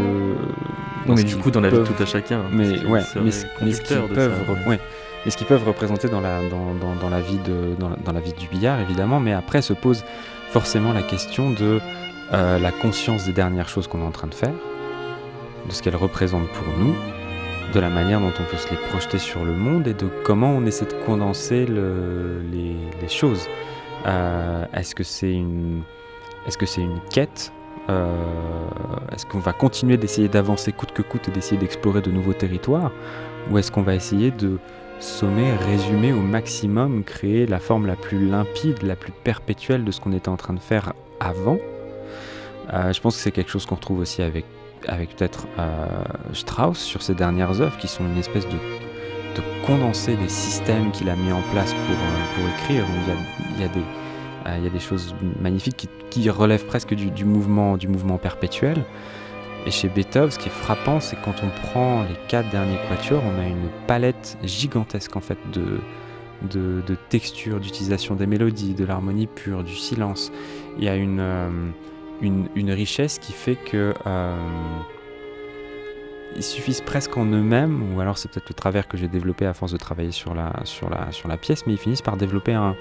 Non, 1.08 1.14
mais 1.14 1.22
du 1.24 1.36
coup, 1.36 1.52
dans 1.52 1.60
la 1.60 1.68
vie 1.70 1.78
de 1.78 1.84
tout 1.84 2.00
à 2.02 2.06
chacun. 2.06 2.42
Mais 2.52 2.64
c'est- 2.78 2.84
ouais, 2.86 3.00
mais, 3.22 3.30
ce- 3.30 3.46
mais 3.62 3.72
ce 3.72 3.80
qu'ils 3.82 3.96
peuvent, 3.96 4.32
ouais. 4.66 4.80
Mais 5.24 5.30
ce 5.30 5.36
qu'ils 5.36 5.46
peuvent 5.46 5.66
représenter 5.66 6.08
dans 6.08 6.20
la 6.20 6.40
dans, 6.48 6.74
dans- 7.00 7.10
la 7.10 7.20
vie 7.20 7.38
de 7.38 7.74
dans 7.78 7.90
dans 8.04 8.12
la 8.12 8.20
vie 8.20 8.32
du 8.32 8.46
billard 8.48 8.80
évidemment. 8.80 9.20
Mais 9.20 9.32
après 9.32 9.62
se 9.62 9.72
pose 9.72 10.04
forcément 10.50 10.92
la 10.92 11.02
question 11.02 11.50
de 11.50 11.80
euh, 12.32 12.58
la 12.58 12.72
conscience 12.72 13.24
des 13.24 13.32
dernières 13.32 13.68
choses 13.68 13.86
qu'on 13.88 14.00
est 14.00 14.06
en 14.06 14.10
train 14.12 14.28
de 14.28 14.34
faire, 14.34 14.52
de 15.66 15.72
ce 15.72 15.82
qu'elles 15.82 15.96
représentent 15.96 16.48
pour 16.48 16.66
nous, 16.78 16.94
de 17.74 17.80
la 17.80 17.88
manière 17.90 18.20
dont 18.20 18.32
on 18.40 18.44
peut 18.50 18.56
se 18.56 18.70
les 18.70 18.76
projeter 18.88 19.18
sur 19.18 19.44
le 19.44 19.52
monde 19.52 19.86
et 19.88 19.94
de 19.94 20.08
comment 20.24 20.50
on 20.50 20.64
essaie 20.66 20.86
de 20.86 20.94
condenser 21.06 21.66
le- 21.66 22.42
les, 22.50 22.76
les 23.00 23.08
choses. 23.08 23.46
Euh, 24.06 24.64
est-ce 24.72 24.94
que 24.94 25.02
c'est 25.04 25.32
une 25.32 25.82
est-ce 26.46 26.56
que 26.56 26.66
c'est 26.66 26.80
une 26.80 27.00
quête? 27.12 27.52
Euh, 27.90 28.06
Est-ce 29.12 29.26
qu'on 29.26 29.40
va 29.40 29.52
continuer 29.52 29.96
d'essayer 29.96 30.28
d'avancer 30.28 30.72
coûte 30.72 30.92
que 30.92 31.02
coûte 31.02 31.28
et 31.28 31.30
d'essayer 31.32 31.58
d'explorer 31.60 32.00
de 32.00 32.10
nouveaux 32.10 32.32
territoires? 32.32 32.92
Ou 33.50 33.58
est-ce 33.58 33.70
qu'on 33.72 33.82
va 33.82 33.94
essayer 33.94 34.30
de 34.30 34.58
sommer, 35.00 35.52
résumer 35.66 36.12
au 36.12 36.20
maximum, 36.20 37.02
créer 37.04 37.46
la 37.46 37.58
forme 37.58 37.86
la 37.86 37.96
plus 37.96 38.26
limpide, 38.28 38.82
la 38.82 38.96
plus 38.96 39.12
perpétuelle 39.24 39.84
de 39.84 39.90
ce 39.90 40.00
qu'on 40.00 40.12
était 40.12 40.28
en 40.28 40.36
train 40.36 40.54
de 40.54 40.60
faire 40.60 40.92
avant 41.18 41.58
Euh, 42.72 42.92
Je 42.92 43.00
pense 43.00 43.16
que 43.16 43.22
c'est 43.22 43.32
quelque 43.32 43.50
chose 43.50 43.66
qu'on 43.66 43.74
retrouve 43.74 43.98
aussi 44.00 44.22
avec, 44.22 44.44
avec 44.86 45.16
peut-être 45.16 45.46
euh, 45.58 45.86
Strauss 46.32 46.78
sur 46.78 47.02
ses 47.02 47.14
dernières 47.14 47.60
œuvres 47.60 47.76
qui 47.78 47.88
sont 47.88 48.04
une 48.04 48.18
espèce 48.18 48.46
de, 48.46 48.52
de 49.36 49.42
condenser 49.66 50.14
des 50.14 50.28
systèmes 50.28 50.92
qu'il 50.92 51.08
a 51.08 51.16
mis 51.16 51.32
en 51.32 51.42
place 51.52 51.72
pour, 51.72 51.80
euh, 51.90 52.34
pour 52.34 52.44
écrire. 52.54 52.84
Il 53.02 53.08
y 53.08 53.12
a, 53.16 53.18
il 53.56 53.60
y 53.60 53.64
a 53.64 53.68
des, 53.68 53.86
il 54.58 54.64
y 54.64 54.66
a 54.66 54.70
des 54.70 54.80
choses 54.80 55.14
magnifiques 55.40 55.76
qui, 55.76 55.88
qui 56.10 56.30
relèvent 56.30 56.66
presque 56.66 56.94
du, 56.94 57.10
du 57.10 57.24
mouvement, 57.24 57.76
du 57.76 57.88
mouvement 57.88 58.18
perpétuel. 58.18 58.84
Et 59.66 59.70
chez 59.70 59.88
Beethoven, 59.88 60.30
ce 60.30 60.38
qui 60.38 60.48
est 60.48 60.52
frappant, 60.52 61.00
c'est 61.00 61.16
quand 61.22 61.42
on 61.42 61.50
prend 61.68 62.02
les 62.02 62.16
quatre 62.28 62.48
derniers 62.50 62.78
quatuors, 62.88 63.22
on 63.24 63.38
a 63.38 63.46
une 63.46 63.68
palette 63.86 64.38
gigantesque 64.42 65.16
en 65.16 65.20
fait 65.20 65.38
de, 65.52 65.80
de, 66.42 66.96
textures, 67.10 67.60
d'utilisation 67.60 68.14
des 68.14 68.26
mélodies, 68.26 68.74
de 68.74 68.84
l'harmonie 68.84 69.26
pure, 69.26 69.62
du 69.62 69.74
silence. 69.74 70.32
Il 70.78 70.84
y 70.84 70.88
a 70.88 70.96
une, 70.96 71.20
euh, 71.20 71.50
une, 72.22 72.70
richesse 72.70 73.18
qui 73.18 73.32
fait 73.32 73.56
que 73.56 73.92
euh, 74.06 74.36
ils 76.36 76.42
suffisent 76.42 76.80
presque 76.80 77.16
en 77.18 77.26
eux-mêmes, 77.26 77.94
ou 77.94 78.00
alors 78.00 78.16
c'est 78.16 78.30
peut-être 78.30 78.48
le 78.48 78.54
travers 78.54 78.88
que 78.88 78.96
j'ai 78.96 79.08
développé 79.08 79.44
à 79.44 79.52
force 79.52 79.72
de 79.72 79.78
travailler 79.78 80.12
sur 80.12 80.34
la, 80.34 80.52
sur 80.64 80.88
la, 80.88 81.12
sur 81.12 81.28
la 81.28 81.36
pièce, 81.36 81.66
mais 81.66 81.74
ils 81.74 81.78
finissent 81.78 82.02
par 82.02 82.16
développer 82.16 82.54
un, 82.54 82.74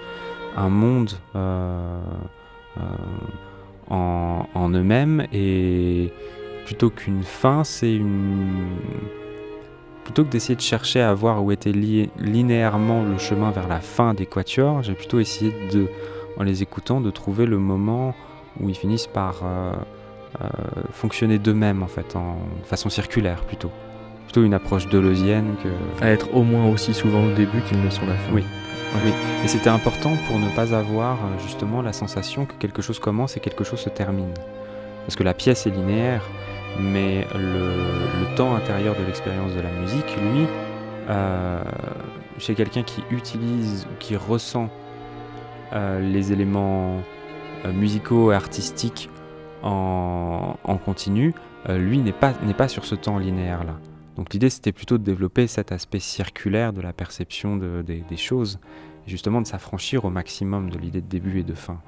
un 0.56 0.70
monde 0.70 1.12
euh, 1.36 2.00
en, 3.90 4.46
en 4.54 4.70
eux-mêmes 4.70 5.28
et 5.34 6.14
plutôt 6.70 6.92
qu'une 6.92 7.24
fin, 7.24 7.64
c'est 7.64 7.96
une. 7.96 8.78
Plutôt 10.04 10.24
que 10.24 10.30
d'essayer 10.30 10.56
de 10.56 10.62
chercher 10.62 11.02
à 11.02 11.12
voir 11.16 11.44
où 11.44 11.52
était 11.52 11.72
lié 11.72 12.12
linéairement 12.20 13.02
le 13.02 13.18
chemin 13.18 13.50
vers 13.50 13.68
la 13.68 13.80
fin 13.80 14.14
des 14.14 14.28
quatuors, 14.28 14.84
j'ai 14.84 14.94
plutôt 14.94 15.20
essayé 15.20 15.52
de, 15.74 15.88
en 16.38 16.44
les 16.44 16.62
écoutant, 16.62 17.02
de 17.02 17.10
trouver 17.10 17.48
le 17.48 17.58
moment 17.58 18.14
où 18.60 18.70
ils 18.70 18.76
finissent 18.76 19.08
par 19.08 19.38
euh, 19.44 19.74
euh, 20.42 20.48
fonctionner 20.92 21.40
d'eux-mêmes 21.40 21.82
en 21.82 21.88
fait, 21.88 22.16
en 22.16 22.38
façon 22.66 22.90
circulaire 22.92 23.42
plutôt. 23.46 23.72
Plutôt 24.26 24.44
une 24.44 24.54
approche 24.54 24.88
deleuzienne 24.90 25.56
que. 25.64 26.04
À 26.06 26.10
être 26.12 26.36
au 26.36 26.44
moins 26.44 26.70
aussi 26.70 26.94
souvent 26.94 27.26
le 27.26 27.34
début 27.34 27.62
qu'ils 27.62 27.84
ne 27.84 27.90
sont 27.90 28.06
la 28.06 28.14
fin. 28.14 28.32
Oui. 28.32 28.44
Oui, 29.04 29.12
et 29.44 29.48
c'était 29.48 29.70
important 29.70 30.14
pour 30.28 30.38
ne 30.38 30.50
pas 30.50 30.76
avoir 30.76 31.16
euh, 31.16 31.40
justement 31.44 31.82
la 31.82 31.94
sensation 31.94 32.46
que 32.46 32.54
quelque 32.60 32.84
chose 32.84 33.00
commence 33.00 33.38
et 33.38 33.40
quelque 33.40 33.64
chose 33.64 33.80
se 33.80 33.90
termine. 33.90 34.34
Parce 35.06 35.16
que 35.16 35.24
la 35.24 35.34
pièce 35.34 35.66
est 35.66 35.72
linéaire, 35.72 36.24
mais 36.80 37.26
le, 37.36 38.36
temps 38.36 38.56
intérieur 38.56 38.96
de 38.98 39.04
l'expérience 39.06 39.54
de 39.54 39.62
la 39.62 39.72
musique, 39.72 40.16
lui, 40.18 40.46
euh, 41.10 41.62
chez 42.38 42.56
quelqu'un 42.56 42.84
qui 42.84 43.04
utilise 43.12 43.86
ou 43.92 43.96
qui 44.00 44.16
ressent 44.16 44.70
euh, 45.74 46.00
les 46.00 46.32
éléments 46.32 46.98
euh, 47.66 47.74
musicaux 47.74 48.32
et 48.32 48.36
artistiques 48.36 49.10
en, 49.64 50.56
en 50.64 50.78
continu, 50.78 51.34
lui 51.68 51.98
n'est 51.98 52.14
pas, 52.14 52.32
pas 52.58 52.68
sur 52.70 52.86
ce 52.86 52.96
temps 52.96 53.18
linéaire-là. 53.18 53.76
Donc 54.16 54.34
l'idée 54.34 54.50
c'était 54.50 54.72
plutôt 54.72 54.98
de 54.98 55.04
développer 55.04 55.48
cet 55.48 55.72
aspect 55.72 56.00
circulaire 56.00 56.74
de 56.74 56.82
la 56.82 56.94
perception 56.94 57.58
de- 57.58 57.84
des- 57.86 58.18
choses, 58.18 58.60
justement 59.08 59.42
de 59.42 59.48
s'affranchir 59.48 60.06
au 60.06 60.10
maximum 60.10 60.70
de 60.70 60.78
l'idée 60.78 61.02
de 61.02 61.08
début 61.08 61.40
et 61.40 61.44
de 61.44 61.54
fin. 61.54 61.80